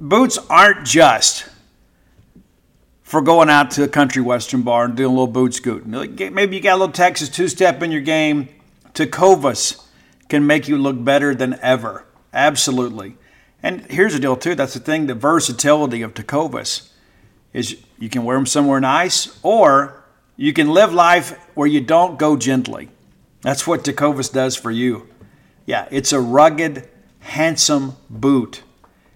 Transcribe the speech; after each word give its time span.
boots 0.00 0.38
aren't 0.50 0.86
just 0.86 1.46
for 3.02 3.20
going 3.20 3.50
out 3.50 3.70
to 3.72 3.82
a 3.82 3.88
country 3.88 4.22
western 4.22 4.62
bar 4.62 4.86
and 4.86 4.96
doing 4.96 5.10
a 5.10 5.10
little 5.10 5.26
boot 5.26 5.54
scooting. 5.54 5.90
Maybe 5.90 6.56
you 6.56 6.62
got 6.62 6.76
a 6.76 6.80
little 6.80 6.92
Texas 6.92 7.28
two 7.28 7.48
step 7.48 7.82
in 7.82 7.92
your 7.92 8.00
game. 8.00 8.48
Tecovas 8.94 9.84
can 10.28 10.46
make 10.46 10.68
you 10.68 10.78
look 10.78 11.02
better 11.04 11.34
than 11.34 11.58
ever. 11.60 12.06
Absolutely. 12.32 13.16
And 13.62 13.82
here's 13.90 14.14
the 14.14 14.18
deal, 14.18 14.36
too. 14.36 14.54
That's 14.54 14.74
the 14.74 14.80
thing 14.80 15.06
the 15.06 15.14
versatility 15.14 16.02
of 16.02 16.14
Tecovas 16.14 16.88
is 17.52 17.76
you 17.98 18.08
can 18.08 18.24
wear 18.24 18.36
them 18.36 18.46
somewhere 18.46 18.80
nice 18.80 19.38
or 19.42 20.02
you 20.36 20.52
can 20.52 20.70
live 20.70 20.92
life 20.92 21.38
where 21.54 21.68
you 21.68 21.80
don't 21.80 22.18
go 22.18 22.36
gently. 22.36 22.88
That's 23.42 23.66
what 23.66 23.84
Tecovas 23.84 24.32
does 24.32 24.56
for 24.56 24.70
you. 24.70 25.08
Yeah, 25.66 25.86
it's 25.90 26.12
a 26.12 26.20
rugged, 26.20 26.88
handsome 27.20 27.96
boot. 28.08 28.62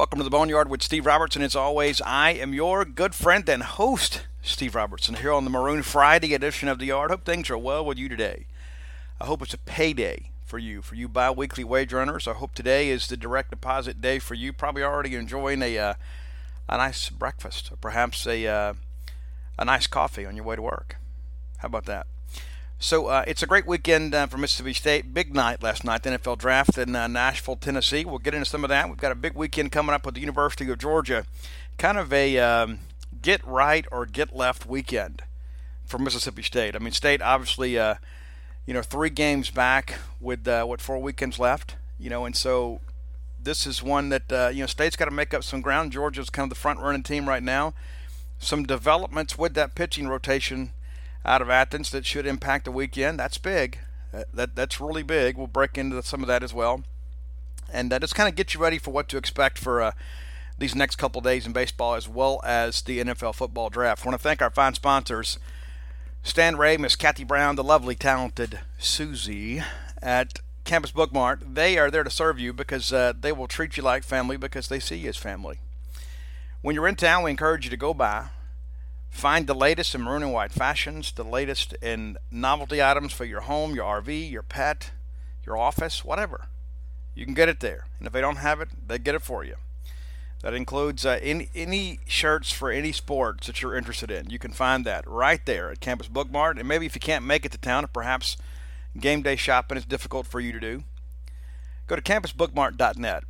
Welcome 0.00 0.20
to 0.20 0.24
the 0.24 0.30
Boneyard 0.30 0.70
with 0.70 0.82
Steve 0.82 1.04
Robertson. 1.04 1.42
As 1.42 1.54
always, 1.54 2.00
I 2.00 2.30
am 2.30 2.54
your 2.54 2.86
good 2.86 3.14
friend 3.14 3.46
and 3.50 3.62
host, 3.62 4.22
Steve 4.40 4.74
Robertson, 4.74 5.16
here 5.16 5.30
on 5.30 5.44
the 5.44 5.50
Maroon 5.50 5.82
Friday 5.82 6.32
edition 6.32 6.70
of 6.70 6.78
the 6.78 6.86
Yard. 6.86 7.10
Hope 7.10 7.26
things 7.26 7.50
are 7.50 7.58
well 7.58 7.84
with 7.84 7.98
you 7.98 8.08
today. 8.08 8.46
I 9.20 9.26
hope 9.26 9.42
it's 9.42 9.52
a 9.52 9.58
payday 9.58 10.30
for 10.42 10.56
you, 10.56 10.80
for 10.80 10.94
you 10.94 11.06
bi-weekly 11.06 11.64
wage 11.64 11.92
earners. 11.92 12.26
I 12.26 12.32
hope 12.32 12.54
today 12.54 12.88
is 12.88 13.08
the 13.08 13.16
direct 13.18 13.50
deposit 13.50 14.00
day 14.00 14.18
for 14.18 14.32
you. 14.32 14.54
Probably 14.54 14.82
already 14.82 15.14
enjoying 15.16 15.60
a 15.60 15.76
uh, 15.76 15.94
a 16.66 16.78
nice 16.78 17.10
breakfast, 17.10 17.70
or 17.70 17.76
perhaps 17.76 18.26
a 18.26 18.46
uh, 18.46 18.72
a 19.58 19.66
nice 19.66 19.86
coffee 19.86 20.24
on 20.24 20.34
your 20.34 20.46
way 20.46 20.56
to 20.56 20.62
work. 20.62 20.96
How 21.58 21.66
about 21.66 21.84
that? 21.84 22.06
So 22.82 23.08
uh, 23.08 23.24
it's 23.26 23.42
a 23.42 23.46
great 23.46 23.66
weekend 23.66 24.14
uh, 24.14 24.26
for 24.26 24.38
Mississippi 24.38 24.72
State. 24.72 25.12
Big 25.12 25.34
night 25.34 25.62
last 25.62 25.84
night, 25.84 26.02
the 26.02 26.12
NFL 26.12 26.38
draft 26.38 26.78
in 26.78 26.96
uh, 26.96 27.08
Nashville, 27.08 27.56
Tennessee. 27.56 28.06
We'll 28.06 28.18
get 28.18 28.32
into 28.32 28.46
some 28.46 28.64
of 28.64 28.70
that. 28.70 28.88
We've 28.88 28.96
got 28.96 29.12
a 29.12 29.16
big 29.16 29.34
weekend 29.34 29.70
coming 29.70 29.94
up 29.94 30.06
with 30.06 30.14
the 30.14 30.22
University 30.22 30.70
of 30.70 30.78
Georgia. 30.78 31.26
Kind 31.76 31.98
of 31.98 32.10
a 32.10 32.38
um, 32.38 32.78
get 33.20 33.46
right 33.46 33.84
or 33.92 34.06
get 34.06 34.34
left 34.34 34.64
weekend 34.64 35.24
for 35.84 35.98
Mississippi 35.98 36.40
State. 36.40 36.74
I 36.74 36.78
mean, 36.78 36.94
State 36.94 37.20
obviously, 37.20 37.78
uh, 37.78 37.96
you 38.64 38.72
know, 38.72 38.80
three 38.80 39.10
games 39.10 39.50
back 39.50 39.96
with 40.18 40.48
uh, 40.48 40.64
what 40.64 40.80
four 40.80 40.98
weekends 40.98 41.38
left. 41.38 41.76
You 41.98 42.08
know, 42.08 42.24
and 42.24 42.34
so 42.34 42.80
this 43.38 43.66
is 43.66 43.82
one 43.82 44.08
that 44.08 44.32
uh, 44.32 44.50
you 44.54 44.60
know 44.60 44.66
State's 44.66 44.96
got 44.96 45.04
to 45.04 45.10
make 45.10 45.34
up 45.34 45.44
some 45.44 45.60
ground. 45.60 45.92
Georgia's 45.92 46.30
kind 46.30 46.50
of 46.50 46.56
the 46.56 46.60
front 46.60 46.80
running 46.80 47.02
team 47.02 47.28
right 47.28 47.42
now. 47.42 47.74
Some 48.38 48.64
developments 48.64 49.36
with 49.36 49.52
that 49.52 49.74
pitching 49.74 50.08
rotation 50.08 50.72
out 51.24 51.42
of 51.42 51.50
Athens 51.50 51.90
that 51.90 52.06
should 52.06 52.26
impact 52.26 52.64
the 52.64 52.72
weekend. 52.72 53.18
That's 53.18 53.38
big. 53.38 53.78
That, 54.12 54.26
that 54.34 54.56
that's 54.56 54.80
really 54.80 55.02
big. 55.02 55.36
We'll 55.36 55.46
break 55.46 55.78
into 55.78 56.02
some 56.02 56.22
of 56.22 56.26
that 56.26 56.42
as 56.42 56.52
well, 56.52 56.82
and 57.72 57.92
uh, 57.92 57.98
just 57.98 58.14
kind 58.14 58.28
of 58.28 58.34
get 58.34 58.54
you 58.54 58.60
ready 58.60 58.78
for 58.78 58.90
what 58.90 59.08
to 59.10 59.16
expect 59.16 59.58
for 59.58 59.80
uh, 59.80 59.92
these 60.58 60.74
next 60.74 60.96
couple 60.96 61.20
days 61.20 61.46
in 61.46 61.52
baseball, 61.52 61.94
as 61.94 62.08
well 62.08 62.40
as 62.44 62.82
the 62.82 63.00
NFL 63.00 63.34
football 63.34 63.70
draft. 63.70 64.04
I 64.04 64.08
want 64.08 64.20
to 64.20 64.22
thank 64.22 64.42
our 64.42 64.50
fine 64.50 64.74
sponsors, 64.74 65.38
Stan 66.22 66.56
Ray, 66.56 66.76
Miss 66.76 66.96
Kathy 66.96 67.24
Brown, 67.24 67.56
the 67.56 67.64
lovely, 67.64 67.94
talented 67.94 68.60
Susie 68.78 69.62
at 70.02 70.40
Campus 70.64 70.90
Bookmart. 70.90 71.54
They 71.54 71.78
are 71.78 71.90
there 71.90 72.04
to 72.04 72.10
serve 72.10 72.40
you 72.40 72.52
because 72.52 72.92
uh, 72.92 73.12
they 73.18 73.32
will 73.32 73.48
treat 73.48 73.76
you 73.76 73.82
like 73.82 74.02
family 74.02 74.36
because 74.36 74.68
they 74.68 74.80
see 74.80 74.96
you 74.96 75.10
as 75.10 75.16
family. 75.16 75.58
When 76.62 76.74
you're 76.74 76.88
in 76.88 76.96
town, 76.96 77.22
we 77.22 77.30
encourage 77.30 77.64
you 77.64 77.70
to 77.70 77.76
go 77.76 77.94
by 77.94 78.26
Find 79.10 79.46
the 79.46 79.54
latest 79.54 79.94
in 79.94 80.02
maroon 80.02 80.22
and 80.22 80.32
white 80.32 80.52
fashions, 80.52 81.12
the 81.12 81.24
latest 81.24 81.74
in 81.82 82.16
novelty 82.30 82.82
items 82.82 83.12
for 83.12 83.24
your 83.24 83.42
home, 83.42 83.74
your 83.74 84.00
RV, 84.00 84.30
your 84.30 84.42
pet, 84.42 84.92
your 85.44 85.58
office, 85.58 86.04
whatever. 86.04 86.46
You 87.14 87.24
can 87.24 87.34
get 87.34 87.48
it 87.48 87.60
there. 87.60 87.86
And 87.98 88.06
if 88.06 88.12
they 88.12 88.20
don't 88.20 88.36
have 88.36 88.60
it, 88.60 88.68
they 88.86 88.98
get 88.98 89.14
it 89.14 89.22
for 89.22 89.44
you. 89.44 89.56
That 90.42 90.54
includes 90.54 91.04
uh, 91.04 91.18
any, 91.20 91.50
any 91.54 92.00
shirts 92.06 92.50
for 92.50 92.70
any 92.70 92.92
sports 92.92 93.46
that 93.46 93.60
you're 93.60 93.76
interested 93.76 94.10
in. 94.10 94.30
You 94.30 94.38
can 94.38 94.52
find 94.52 94.86
that 94.86 95.06
right 95.06 95.44
there 95.44 95.70
at 95.70 95.80
Campus 95.80 96.08
Bookmart. 96.08 96.58
And 96.58 96.66
maybe 96.66 96.86
if 96.86 96.94
you 96.94 97.00
can't 97.00 97.26
make 97.26 97.44
it 97.44 97.52
to 97.52 97.58
town, 97.58 97.86
perhaps 97.92 98.38
game 98.98 99.20
day 99.22 99.36
shopping 99.36 99.76
is 99.76 99.84
difficult 99.84 100.26
for 100.26 100.40
you 100.40 100.52
to 100.52 100.60
do, 100.60 100.84
go 101.86 101.96
to 101.96 102.02
campusbookmart.net 102.02 103.24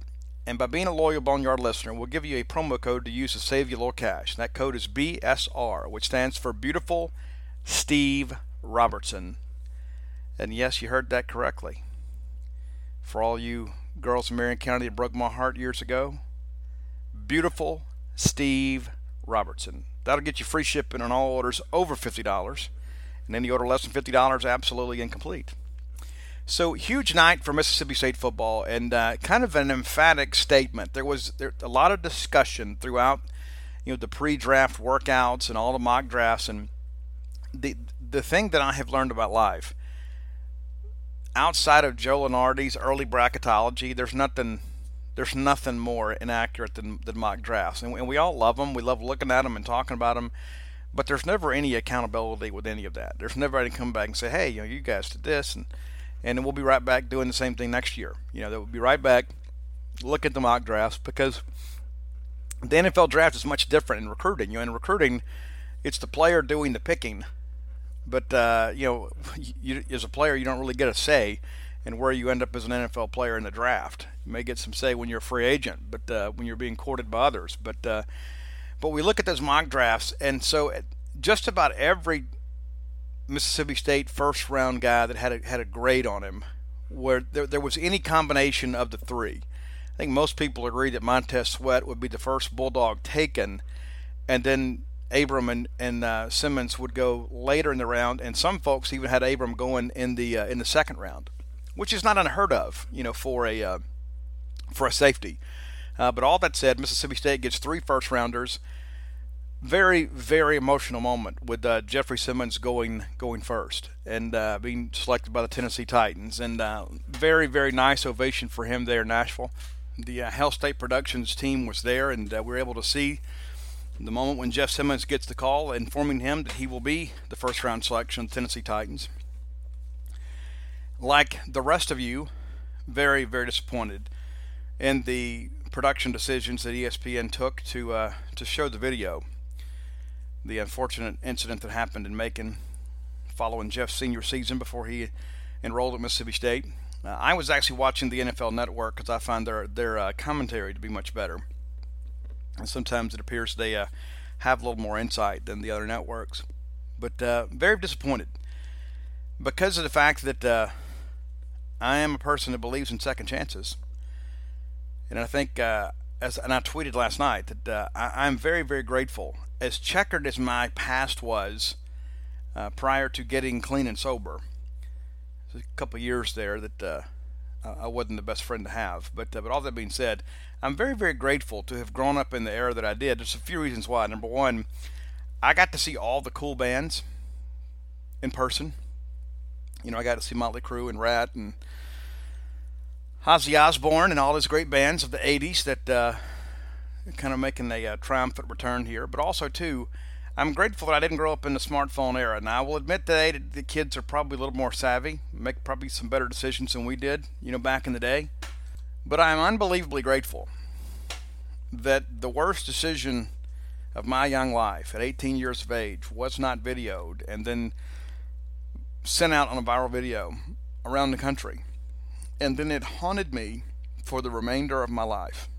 and 0.50 0.58
by 0.58 0.66
being 0.66 0.88
a 0.88 0.92
loyal 0.92 1.20
Boneyard 1.20 1.60
listener, 1.60 1.94
we'll 1.94 2.06
give 2.06 2.24
you 2.24 2.36
a 2.36 2.42
promo 2.42 2.80
code 2.80 3.04
to 3.04 3.10
use 3.12 3.34
to 3.34 3.38
save 3.38 3.70
you 3.70 3.76
a 3.76 3.78
little 3.78 3.92
cash. 3.92 4.34
That 4.34 4.52
code 4.52 4.74
is 4.74 4.88
BSR, 4.88 5.88
which 5.88 6.06
stands 6.06 6.36
for 6.36 6.52
Beautiful 6.52 7.12
Steve 7.62 8.32
Robertson. 8.60 9.36
And 10.40 10.52
yes, 10.52 10.82
you 10.82 10.88
heard 10.88 11.08
that 11.10 11.28
correctly. 11.28 11.84
For 13.00 13.22
all 13.22 13.38
you 13.38 13.74
girls 14.00 14.28
in 14.28 14.38
Marion 14.38 14.58
County 14.58 14.86
that 14.86 14.96
broke 14.96 15.14
my 15.14 15.28
heart 15.28 15.56
years 15.56 15.80
ago, 15.80 16.18
Beautiful 17.28 17.82
Steve 18.16 18.90
Robertson. 19.24 19.84
That'll 20.02 20.24
get 20.24 20.40
you 20.40 20.44
free 20.44 20.64
shipping 20.64 21.00
on 21.00 21.12
all 21.12 21.30
orders 21.30 21.60
over 21.72 21.94
$50. 21.94 22.68
And 23.28 23.36
any 23.36 23.50
order 23.50 23.68
less 23.68 23.86
than 23.86 23.92
$50, 23.92 24.44
absolutely 24.44 25.00
incomplete. 25.00 25.54
So 26.50 26.72
huge 26.72 27.14
night 27.14 27.44
for 27.44 27.52
Mississippi 27.52 27.94
State 27.94 28.16
football, 28.16 28.64
and 28.64 28.92
uh, 28.92 29.18
kind 29.18 29.44
of 29.44 29.54
an 29.54 29.70
emphatic 29.70 30.34
statement. 30.34 30.94
There 30.94 31.04
was 31.04 31.32
there, 31.38 31.54
a 31.62 31.68
lot 31.68 31.92
of 31.92 32.02
discussion 32.02 32.76
throughout, 32.80 33.20
you 33.84 33.92
know, 33.92 33.96
the 33.96 34.08
pre-draft 34.08 34.82
workouts 34.82 35.48
and 35.48 35.56
all 35.56 35.72
the 35.72 35.78
mock 35.78 36.08
drafts, 36.08 36.48
and 36.48 36.68
the 37.54 37.76
the 38.10 38.20
thing 38.20 38.48
that 38.48 38.60
I 38.60 38.72
have 38.72 38.90
learned 38.90 39.12
about 39.12 39.30
life, 39.30 39.74
outside 41.36 41.84
of 41.84 41.94
Joe 41.94 42.22
Lunardi's 42.22 42.76
early 42.76 43.06
bracketology, 43.06 43.94
there's 43.94 44.12
nothing 44.12 44.58
there's 45.14 45.36
nothing 45.36 45.78
more 45.78 46.14
inaccurate 46.14 46.74
than, 46.74 46.98
than 47.04 47.16
mock 47.16 47.42
drafts, 47.42 47.80
and, 47.80 47.94
and 47.94 48.08
we 48.08 48.16
all 48.16 48.36
love 48.36 48.56
them. 48.56 48.74
We 48.74 48.82
love 48.82 49.00
looking 49.00 49.30
at 49.30 49.42
them 49.42 49.54
and 49.54 49.64
talking 49.64 49.94
about 49.94 50.16
them 50.16 50.32
but 50.92 51.06
there's 51.06 51.24
never 51.24 51.52
any 51.52 51.76
accountability 51.76 52.50
with 52.50 52.66
any 52.66 52.84
of 52.84 52.94
that. 52.94 53.14
There's 53.20 53.36
never 53.36 53.58
any 53.58 53.70
come 53.70 53.92
back 53.92 54.08
and 54.08 54.16
say, 54.16 54.28
"Hey, 54.28 54.48
you 54.48 54.62
know, 54.62 54.66
you 54.66 54.80
guys 54.80 55.08
did 55.08 55.22
this," 55.22 55.54
and 55.54 55.66
and 56.22 56.38
then 56.38 56.44
we'll 56.44 56.52
be 56.52 56.62
right 56.62 56.84
back 56.84 57.08
doing 57.08 57.28
the 57.28 57.34
same 57.34 57.54
thing 57.54 57.70
next 57.70 57.96
year. 57.96 58.14
You 58.32 58.42
know, 58.42 58.50
we'll 58.50 58.66
be 58.66 58.78
right 58.78 59.00
back 59.00 59.26
look 60.02 60.24
at 60.24 60.34
the 60.34 60.40
mock 60.40 60.64
drafts 60.64 60.98
because 60.98 61.42
the 62.62 62.76
NFL 62.76 63.08
draft 63.08 63.34
is 63.34 63.44
much 63.44 63.68
different 63.68 64.02
in 64.02 64.08
recruiting. 64.08 64.50
You 64.50 64.58
know, 64.58 64.62
in 64.62 64.72
recruiting, 64.72 65.22
it's 65.84 65.98
the 65.98 66.06
player 66.06 66.42
doing 66.42 66.72
the 66.72 66.80
picking, 66.80 67.24
but 68.06 68.32
uh, 68.32 68.72
you 68.74 68.86
know, 68.86 69.10
you, 69.62 69.84
as 69.90 70.04
a 70.04 70.08
player, 70.08 70.34
you 70.36 70.44
don't 70.44 70.60
really 70.60 70.74
get 70.74 70.88
a 70.88 70.94
say 70.94 71.40
in 71.84 71.98
where 71.98 72.12
you 72.12 72.28
end 72.28 72.42
up 72.42 72.54
as 72.54 72.66
an 72.66 72.72
NFL 72.72 73.12
player 73.12 73.36
in 73.36 73.44
the 73.44 73.50
draft. 73.50 74.06
You 74.26 74.32
may 74.32 74.42
get 74.42 74.58
some 74.58 74.72
say 74.72 74.94
when 74.94 75.08
you're 75.08 75.18
a 75.18 75.22
free 75.22 75.46
agent, 75.46 75.90
but 75.90 76.10
uh, 76.10 76.30
when 76.30 76.46
you're 76.46 76.56
being 76.56 76.76
courted 76.76 77.10
by 77.10 77.26
others. 77.26 77.56
But 77.62 77.86
uh, 77.86 78.02
but 78.80 78.90
we 78.90 79.02
look 79.02 79.18
at 79.18 79.26
those 79.26 79.40
mock 79.40 79.68
drafts, 79.68 80.12
and 80.20 80.42
so 80.42 80.72
just 81.18 81.48
about 81.48 81.72
every 81.72 82.24
Mississippi 83.30 83.74
State 83.74 84.10
first 84.10 84.50
round 84.50 84.80
guy 84.80 85.06
that 85.06 85.16
had 85.16 85.32
a, 85.32 85.38
had 85.46 85.60
a 85.60 85.64
grade 85.64 86.06
on 86.06 86.22
him, 86.22 86.44
where 86.88 87.20
there, 87.32 87.46
there 87.46 87.60
was 87.60 87.78
any 87.78 87.98
combination 87.98 88.74
of 88.74 88.90
the 88.90 88.98
three. 88.98 89.42
I 89.94 89.96
think 89.96 90.10
most 90.10 90.36
people 90.36 90.66
agree 90.66 90.90
that 90.90 91.02
Montez 91.02 91.48
Sweat 91.48 91.86
would 91.86 92.00
be 92.00 92.08
the 92.08 92.18
first 92.18 92.56
Bulldog 92.56 93.02
taken, 93.02 93.62
and 94.26 94.44
then 94.44 94.82
Abram 95.10 95.48
and, 95.48 95.68
and 95.78 96.04
uh, 96.04 96.30
Simmons 96.30 96.78
would 96.78 96.94
go 96.94 97.28
later 97.30 97.72
in 97.72 97.78
the 97.78 97.86
round, 97.86 98.20
and 98.20 98.36
some 98.36 98.58
folks 98.58 98.92
even 98.92 99.10
had 99.10 99.22
Abram 99.22 99.54
going 99.54 99.90
in 99.94 100.14
the 100.14 100.38
uh, 100.38 100.46
in 100.46 100.58
the 100.58 100.64
second 100.64 100.98
round, 100.98 101.30
which 101.74 101.92
is 101.92 102.04
not 102.04 102.18
unheard 102.18 102.52
of, 102.52 102.86
you 102.92 103.02
know, 103.02 103.12
for 103.12 103.46
a 103.46 103.62
uh, 103.62 103.78
for 104.72 104.86
a 104.86 104.92
safety. 104.92 105.38
Uh, 105.98 106.10
but 106.10 106.24
all 106.24 106.38
that 106.38 106.56
said, 106.56 106.80
Mississippi 106.80 107.16
State 107.16 107.42
gets 107.42 107.58
three 107.58 107.80
first 107.80 108.10
rounders. 108.10 108.58
Very 109.62 110.04
very 110.04 110.56
emotional 110.56 111.02
moment 111.02 111.44
with 111.44 111.64
uh, 111.66 111.82
Jeffrey 111.82 112.16
Simmons 112.16 112.56
going 112.56 113.04
going 113.18 113.42
first 113.42 113.90
and 114.06 114.34
uh, 114.34 114.58
being 114.58 114.88
selected 114.92 115.34
by 115.34 115.42
the 115.42 115.48
Tennessee 115.48 115.84
Titans, 115.84 116.40
and 116.40 116.60
very 117.06 117.46
very 117.46 117.70
nice 117.70 118.06
ovation 118.06 118.48
for 118.48 118.64
him 118.64 118.86
there 118.86 119.02
in 119.02 119.08
Nashville. 119.08 119.50
The 119.98 120.22
Hail 120.22 120.50
State 120.50 120.78
Productions 120.78 121.34
team 121.34 121.66
was 121.66 121.82
there, 121.82 122.10
and 122.10 122.32
we 122.32 122.40
were 122.40 122.56
able 122.56 122.72
to 122.72 122.82
see 122.82 123.20
the 123.98 124.10
moment 124.10 124.38
when 124.38 124.50
Jeff 124.50 124.70
Simmons 124.70 125.04
gets 125.04 125.26
the 125.26 125.34
call 125.34 125.72
informing 125.72 126.20
him 126.20 126.44
that 126.44 126.52
he 126.54 126.66
will 126.66 126.80
be 126.80 127.12
the 127.28 127.36
first 127.36 127.62
round 127.62 127.84
selection 127.84 128.24
of 128.24 128.30
the 128.30 128.34
Tennessee 128.34 128.62
Titans. 128.62 129.10
Like 130.98 131.40
the 131.46 131.60
rest 131.60 131.90
of 131.90 132.00
you, 132.00 132.28
very, 132.88 133.24
very 133.24 133.44
disappointed 133.44 134.08
in 134.78 135.02
the 135.02 135.50
production 135.70 136.12
decisions 136.12 136.62
that 136.62 136.74
ESPN 136.74 137.30
took 137.30 137.62
to 137.64 137.92
uh, 137.92 138.14
to 138.36 138.44
show 138.46 138.70
the 138.70 138.78
video. 138.78 139.22
The 140.44 140.58
unfortunate 140.58 141.16
incident 141.22 141.60
that 141.62 141.70
happened 141.70 142.06
in 142.06 142.16
Macon 142.16 142.56
following 143.34 143.70
Jeff's 143.70 143.94
senior 143.94 144.22
season 144.22 144.58
before 144.58 144.86
he 144.86 145.10
enrolled 145.62 145.94
at 145.94 146.00
Mississippi 146.00 146.32
State. 146.32 146.66
Uh, 147.04 147.16
I 147.18 147.34
was 147.34 147.48
actually 147.50 147.78
watching 147.78 148.10
the 148.10 148.20
NFL 148.20 148.52
Network 148.52 148.96
because 148.96 149.10
I 149.10 149.18
find 149.18 149.46
their 149.46 149.66
their 149.66 149.98
uh, 149.98 150.12
commentary 150.16 150.74
to 150.74 150.80
be 150.80 150.88
much 150.88 151.14
better 151.14 151.40
and 152.60 152.68
sometimes 152.68 153.14
it 153.14 153.20
appears 153.20 153.54
they 153.54 153.74
uh, 153.74 153.86
have 154.38 154.62
a 154.62 154.68
little 154.68 154.80
more 154.80 154.98
insight 154.98 155.46
than 155.46 155.62
the 155.62 155.70
other 155.70 155.86
networks. 155.86 156.42
But 156.98 157.20
uh, 157.20 157.46
very 157.46 157.78
disappointed 157.78 158.28
because 159.42 159.78
of 159.78 159.84
the 159.84 159.90
fact 159.90 160.22
that 160.22 160.44
uh, 160.44 160.68
I 161.80 161.98
am 161.98 162.14
a 162.14 162.18
person 162.18 162.52
that 162.52 162.58
believes 162.58 162.90
in 162.90 163.00
second 163.00 163.26
chances, 163.26 163.76
and 165.08 165.18
I 165.18 165.24
think 165.24 165.58
uh, 165.58 165.92
as 166.20 166.36
and 166.36 166.52
I 166.52 166.60
tweeted 166.60 166.94
last 166.94 167.18
night 167.18 167.50
that 167.64 167.90
I, 167.94 168.26
am 168.26 168.36
very 168.36 168.62
very 168.62 168.82
grateful. 168.82 169.36
As 169.60 169.78
checkered 169.78 170.26
as 170.26 170.38
my 170.38 170.68
past 170.68 171.22
was 171.22 171.76
uh, 172.56 172.70
prior 172.70 173.08
to 173.10 173.22
getting 173.22 173.60
clean 173.60 173.86
and 173.86 173.98
sober, 173.98 174.40
a 175.54 175.60
couple 175.76 175.98
years 175.98 176.34
there 176.34 176.60
that 176.60 177.04
I 177.64 177.86
wasn't 177.86 178.16
the 178.16 178.22
best 178.22 178.42
friend 178.42 178.64
to 178.64 178.70
have. 178.70 179.10
But 179.14 179.30
but 179.30 179.46
all 179.46 179.60
that 179.60 179.74
being 179.74 179.90
said, 179.90 180.22
I'm 180.62 180.76
very, 180.76 180.94
very 180.94 181.12
grateful 181.12 181.62
to 181.64 181.76
have 181.76 181.92
grown 181.92 182.16
up 182.16 182.32
in 182.32 182.44
the 182.44 182.52
era 182.52 182.74
that 182.74 182.84
I 182.84 182.94
did. 182.94 183.18
There's 183.18 183.34
a 183.34 183.38
few 183.38 183.60
reasons 183.60 183.88
why. 183.88 184.06
Number 184.06 184.26
one, 184.26 184.66
I 185.42 185.54
got 185.54 185.72
to 185.72 185.78
see 185.78 185.96
all 185.96 186.20
the 186.20 186.30
cool 186.30 186.54
bands 186.54 187.02
in 188.22 188.30
person. 188.30 188.74
You 189.82 189.90
know, 189.90 189.98
I 189.98 190.02
got 190.02 190.16
to 190.16 190.22
see 190.26 190.34
Motley 190.34 190.60
Crue 190.60 190.90
and 190.90 191.00
Ratt 191.00 191.34
and 191.34 191.54
Ozzy 193.26 193.58
Osbourne 193.58 194.10
and 194.10 194.20
all 194.20 194.34
his 194.34 194.46
great 194.46 194.68
bands 194.68 195.02
of 195.02 195.10
the 195.10 195.18
80s 195.18 195.64
that 195.64 195.88
uh, 195.88 196.14
kind 197.16 197.34
of 197.34 197.40
making 197.40 197.70
a 197.72 197.86
uh, 197.86 197.96
triumphant 198.00 198.48
return 198.48 198.86
here. 198.86 199.06
But 199.06 199.20
also, 199.20 199.48
too, 199.48 199.88
I'm 200.36 200.52
grateful 200.54 200.88
that 200.88 200.94
I 200.94 201.00
didn't 201.00 201.16
grow 201.16 201.32
up 201.32 201.44
in 201.44 201.54
the 201.54 201.60
smartphone 201.60 202.18
era. 202.18 202.40
Now, 202.40 202.58
I 202.58 202.66
will 202.66 202.76
admit 202.76 203.06
that 203.06 203.52
the 203.52 203.62
kids 203.62 203.96
are 203.96 204.02
probably 204.02 204.36
a 204.36 204.38
little 204.38 204.54
more 204.54 204.72
savvy, 204.72 205.20
make 205.32 205.64
probably 205.64 205.88
some 205.88 206.08
better 206.08 206.28
decisions 206.28 206.72
than 206.72 206.84
we 206.84 206.96
did, 206.96 207.26
you 207.42 207.52
know, 207.52 207.58
back 207.58 207.86
in 207.86 207.92
the 207.92 208.00
day. 208.00 208.30
But 209.04 209.20
I 209.20 209.32
am 209.32 209.38
unbelievably 209.38 210.02
grateful 210.02 210.48
that 211.72 212.22
the 212.22 212.28
worst 212.28 212.64
decision 212.64 213.28
of 213.94 214.06
my 214.06 214.24
young 214.24 214.54
life 214.54 214.94
at 214.94 215.02
18 215.02 215.36
years 215.36 215.62
of 215.62 215.70
age 215.70 216.10
was 216.10 216.38
not 216.38 216.60
videoed 216.60 217.22
and 217.28 217.44
then 217.44 217.72
sent 219.04 219.32
out 219.32 219.48
on 219.48 219.58
a 219.58 219.62
viral 219.62 219.90
video 219.90 220.36
around 220.86 221.10
the 221.10 221.18
country. 221.18 221.64
And 222.40 222.56
then 222.56 222.70
it 222.70 222.84
haunted 222.84 223.34
me 223.34 223.64
for 224.02 224.22
the 224.22 224.30
remainder 224.30 224.82
of 224.82 224.88
my 224.88 225.02
life. 225.02 225.49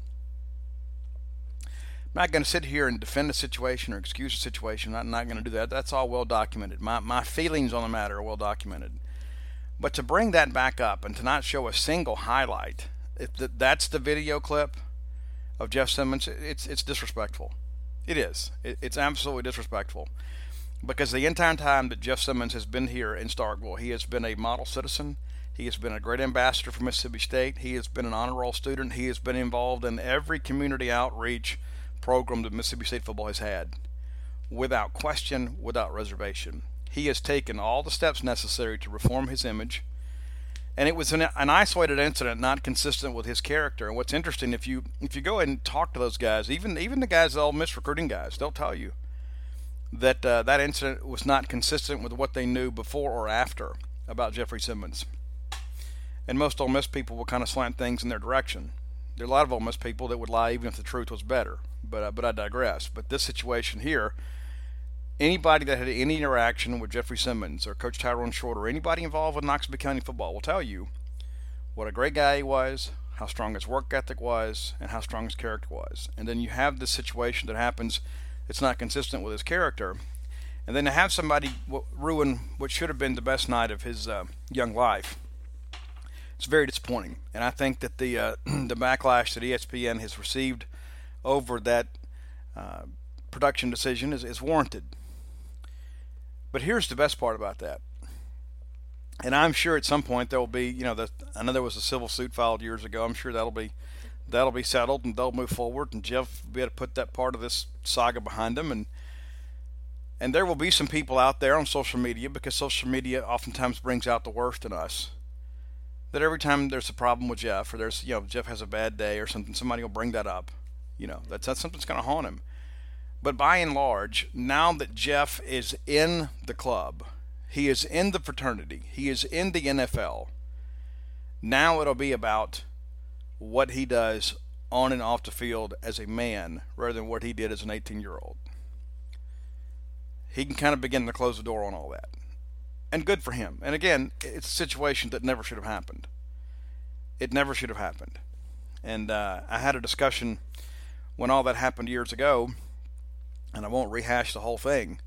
I'm 2.13 2.23
not 2.23 2.31
going 2.31 2.43
to 2.43 2.49
sit 2.49 2.65
here 2.65 2.87
and 2.87 2.99
defend 2.99 3.29
a 3.29 3.33
situation 3.33 3.93
or 3.93 3.97
excuse 3.97 4.33
a 4.33 4.37
situation. 4.37 4.95
I'm 4.95 5.09
not 5.09 5.27
going 5.27 5.37
to 5.37 5.43
do 5.43 5.49
that. 5.51 5.69
That's 5.69 5.93
all 5.93 6.09
well 6.09 6.25
documented. 6.25 6.81
My, 6.81 6.99
my 6.99 7.23
feelings 7.23 7.73
on 7.73 7.83
the 7.83 7.89
matter 7.89 8.17
are 8.17 8.23
well 8.23 8.35
documented. 8.35 8.99
But 9.79 9.93
to 9.93 10.03
bring 10.03 10.31
that 10.31 10.51
back 10.51 10.81
up 10.81 11.05
and 11.05 11.15
to 11.15 11.23
not 11.23 11.43
show 11.43 11.67
a 11.67 11.73
single 11.73 12.17
highlight 12.17 12.87
if 13.21 13.33
the, 13.35 13.49
that's 13.55 13.87
the 13.87 13.99
video 13.99 14.39
clip 14.39 14.75
of 15.59 15.69
Jeff 15.69 15.89
Simmons, 15.89 16.27
it's 16.27 16.65
it's 16.65 16.83
disrespectful. 16.83 17.53
It 18.07 18.17
is. 18.17 18.51
It, 18.63 18.77
it's 18.81 18.97
absolutely 18.97 19.43
disrespectful 19.43 20.09
because 20.83 21.11
the 21.11 21.25
entire 21.27 21.55
time 21.55 21.89
that 21.89 21.99
Jeff 21.99 22.19
Simmons 22.19 22.53
has 22.53 22.65
been 22.65 22.87
here 22.87 23.15
in 23.15 23.27
Starkville, 23.27 23.79
he 23.79 23.91
has 23.91 24.05
been 24.05 24.25
a 24.25 24.35
model 24.35 24.65
citizen. 24.65 25.17
He 25.53 25.65
has 25.65 25.77
been 25.77 25.93
a 25.93 25.99
great 25.99 26.19
ambassador 26.19 26.71
for 26.71 26.83
Mississippi 26.83 27.19
State. 27.19 27.59
He 27.59 27.75
has 27.75 27.87
been 27.87 28.05
an 28.05 28.13
honor 28.13 28.35
roll 28.35 28.53
student. 28.53 28.93
He 28.93 29.05
has 29.07 29.19
been 29.19 29.35
involved 29.35 29.85
in 29.85 29.99
every 29.99 30.39
community 30.39 30.89
outreach 30.89 31.59
program 32.01 32.41
that 32.41 32.53
Mississippi 32.53 32.85
State 32.85 33.03
football 33.03 33.27
has 33.27 33.39
had, 33.39 33.73
without 34.49 34.93
question, 34.93 35.57
without 35.61 35.93
reservation. 35.93 36.63
He 36.89 37.07
has 37.07 37.21
taken 37.21 37.59
all 37.59 37.83
the 37.83 37.91
steps 37.91 38.23
necessary 38.23 38.77
to 38.79 38.89
reform 38.89 39.27
his 39.27 39.45
image 39.45 39.83
and 40.77 40.87
it 40.87 40.95
was 40.95 41.11
an, 41.11 41.27
an, 41.35 41.49
isolated 41.49 41.99
incident, 41.99 42.39
not 42.39 42.63
consistent 42.63 43.13
with 43.13 43.25
his 43.25 43.41
character. 43.41 43.87
And 43.87 43.95
what's 43.95 44.13
interesting, 44.13 44.53
if 44.53 44.65
you 44.65 44.83
if 45.01 45.15
you 45.15 45.21
go 45.21 45.39
and 45.39 45.63
talk 45.65 45.93
to 45.93 45.99
those 45.99 46.17
guys, 46.17 46.49
even 46.49 46.77
even 46.77 47.01
the 47.01 47.07
guys, 47.07 47.35
Ole 47.35 47.51
Miss 47.51 47.75
recruiting 47.75 48.07
guys, 48.07 48.37
they'll 48.37 48.51
tell 48.51 48.73
you 48.73 48.93
that 49.91 50.25
uh, 50.25 50.43
that 50.43 50.61
incident 50.61 51.05
was 51.05 51.25
not 51.25 51.49
consistent 51.49 52.01
with 52.01 52.13
what 52.13 52.33
they 52.33 52.45
knew 52.45 52.71
before 52.71 53.11
or 53.11 53.27
after 53.27 53.73
about 54.07 54.33
Jeffrey 54.33 54.61
Simmons. 54.61 55.05
And 56.27 56.39
most 56.39 56.61
Ole 56.61 56.69
Miss 56.69 56.87
people 56.87 57.17
will 57.17 57.25
kind 57.25 57.43
of 57.43 57.49
slant 57.49 57.77
things 57.77 58.01
in 58.01 58.09
their 58.09 58.19
direction. 58.19 58.71
There 59.21 59.27
are 59.27 59.29
a 59.29 59.45
lot 59.45 59.51
of 59.51 59.61
Miss 59.61 59.77
people 59.77 60.07
that 60.07 60.17
would 60.17 60.31
lie 60.31 60.51
even 60.53 60.65
if 60.65 60.77
the 60.77 60.81
truth 60.81 61.11
was 61.11 61.21
better. 61.21 61.59
But 61.87 62.01
uh, 62.01 62.09
but 62.09 62.25
I 62.25 62.31
digress. 62.31 62.89
But 62.91 63.09
this 63.09 63.21
situation 63.21 63.81
here 63.81 64.15
anybody 65.19 65.63
that 65.63 65.77
had 65.77 65.87
any 65.87 66.17
interaction 66.17 66.79
with 66.79 66.89
Jeffrey 66.89 67.19
Simmons 67.19 67.67
or 67.67 67.75
Coach 67.75 67.99
Tyrone 67.99 68.31
Short 68.31 68.57
or 68.57 68.67
anybody 68.67 69.03
involved 69.03 69.35
with 69.35 69.45
Noxubee 69.45 69.77
County 69.77 69.99
football 69.99 70.33
will 70.33 70.41
tell 70.41 70.63
you 70.63 70.87
what 71.75 71.87
a 71.87 71.91
great 71.91 72.15
guy 72.15 72.37
he 72.37 72.41
was, 72.41 72.89
how 73.17 73.27
strong 73.27 73.53
his 73.53 73.67
work 73.67 73.93
ethic 73.93 74.19
was, 74.19 74.73
and 74.79 74.89
how 74.89 75.01
strong 75.01 75.25
his 75.25 75.35
character 75.35 75.67
was. 75.69 76.09
And 76.17 76.27
then 76.27 76.39
you 76.39 76.49
have 76.49 76.79
this 76.79 76.89
situation 76.89 77.45
that 77.45 77.55
happens 77.55 78.01
that's 78.47 78.59
not 78.59 78.79
consistent 78.79 79.21
with 79.21 79.33
his 79.33 79.43
character. 79.43 79.97
And 80.65 80.75
then 80.75 80.85
to 80.85 80.91
have 80.91 81.13
somebody 81.13 81.51
ruin 81.95 82.39
what 82.57 82.71
should 82.71 82.89
have 82.89 82.97
been 82.97 83.13
the 83.13 83.21
best 83.21 83.47
night 83.47 83.69
of 83.69 83.83
his 83.83 84.07
uh, 84.07 84.23
young 84.49 84.73
life, 84.73 85.19
it's 86.41 86.47
very 86.47 86.65
disappointing. 86.65 87.17
And 87.35 87.43
I 87.43 87.51
think 87.51 87.81
that 87.81 87.99
the 87.99 88.17
uh, 88.17 88.35
the 88.45 88.75
backlash 88.75 89.35
that 89.35 89.43
ESPN 89.43 89.99
has 89.99 90.17
received 90.17 90.65
over 91.23 91.59
that 91.59 91.85
uh, 92.55 92.81
production 93.29 93.69
decision 93.69 94.11
is, 94.11 94.23
is 94.23 94.41
warranted. 94.41 94.95
But 96.51 96.63
here's 96.63 96.87
the 96.87 96.95
best 96.95 97.19
part 97.19 97.35
about 97.35 97.59
that. 97.59 97.81
And 99.23 99.35
I'm 99.35 99.53
sure 99.53 99.77
at 99.77 99.85
some 99.85 100.01
point 100.01 100.31
there 100.31 100.39
will 100.39 100.47
be, 100.47 100.65
you 100.65 100.83
know, 100.83 100.95
the, 100.95 101.09
I 101.35 101.43
know 101.43 101.53
there 101.53 101.61
was 101.61 101.75
a 101.75 101.81
civil 101.81 102.07
suit 102.07 102.33
filed 102.33 102.63
years 102.63 102.83
ago. 102.83 103.05
I'm 103.05 103.13
sure 103.13 103.31
that'll 103.31 103.51
be 103.51 103.73
that'll 104.27 104.51
be 104.51 104.63
settled 104.63 105.05
and 105.05 105.15
they'll 105.15 105.31
move 105.31 105.51
forward 105.51 105.93
and 105.93 106.01
Jeff 106.03 106.43
will 106.43 106.53
be 106.53 106.61
able 106.61 106.71
to 106.71 106.75
put 106.75 106.95
that 106.95 107.13
part 107.13 107.35
of 107.35 107.41
this 107.41 107.67
saga 107.83 108.19
behind 108.19 108.57
them 108.57 108.71
and 108.71 108.87
and 110.19 110.33
there 110.33 110.45
will 110.45 110.55
be 110.55 110.71
some 110.71 110.87
people 110.87 111.19
out 111.19 111.39
there 111.39 111.55
on 111.55 111.67
social 111.67 111.99
media 111.99 112.31
because 112.31 112.55
social 112.55 112.89
media 112.89 113.21
oftentimes 113.21 113.77
brings 113.77 114.07
out 114.07 114.23
the 114.23 114.29
worst 114.31 114.65
in 114.65 114.73
us. 114.73 115.11
That 116.11 116.21
every 116.21 116.39
time 116.39 116.69
there's 116.69 116.89
a 116.89 116.93
problem 116.93 117.27
with 117.29 117.39
Jeff 117.39 117.73
or 117.73 117.77
there's 117.77 118.03
you 118.03 118.13
know 118.13 118.21
Jeff 118.21 118.47
has 118.47 118.61
a 118.61 118.67
bad 118.67 118.97
day 118.97 119.19
or 119.19 119.27
something, 119.27 119.53
somebody 119.53 119.81
will 119.81 119.89
bring 119.89 120.11
that 120.11 120.27
up. 120.27 120.51
You 120.97 121.07
know 121.07 121.21
that's 121.29 121.45
that's 121.45 121.59
something's 121.59 121.85
going 121.85 121.99
to 121.99 122.05
haunt 122.05 122.27
him. 122.27 122.41
But 123.23 123.37
by 123.37 123.57
and 123.57 123.73
large, 123.73 124.29
now 124.33 124.73
that 124.73 124.95
Jeff 124.95 125.39
is 125.45 125.77
in 125.85 126.29
the 126.45 126.55
club, 126.55 127.03
he 127.47 127.69
is 127.69 127.85
in 127.85 128.11
the 128.11 128.19
fraternity, 128.19 128.83
he 128.91 129.09
is 129.09 129.23
in 129.23 129.51
the 129.51 129.61
NFL, 129.61 130.27
now 131.41 131.81
it'll 131.81 131.95
be 131.95 132.11
about 132.11 132.63
what 133.37 133.71
he 133.71 133.85
does 133.85 134.35
on 134.71 134.91
and 134.91 135.01
off 135.01 135.23
the 135.23 135.31
field 135.31 135.73
as 135.83 135.99
a 135.99 136.07
man 136.07 136.61
rather 136.75 136.93
than 136.93 137.07
what 137.07 137.23
he 137.23 137.33
did 137.33 137.51
as 137.51 137.61
an 137.61 137.69
18 137.69 137.99
year 137.99 138.17
old. 138.21 138.37
He 140.29 140.45
can 140.45 140.55
kind 140.55 140.73
of 140.73 140.81
begin 140.81 141.05
to 141.05 141.13
close 141.13 141.37
the 141.37 141.43
door 141.43 141.65
on 141.65 141.73
all 141.73 141.89
that. 141.89 142.09
And 142.91 143.05
good 143.05 143.23
for 143.23 143.31
him. 143.31 143.59
And 143.61 143.73
again, 143.73 144.11
it's 144.23 144.47
a 144.47 144.51
situation 144.51 145.11
that 145.11 145.23
never 145.23 145.43
should 145.43 145.57
have 145.57 145.65
happened. 145.65 146.07
It 147.19 147.31
never 147.31 147.53
should 147.53 147.69
have 147.69 147.77
happened. 147.77 148.19
And 148.83 149.09
uh, 149.09 149.41
I 149.49 149.59
had 149.59 149.75
a 149.75 149.81
discussion 149.81 150.39
when 151.15 151.29
all 151.29 151.43
that 151.43 151.55
happened 151.55 151.87
years 151.87 152.11
ago, 152.11 152.51
and 153.53 153.65
I 153.65 153.69
won't 153.69 153.91
rehash 153.91 154.33
the 154.33 154.39
whole 154.39 154.57
thing, 154.57 154.99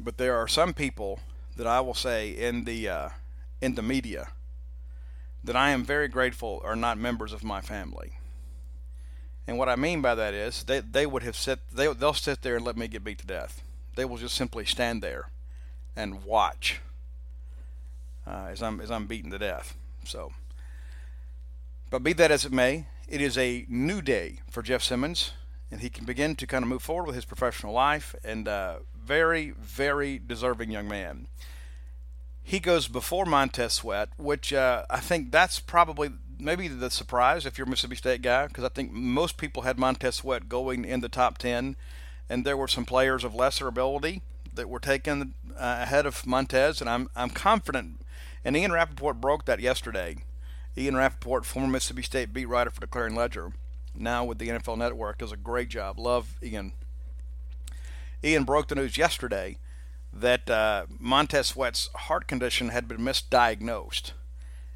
but 0.00 0.16
there 0.16 0.36
are 0.36 0.48
some 0.48 0.74
people 0.74 1.20
that 1.56 1.66
I 1.66 1.80
will 1.80 1.94
say 1.94 2.30
in 2.30 2.64
the 2.64 2.88
uh, 2.88 3.08
in 3.60 3.74
the 3.74 3.82
media 3.82 4.28
that 5.44 5.56
I 5.56 5.70
am 5.70 5.84
very 5.84 6.08
grateful 6.08 6.62
are 6.64 6.74
not 6.74 6.98
members 6.98 7.32
of 7.32 7.44
my 7.44 7.60
family. 7.60 8.18
And 9.46 9.58
what 9.58 9.68
I 9.68 9.76
mean 9.76 10.00
by 10.00 10.14
that 10.14 10.32
is 10.32 10.64
they, 10.64 10.80
they 10.80 11.04
would 11.04 11.22
have 11.22 11.36
sit 11.36 11.60
they 11.70 11.92
they'll 11.92 12.14
sit 12.14 12.42
there 12.42 12.56
and 12.56 12.64
let 12.64 12.76
me 12.76 12.88
get 12.88 13.04
beat 13.04 13.18
to 13.18 13.26
death. 13.26 13.62
They 13.94 14.04
will 14.04 14.16
just 14.16 14.34
simply 14.34 14.64
stand 14.64 15.02
there 15.02 15.28
and 15.94 16.24
watch 16.24 16.80
uh, 18.26 18.48
as 18.50 18.62
I'm 18.62 18.80
as 18.80 18.90
I'm 18.90 19.06
beaten 19.06 19.30
to 19.30 19.38
death. 19.38 19.76
So, 20.04 20.32
but 21.90 22.02
be 22.02 22.12
that 22.14 22.30
as 22.30 22.44
it 22.44 22.52
may, 22.52 22.86
it 23.08 23.20
is 23.20 23.38
a 23.38 23.66
new 23.68 24.02
day 24.02 24.40
for 24.50 24.62
Jeff 24.62 24.82
Simmons, 24.82 25.32
and 25.70 25.80
he 25.80 25.90
can 25.90 26.04
begin 26.04 26.36
to 26.36 26.46
kind 26.46 26.62
of 26.62 26.68
move 26.68 26.82
forward 26.82 27.06
with 27.06 27.14
his 27.14 27.24
professional 27.24 27.72
life. 27.72 28.14
And 28.24 28.48
uh, 28.48 28.78
very 29.04 29.50
very 29.50 30.18
deserving 30.24 30.70
young 30.70 30.88
man. 30.88 31.28
He 32.42 32.60
goes 32.60 32.88
before 32.88 33.24
Montez 33.24 33.72
Sweat, 33.72 34.10
which 34.18 34.52
uh, 34.52 34.84
I 34.90 35.00
think 35.00 35.32
that's 35.32 35.60
probably 35.60 36.10
maybe 36.38 36.68
the 36.68 36.90
surprise 36.90 37.46
if 37.46 37.56
you're 37.56 37.66
a 37.66 37.70
Mississippi 37.70 37.96
State 37.96 38.22
guy, 38.22 38.46
because 38.46 38.64
I 38.64 38.68
think 38.68 38.92
most 38.92 39.36
people 39.36 39.62
had 39.62 39.78
Montez 39.78 40.16
Sweat 40.16 40.48
going 40.48 40.84
in 40.84 41.00
the 41.00 41.08
top 41.08 41.38
10, 41.38 41.76
and 42.28 42.44
there 42.44 42.56
were 42.56 42.68
some 42.68 42.84
players 42.84 43.24
of 43.24 43.34
lesser 43.34 43.66
ability 43.66 44.20
that 44.52 44.68
were 44.68 44.78
taken 44.78 45.34
uh, 45.56 45.78
ahead 45.82 46.06
of 46.06 46.26
Montez, 46.26 46.80
and 46.80 46.90
I'm, 46.90 47.08
I'm 47.16 47.30
confident. 47.30 48.00
And 48.44 48.56
Ian 48.56 48.72
Rapoport 48.72 49.20
broke 49.20 49.46
that 49.46 49.60
yesterday. 49.60 50.16
Ian 50.76 50.96
Rapoport, 50.96 51.46
former 51.46 51.68
Mississippi 51.68 52.02
State 52.02 52.32
beat 52.32 52.46
writer 52.46 52.70
for 52.70 52.80
the 52.80 52.86
Clarion 52.86 53.14
Ledger, 53.14 53.52
now 53.94 54.24
with 54.24 54.38
the 54.38 54.48
NFL 54.48 54.76
Network, 54.76 55.18
does 55.18 55.32
a 55.32 55.36
great 55.36 55.68
job. 55.68 55.98
Love 55.98 56.36
Ian. 56.42 56.72
Ian 58.22 58.44
broke 58.44 58.68
the 58.68 58.74
news 58.74 58.96
yesterday 58.96 59.58
that 60.12 60.48
uh, 60.50 60.86
Montez 60.98 61.48
Sweat's 61.48 61.88
heart 61.94 62.26
condition 62.26 62.70
had 62.70 62.88
been 62.88 62.98
misdiagnosed, 62.98 64.12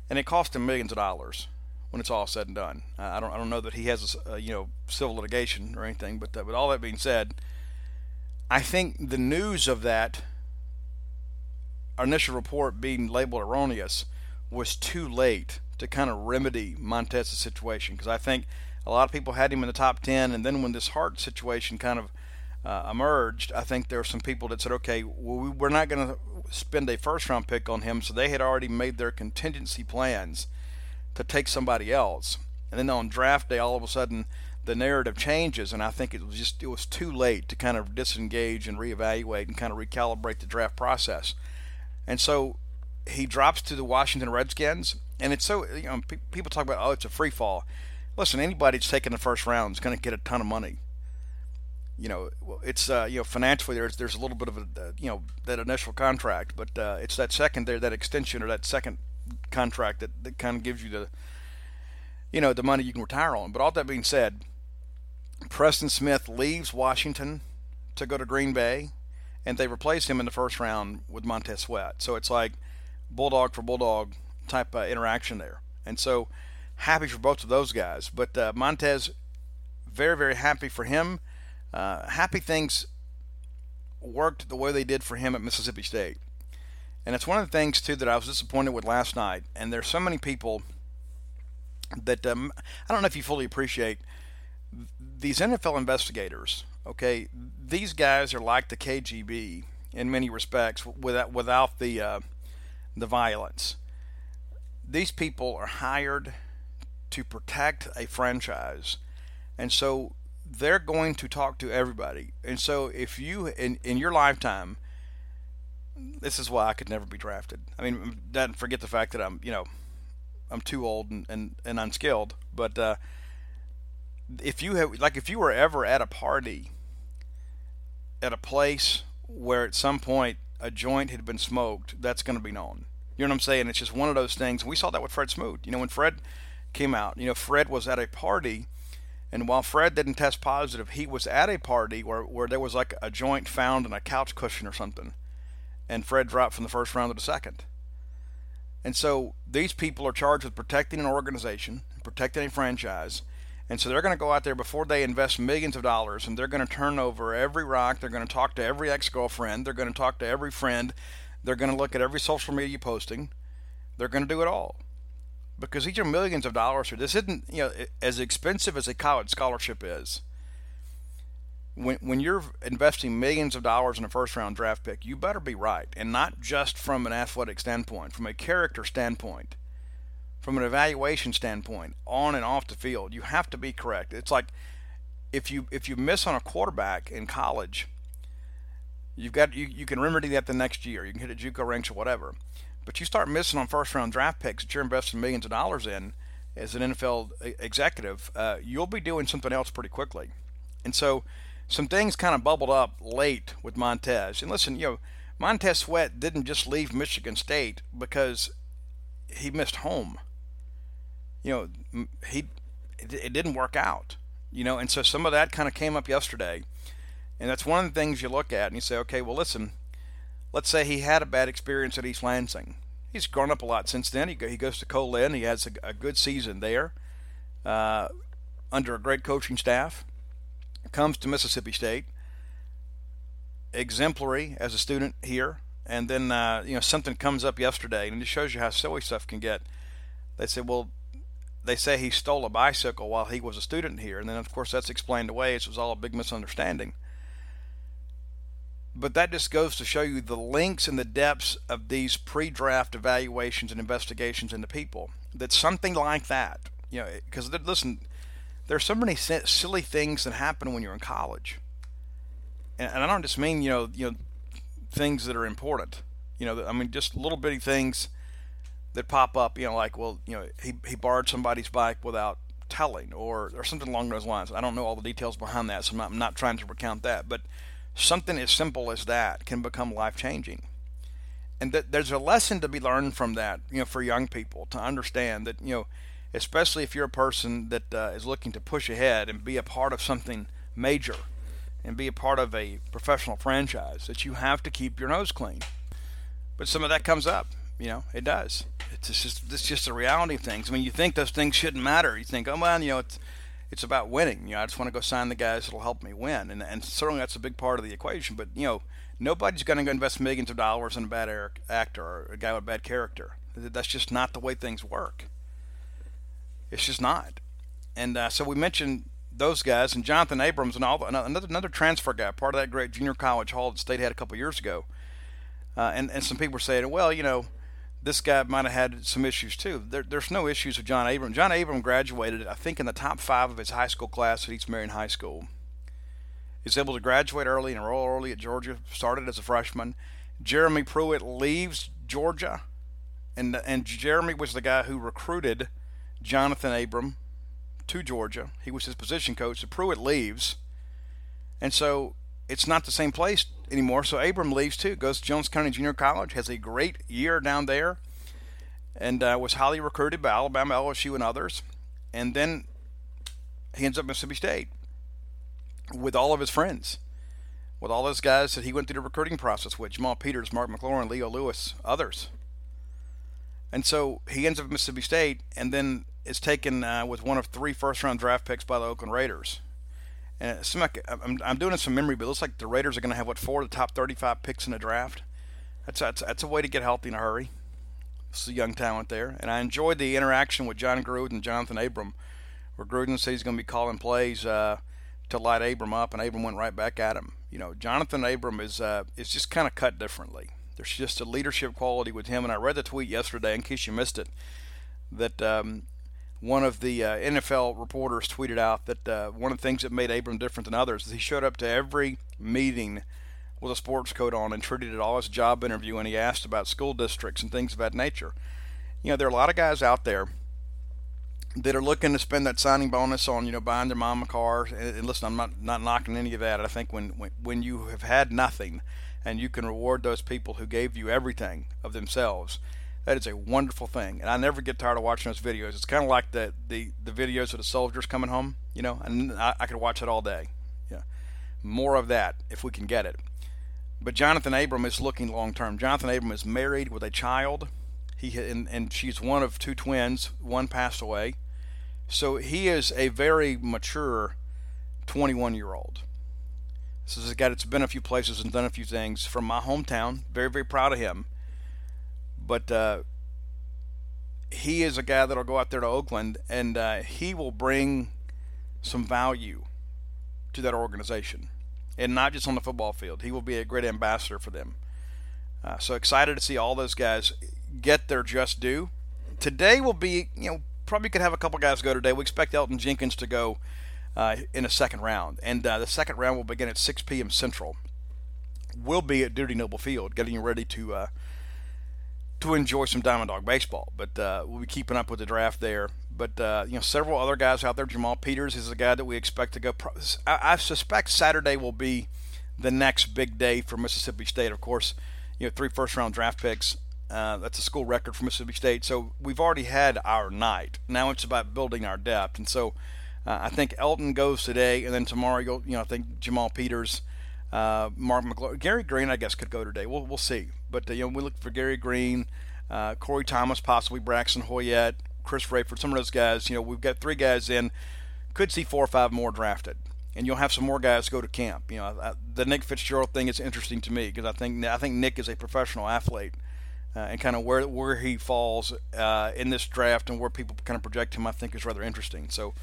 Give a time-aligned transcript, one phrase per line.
[0.09, 1.49] and it cost him millions of dollars
[1.91, 2.83] when it's all said and done.
[2.99, 5.75] Uh, I don't I don't know that he has a, uh, you know civil litigation
[5.77, 7.35] or anything, but uh, all that being said,
[8.51, 10.23] I think the news of that
[11.99, 14.05] initial report being labeled erroneous
[14.51, 18.47] was too late to kind of remedy Montez's situation because I think
[18.87, 21.21] a lot of people had him in the top 10 and then when this heart
[21.21, 22.11] situation kind of
[22.65, 26.09] uh, emerged, I think there were some people that said, okay, well, we're not going
[26.09, 26.19] to
[26.51, 28.03] spend a first round pick on him.
[28.03, 30.49] So they had already made their contingency plans
[31.15, 32.39] to take somebody else.
[32.71, 34.27] And then on draft day, all of a sudden,
[34.65, 37.79] the narrative changes, and I think it was just it was too late to kind
[37.79, 41.35] of disengage and reevaluate and kind of recalibrate the draft process.
[42.09, 42.57] And so
[43.09, 46.01] he drops to the Washington Redskins, and it's so you know
[46.33, 47.65] people talk about oh it's a free fall.
[48.17, 50.79] Listen, anybody that's taking the first round is going to get a ton of money
[51.99, 52.31] you know,
[52.63, 55.23] it's uh, you know financially there's there's a little bit of a uh, you know
[55.47, 58.99] that initial contract, but uh, it's that second there that extension or that second
[59.51, 61.09] contract that, that kind of gives you the
[62.33, 63.51] you know the money you can retire on.
[63.51, 64.45] But all that being said,
[65.51, 67.41] Preston Smith leaves Washington
[67.97, 68.91] to go to Green Bay,
[69.49, 71.97] and they replaced him in the first round with Montez Sweat.
[72.03, 72.53] So it's like
[73.11, 74.13] bulldog for bulldog
[74.47, 76.29] type interaction there, and so
[76.77, 78.11] happy for both of those guys.
[78.11, 79.11] But uh, Montez,
[79.91, 81.21] very very happy for him
[81.73, 82.87] uh, happy things
[84.01, 86.19] worked the way they did for him at Mississippi State.
[87.05, 89.45] And it's one of the things, too, that I was disappointed with last night.
[89.57, 90.63] And there's so many people
[92.05, 92.53] that um,
[92.89, 93.99] I don't know if you fully appreciate
[95.01, 96.65] these NFL investigators.
[96.89, 97.29] Okay,
[97.63, 102.21] these guys are like the KGB in many respects, without without the uh,
[102.97, 103.77] the violence.
[104.89, 106.33] These people are hired
[107.11, 108.97] to protect a franchise,
[109.59, 110.15] and so
[110.51, 112.33] they're going to talk to everybody.
[112.43, 114.79] And so if you in in your lifetime
[116.21, 117.61] this is why I could never be drafted.
[117.79, 119.65] I mean, don't forget the fact that I'm, you know,
[120.51, 122.35] I'm too old and, and, and unskilled.
[122.55, 122.97] But uh,
[124.43, 126.71] if you have, like, if you were ever at a party
[128.23, 132.43] at a place where at some point a joint had been smoked, that's going to
[132.43, 132.85] be known.
[133.17, 133.69] You know what I'm saying?
[133.69, 134.65] It's just one of those things.
[134.65, 135.61] We saw that with Fred Smoot.
[135.65, 136.17] You know, when Fred
[136.73, 138.67] came out, you know, Fred was at a party
[139.31, 142.75] and while Fred didn't test positive, he was at a party where, where there was
[142.75, 145.13] like a joint found in a couch cushion or something.
[145.89, 147.65] And Fred dropped from the first round to the second.
[148.85, 153.23] And so these people are charged with protecting an organization, protecting a franchise.
[153.71, 156.39] And so they're going to go out there before they invest millions of dollars and
[156.39, 158.01] they're going to turn over every rock.
[158.01, 159.67] They're going to talk to every ex girlfriend.
[159.67, 160.95] They're going to talk to every friend.
[161.45, 163.31] They're going to look at every social media posting.
[163.97, 164.77] They're going to do it all
[165.59, 166.93] because these are millions of dollars.
[166.97, 170.23] This isn't you know as expensive as a college scholarship is.
[171.75, 175.41] When when you're investing millions of dollars in a first round draft pick, you better
[175.41, 179.57] be right, and not just from an athletic standpoint, from a character standpoint,
[180.41, 183.13] from an evaluation standpoint, on and off the field.
[183.13, 184.13] You have to be correct.
[184.13, 184.47] It's like
[185.33, 187.89] if you if you miss on a quarterback in college,
[189.17, 191.05] you've got you, you can remedy that the next year.
[191.05, 192.35] You can hit a JUCO ranks or whatever.
[192.85, 195.87] But you start missing on first round draft picks that you're investing millions of dollars
[195.87, 196.15] in
[196.59, 200.31] as an NFL executive, uh, you'll be doing something else pretty quickly.
[200.85, 201.25] And so
[201.69, 204.43] some things kind of bubbled up late with Montez.
[204.43, 204.99] And listen, you know,
[205.39, 208.51] Montez Sweat didn't just leave Michigan State because
[209.29, 210.19] he missed home.
[211.49, 211.55] You
[211.95, 212.45] know, he
[212.99, 214.17] it, didn't work out,
[214.51, 214.77] you know.
[214.77, 216.61] And so some of that kind of came up yesterday,
[217.41, 219.73] and that's one of the things you look at and you say, okay, well, listen,
[220.53, 222.75] let's say he had a bad experience at East Lansing.
[223.11, 224.29] He's grown up a lot since then.
[224.29, 225.33] He, he goes to Co-Lin.
[225.33, 226.93] He has a, a good season there
[227.65, 228.09] uh,
[228.71, 230.05] under a great coaching staff.
[230.93, 232.05] Comes to Mississippi State,
[233.73, 235.61] exemplary as a student here.
[235.87, 239.01] And then, uh, you know, something comes up yesterday, and it shows you how silly
[239.01, 239.63] stuff can get.
[240.37, 240.91] They say, well,
[241.69, 244.19] they say he stole a bicycle while he was a student here.
[244.19, 245.55] And then, of course, that's explained away.
[245.55, 246.95] It was all a big misunderstanding.
[248.97, 252.49] But that just goes to show you the links and the depths of these pre
[252.49, 255.11] draft evaluations and investigations into people.
[255.35, 256.61] That something like that,
[256.91, 258.01] you know, because listen,
[258.67, 261.59] there's so many silly things that happen when you're in college.
[262.79, 264.17] And, and I don't just mean, you know, you know,
[264.91, 266.01] things that are important.
[266.39, 268.09] You know, I mean, just little bitty things
[268.99, 272.39] that pop up, you know, like, well, you know, he, he borrowed somebody's bike without
[272.69, 274.51] telling or, or something along those lines.
[274.51, 276.67] I don't know all the details behind that, so I'm not, I'm not trying to
[276.67, 277.29] recount that.
[277.29, 277.43] But
[277.95, 280.63] something as simple as that can become life changing.
[281.61, 284.67] And that there's a lesson to be learned from that, you know, for young people
[284.71, 285.87] to understand that, you know,
[286.35, 289.63] especially if you're a person that uh, is looking to push ahead and be a
[289.63, 291.17] part of something major
[291.85, 295.31] and be a part of a professional franchise, that you have to keep your nose
[295.31, 295.61] clean.
[296.57, 297.47] But some of that comes up,
[297.79, 298.65] you know, it does.
[299.01, 300.69] It's just it's just the reality of things.
[300.69, 302.19] I mean, you think those things shouldn't matter.
[302.19, 303.19] You think, oh man, you know, it's
[303.71, 304.49] it's about winning.
[304.49, 306.63] You know, I just want to go sign the guys that'll help me win, and
[306.63, 308.35] and certainly that's a big part of the equation.
[308.37, 308.83] But you know,
[309.21, 312.53] nobody's going to go invest millions of dollars in a bad actor or a guy
[312.53, 313.37] with a bad character.
[313.57, 315.25] That's just not the way things work.
[316.71, 317.41] It's just not.
[317.97, 321.69] And uh, so we mentioned those guys and Jonathan Abrams and all the, another another
[321.69, 324.59] transfer guy, part of that great junior college haul that State had a couple years
[324.59, 324.85] ago.
[325.77, 327.47] Uh, and and some people were saying, well, you know,
[328.03, 329.83] this guy might have had some issues too.
[329.89, 331.33] There, there's no issues with John Abram.
[331.33, 334.55] John Abram graduated, I think, in the top five of his high school class at
[334.55, 335.49] East Marion High School.
[336.63, 338.79] He's able to graduate early and enroll early at Georgia.
[338.93, 339.95] Started as a freshman.
[340.43, 342.63] Jeremy Pruitt leaves Georgia,
[343.37, 345.69] and and Jeremy was the guy who recruited
[346.23, 347.17] Jonathan Abram
[347.89, 348.51] to Georgia.
[348.65, 349.61] He was his position coach.
[349.61, 350.57] So Pruitt leaves,
[351.61, 352.15] and so
[352.49, 354.05] it's not the same place anymore.
[354.05, 357.67] So Abram leaves too, goes to Jones County Junior College, has a great year down
[357.67, 357.99] there,
[358.97, 361.63] and uh, was highly recruited by Alabama, LSU, and others.
[362.13, 362.65] And then
[363.77, 364.69] he ends up at Mississippi State
[365.95, 366.99] with all of his friends,
[367.81, 370.71] with all those guys that he went through the recruiting process with Jamal Peters, Mark
[370.71, 372.29] McLaurin, Leo Lewis, others.
[373.71, 377.39] And so he ends up at Mississippi State and then is taken uh, with one
[377.39, 379.61] of three first round draft picks by the Oakland Raiders.
[380.41, 383.01] And it like I'm, I'm doing some memory, but it looks like the Raiders are
[383.01, 385.23] going to have what four of the top 35 picks in the draft.
[385.87, 387.51] That's that's that's a way to get healthy in a hurry.
[388.31, 391.79] It's a young talent there, and I enjoyed the interaction with Jon Gruden and Jonathan
[391.79, 392.15] Abram,
[392.77, 394.79] where Gruden said he's going to be calling plays uh,
[395.31, 397.33] to light Abram up, and Abram went right back at him.
[397.51, 400.51] You know, Jonathan Abram is uh, is just kind of cut differently.
[400.77, 403.87] There's just a leadership quality with him, and I read the tweet yesterday in case
[403.87, 404.29] you missed it
[405.11, 405.85] that um,
[406.41, 409.93] one of the uh, NFL reporters tweeted out that uh, one of the things that
[409.93, 413.03] made Abram different than others is he showed up to every meeting
[413.61, 416.17] with a sports coat on and treated it all as a job interview, and he
[416.17, 418.35] asked about school districts and things of that nature.
[419.03, 420.29] You know, there are a lot of guys out there
[421.57, 424.27] that are looking to spend that signing bonus on, you know, buying their mom a
[424.27, 424.65] car.
[424.65, 426.61] And, and listen, I'm not not knocking any of that.
[426.61, 428.81] I think when, when when you have had nothing,
[429.25, 432.59] and you can reward those people who gave you everything of themselves
[433.09, 435.71] that is a wonderful thing, and I never get tired of watching those videos.
[435.71, 439.01] It's kind of like the, the, the videos of the soldiers coming home, you know,
[439.03, 440.49] and I, I could watch it all day.
[440.91, 441.01] Yeah,
[441.63, 443.17] more of that if we can get it.
[443.99, 445.79] But Jonathan Abram is looking long term.
[445.79, 447.69] Jonathan Abram is married with a child.
[448.15, 450.33] He and, and she's one of two twins.
[450.39, 451.33] One passed away,
[452.09, 454.37] so he is a very mature
[455.07, 456.03] 21 year old.
[457.07, 459.47] This is a guy that's been a few places and done a few things from
[459.47, 460.25] my hometown.
[460.31, 461.25] Very very proud of him
[462.49, 463.03] but uh,
[464.51, 468.09] he is a guy that'll go out there to Oakland and uh, he will bring
[468.83, 469.65] some value
[470.53, 471.49] to that organization,
[471.97, 473.23] and not just on the football field.
[473.23, 474.75] He will be a great ambassador for them.
[475.63, 477.33] Uh, so excited to see all those guys
[477.81, 478.91] get their just due.
[479.41, 482.13] Today will be, you know, probably could have a couple guys go today.
[482.13, 483.59] We expect Elgton Jenkins to go
[484.17, 487.31] uh, in a second round, and uh, the second round will begin at 6 p.m.
[487.31, 487.77] Central.
[488.77, 491.07] We'll be at Dudy Noble Field, getting ready to uh,
[492.41, 493.93] to enjoy some Diamond Dawg baseball.
[493.97, 495.89] But uh, we'll be keeping up with the draft there.
[496.15, 497.87] But uh, you know, several other guys out there.
[497.87, 499.73] Jamal Peters is a guy that we expect to go.
[500.27, 502.09] I, I suspect Saturday will be
[502.59, 504.51] the next big day for Mississippi State.
[504.53, 504.95] Of course,
[505.39, 506.77] you know, three first round draft picks
[507.11, 508.85] Uh, that's a school record for Mississippi State.
[508.85, 510.79] So we've already had our night.
[510.89, 512.39] Now it's about building our depth.
[512.39, 512.75] And so
[513.27, 517.03] uh, I think Elgton goes today, and then tomorrow, you know, I think Jamal Peters,
[517.53, 519.87] uh, Mark McLaurin, Gerri Green, I guess, could go today.
[519.87, 520.49] We'll, we'll see.
[520.71, 522.27] But, uh, you know, we look for Gerri Green,
[522.71, 526.49] uh, Corey Thomas, possibly Braxton Hoyett, Chris Rayford, some of those guys.
[526.49, 527.71] You know, we've got three guys in.
[528.35, 529.77] Could see four or five more drafted
[530.19, 531.71] and you'll have some more guys go to camp.
[531.71, 534.97] You know, the Nick Fitzgerald thing is interesting to me because I think I think
[534.97, 536.35] Nick is a professional athlete,
[536.97, 540.57] uh, and kind of where where he falls uh, in this draft and where people
[540.65, 542.29] kind of project him, I think is rather interesting.
[542.31, 542.55] So,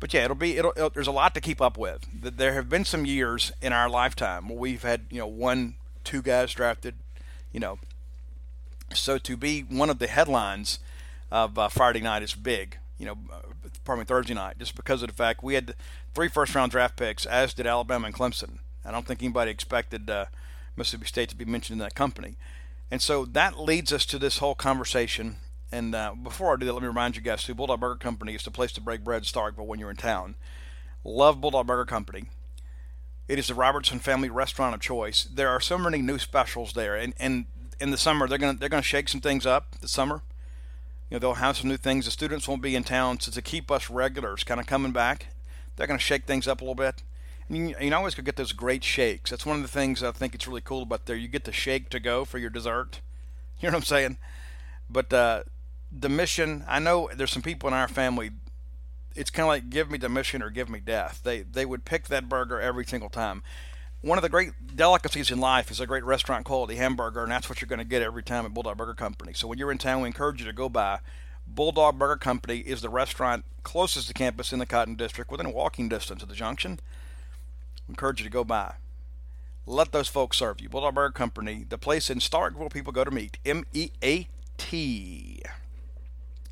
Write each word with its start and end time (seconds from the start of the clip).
but 0.00 0.12
yeah, 0.14 0.24
it'll 0.24 0.34
be 0.34 0.56
it'll, 0.56 0.72
it'll, 0.76 0.90
there's 0.90 1.06
a 1.06 1.12
lot 1.12 1.34
to 1.34 1.40
keep 1.40 1.60
up 1.60 1.78
with. 1.78 2.06
There 2.12 2.54
have 2.54 2.68
been 2.68 2.84
some 2.84 3.04
years 3.04 3.52
in 3.62 3.72
our 3.72 3.88
lifetime 3.88 4.48
where 4.48 4.58
we've 4.58 4.82
had 4.82 5.02
you 5.10 5.18
know 5.18 5.26
one, 5.26 5.74
two 6.02 6.22
guys 6.22 6.52
drafted, 6.52 6.96
you 7.52 7.60
know. 7.60 7.78
So 8.92 9.18
to 9.18 9.36
be 9.36 9.60
one 9.60 9.90
of 9.90 10.00
the 10.00 10.08
headlines 10.08 10.80
of 11.30 11.58
uh, 11.58 11.68
Friday 11.68 12.00
night 12.00 12.22
is 12.22 12.34
big. 12.34 12.78
You 12.98 13.06
know, 13.06 13.18
uh, 13.32 13.68
pardon 13.84 14.00
me, 14.00 14.06
Thursday 14.06 14.34
night, 14.34 14.58
just 14.58 14.74
because 14.74 15.02
of 15.02 15.08
the 15.08 15.14
fact 15.14 15.42
we 15.42 15.54
had 15.54 15.74
three 16.14 16.28
first 16.28 16.54
round 16.54 16.72
draft 16.72 16.96
picks, 16.96 17.26
as 17.26 17.54
did 17.54 17.66
Alabama 17.66 18.06
and 18.06 18.14
Clemson. 18.14 18.58
I 18.84 18.90
don't 18.90 19.06
think 19.06 19.22
anybody 19.22 19.50
expected 19.50 20.08
uh, 20.08 20.26
Mississippi 20.76 21.06
State 21.06 21.28
to 21.28 21.36
be 21.36 21.44
mentioned 21.44 21.80
in 21.80 21.84
that 21.84 21.94
company. 21.94 22.36
And 22.90 23.00
so 23.00 23.24
that 23.26 23.58
leads 23.58 23.92
us 23.92 24.04
to 24.06 24.18
this 24.18 24.38
whole 24.38 24.54
conversation. 24.54 25.36
And 25.72 25.94
uh, 25.94 26.14
before 26.20 26.52
I 26.52 26.56
do 26.56 26.66
that, 26.66 26.72
let 26.72 26.82
me 26.82 26.88
remind 26.88 27.16
you 27.16 27.22
guys 27.22 27.44
too 27.44 27.54
Bulldog 27.54 27.80
Burger 27.80 27.96
Company 27.96 28.34
is 28.34 28.42
the 28.42 28.50
place 28.50 28.72
to 28.72 28.80
break 28.80 29.04
bread 29.04 29.22
Starkville 29.22 29.66
when 29.66 29.78
you're 29.78 29.90
in 29.90 29.96
town. 29.96 30.34
Love 31.04 31.40
Bulldog 31.40 31.66
Burger 31.66 31.84
Company. 31.84 32.24
It 33.28 33.38
is 33.38 33.46
the 33.46 33.54
Robertson 33.54 34.00
family 34.00 34.28
restaurant 34.28 34.74
of 34.74 34.80
choice. 34.80 35.24
There 35.24 35.48
are 35.48 35.60
so 35.60 35.78
many 35.78 36.02
new 36.02 36.18
specials 36.18 36.72
there, 36.72 36.96
and, 36.96 37.14
and 37.20 37.46
in 37.80 37.92
the 37.92 37.96
summer 37.96 38.26
they're 38.26 38.38
gonna 38.38 38.58
they're 38.58 38.68
gonna 38.68 38.82
shake 38.82 39.08
some 39.08 39.20
things 39.20 39.46
up. 39.46 39.76
The 39.80 39.86
summer, 39.86 40.22
you 41.08 41.14
know, 41.14 41.18
they'll 41.20 41.34
have 41.34 41.56
some 41.56 41.68
new 41.68 41.76
things. 41.76 42.06
The 42.06 42.10
students 42.10 42.48
won't 42.48 42.62
be 42.62 42.74
in 42.74 42.82
town, 42.82 43.20
so 43.20 43.30
to 43.30 43.40
keep 43.40 43.70
us 43.70 43.88
regulars 43.88 44.42
kind 44.42 44.60
of 44.60 44.66
coming 44.66 44.90
back, 44.90 45.28
they're 45.76 45.86
gonna 45.86 46.00
shake 46.00 46.26
things 46.26 46.48
up 46.48 46.60
a 46.60 46.64
little 46.64 46.74
bit. 46.74 47.04
You, 47.48 47.74
you 47.80 47.94
always 47.94 48.14
could 48.14 48.24
get 48.24 48.36
those 48.36 48.52
great 48.52 48.84
shakes. 48.84 49.30
That's 49.30 49.46
one 49.46 49.56
of 49.56 49.62
the 49.62 49.68
things 49.68 50.02
I 50.02 50.12
think 50.12 50.34
it's 50.34 50.46
really 50.46 50.60
cool 50.60 50.82
about 50.82 51.06
there. 51.06 51.16
You 51.16 51.28
get 51.28 51.44
the 51.44 51.52
shake 51.52 51.88
to 51.90 52.00
go 52.00 52.24
for 52.24 52.38
your 52.38 52.50
dessert. 52.50 53.00
You 53.60 53.68
know 53.68 53.74
what 53.74 53.80
I'm 53.80 53.84
saying? 53.84 54.16
But 54.88 55.12
uh, 55.12 55.42
the 55.92 56.08
mission, 56.08 56.64
I 56.68 56.78
know 56.78 57.10
there's 57.14 57.32
some 57.32 57.42
people 57.42 57.68
in 57.68 57.74
our 57.74 57.88
family. 57.88 58.30
It's 59.16 59.30
kind 59.30 59.44
of 59.44 59.48
like 59.48 59.70
give 59.70 59.90
me 59.90 59.98
the 59.98 60.08
mission 60.08 60.42
or 60.42 60.50
give 60.50 60.68
me 60.68 60.80
death. 60.80 61.20
They 61.24 61.42
they 61.42 61.66
would 61.66 61.84
pick 61.84 62.08
that 62.08 62.28
burger 62.28 62.60
every 62.60 62.86
single 62.86 63.08
time. 63.08 63.42
One 64.02 64.16
of 64.16 64.22
the 64.22 64.30
great 64.30 64.76
delicacies 64.76 65.30
in 65.30 65.40
life 65.40 65.70
is 65.70 65.78
a 65.78 65.86
great 65.86 66.04
restaurant 66.04 66.46
quality 66.46 66.76
hamburger, 66.76 67.22
and 67.22 67.30
that's 67.30 67.50
what 67.50 67.60
you're 67.60 67.68
going 67.68 67.80
to 67.80 67.84
get 67.84 68.00
every 68.00 68.22
time 68.22 68.46
at 68.46 68.54
Bulldog 68.54 68.78
Burger 68.78 68.94
Company. 68.94 69.34
So 69.34 69.46
when 69.46 69.58
you're 69.58 69.72
in 69.72 69.76
town, 69.76 70.00
we 70.00 70.06
encourage 70.06 70.40
you 70.40 70.46
to 70.46 70.54
go 70.54 70.70
by. 70.70 71.00
Bulldog 71.46 71.98
Burger 71.98 72.16
Company 72.16 72.58
is 72.60 72.80
the 72.80 72.88
restaurant 72.88 73.44
closest 73.62 74.08
to 74.08 74.14
campus 74.14 74.52
in 74.54 74.58
the 74.58 74.66
Cotton 74.66 74.94
District, 74.94 75.30
within 75.30 75.52
walking 75.52 75.88
distance 75.88 76.22
of 76.22 76.28
the 76.30 76.34
junction 76.34 76.80
We 77.86 77.92
encourage 77.92 78.20
you 78.20 78.24
to 78.24 78.30
go 78.30 78.44
by. 78.44 78.74
Let 79.66 79.92
those 79.92 80.08
folks 80.08 80.38
serve 80.38 80.60
you. 80.60 80.68
Bulldog 80.70 80.94
Burger 80.94 81.12
Company, 81.12 81.66
the 81.68 81.76
place 81.76 82.08
in 82.08 82.20
Starkville 82.20 82.72
people 82.72 82.92
go 82.92 83.04
to 83.04 83.10
meet. 83.10 83.38
M 83.44 83.64
E 83.74 83.90
A 84.02 84.28
T. 84.56 85.42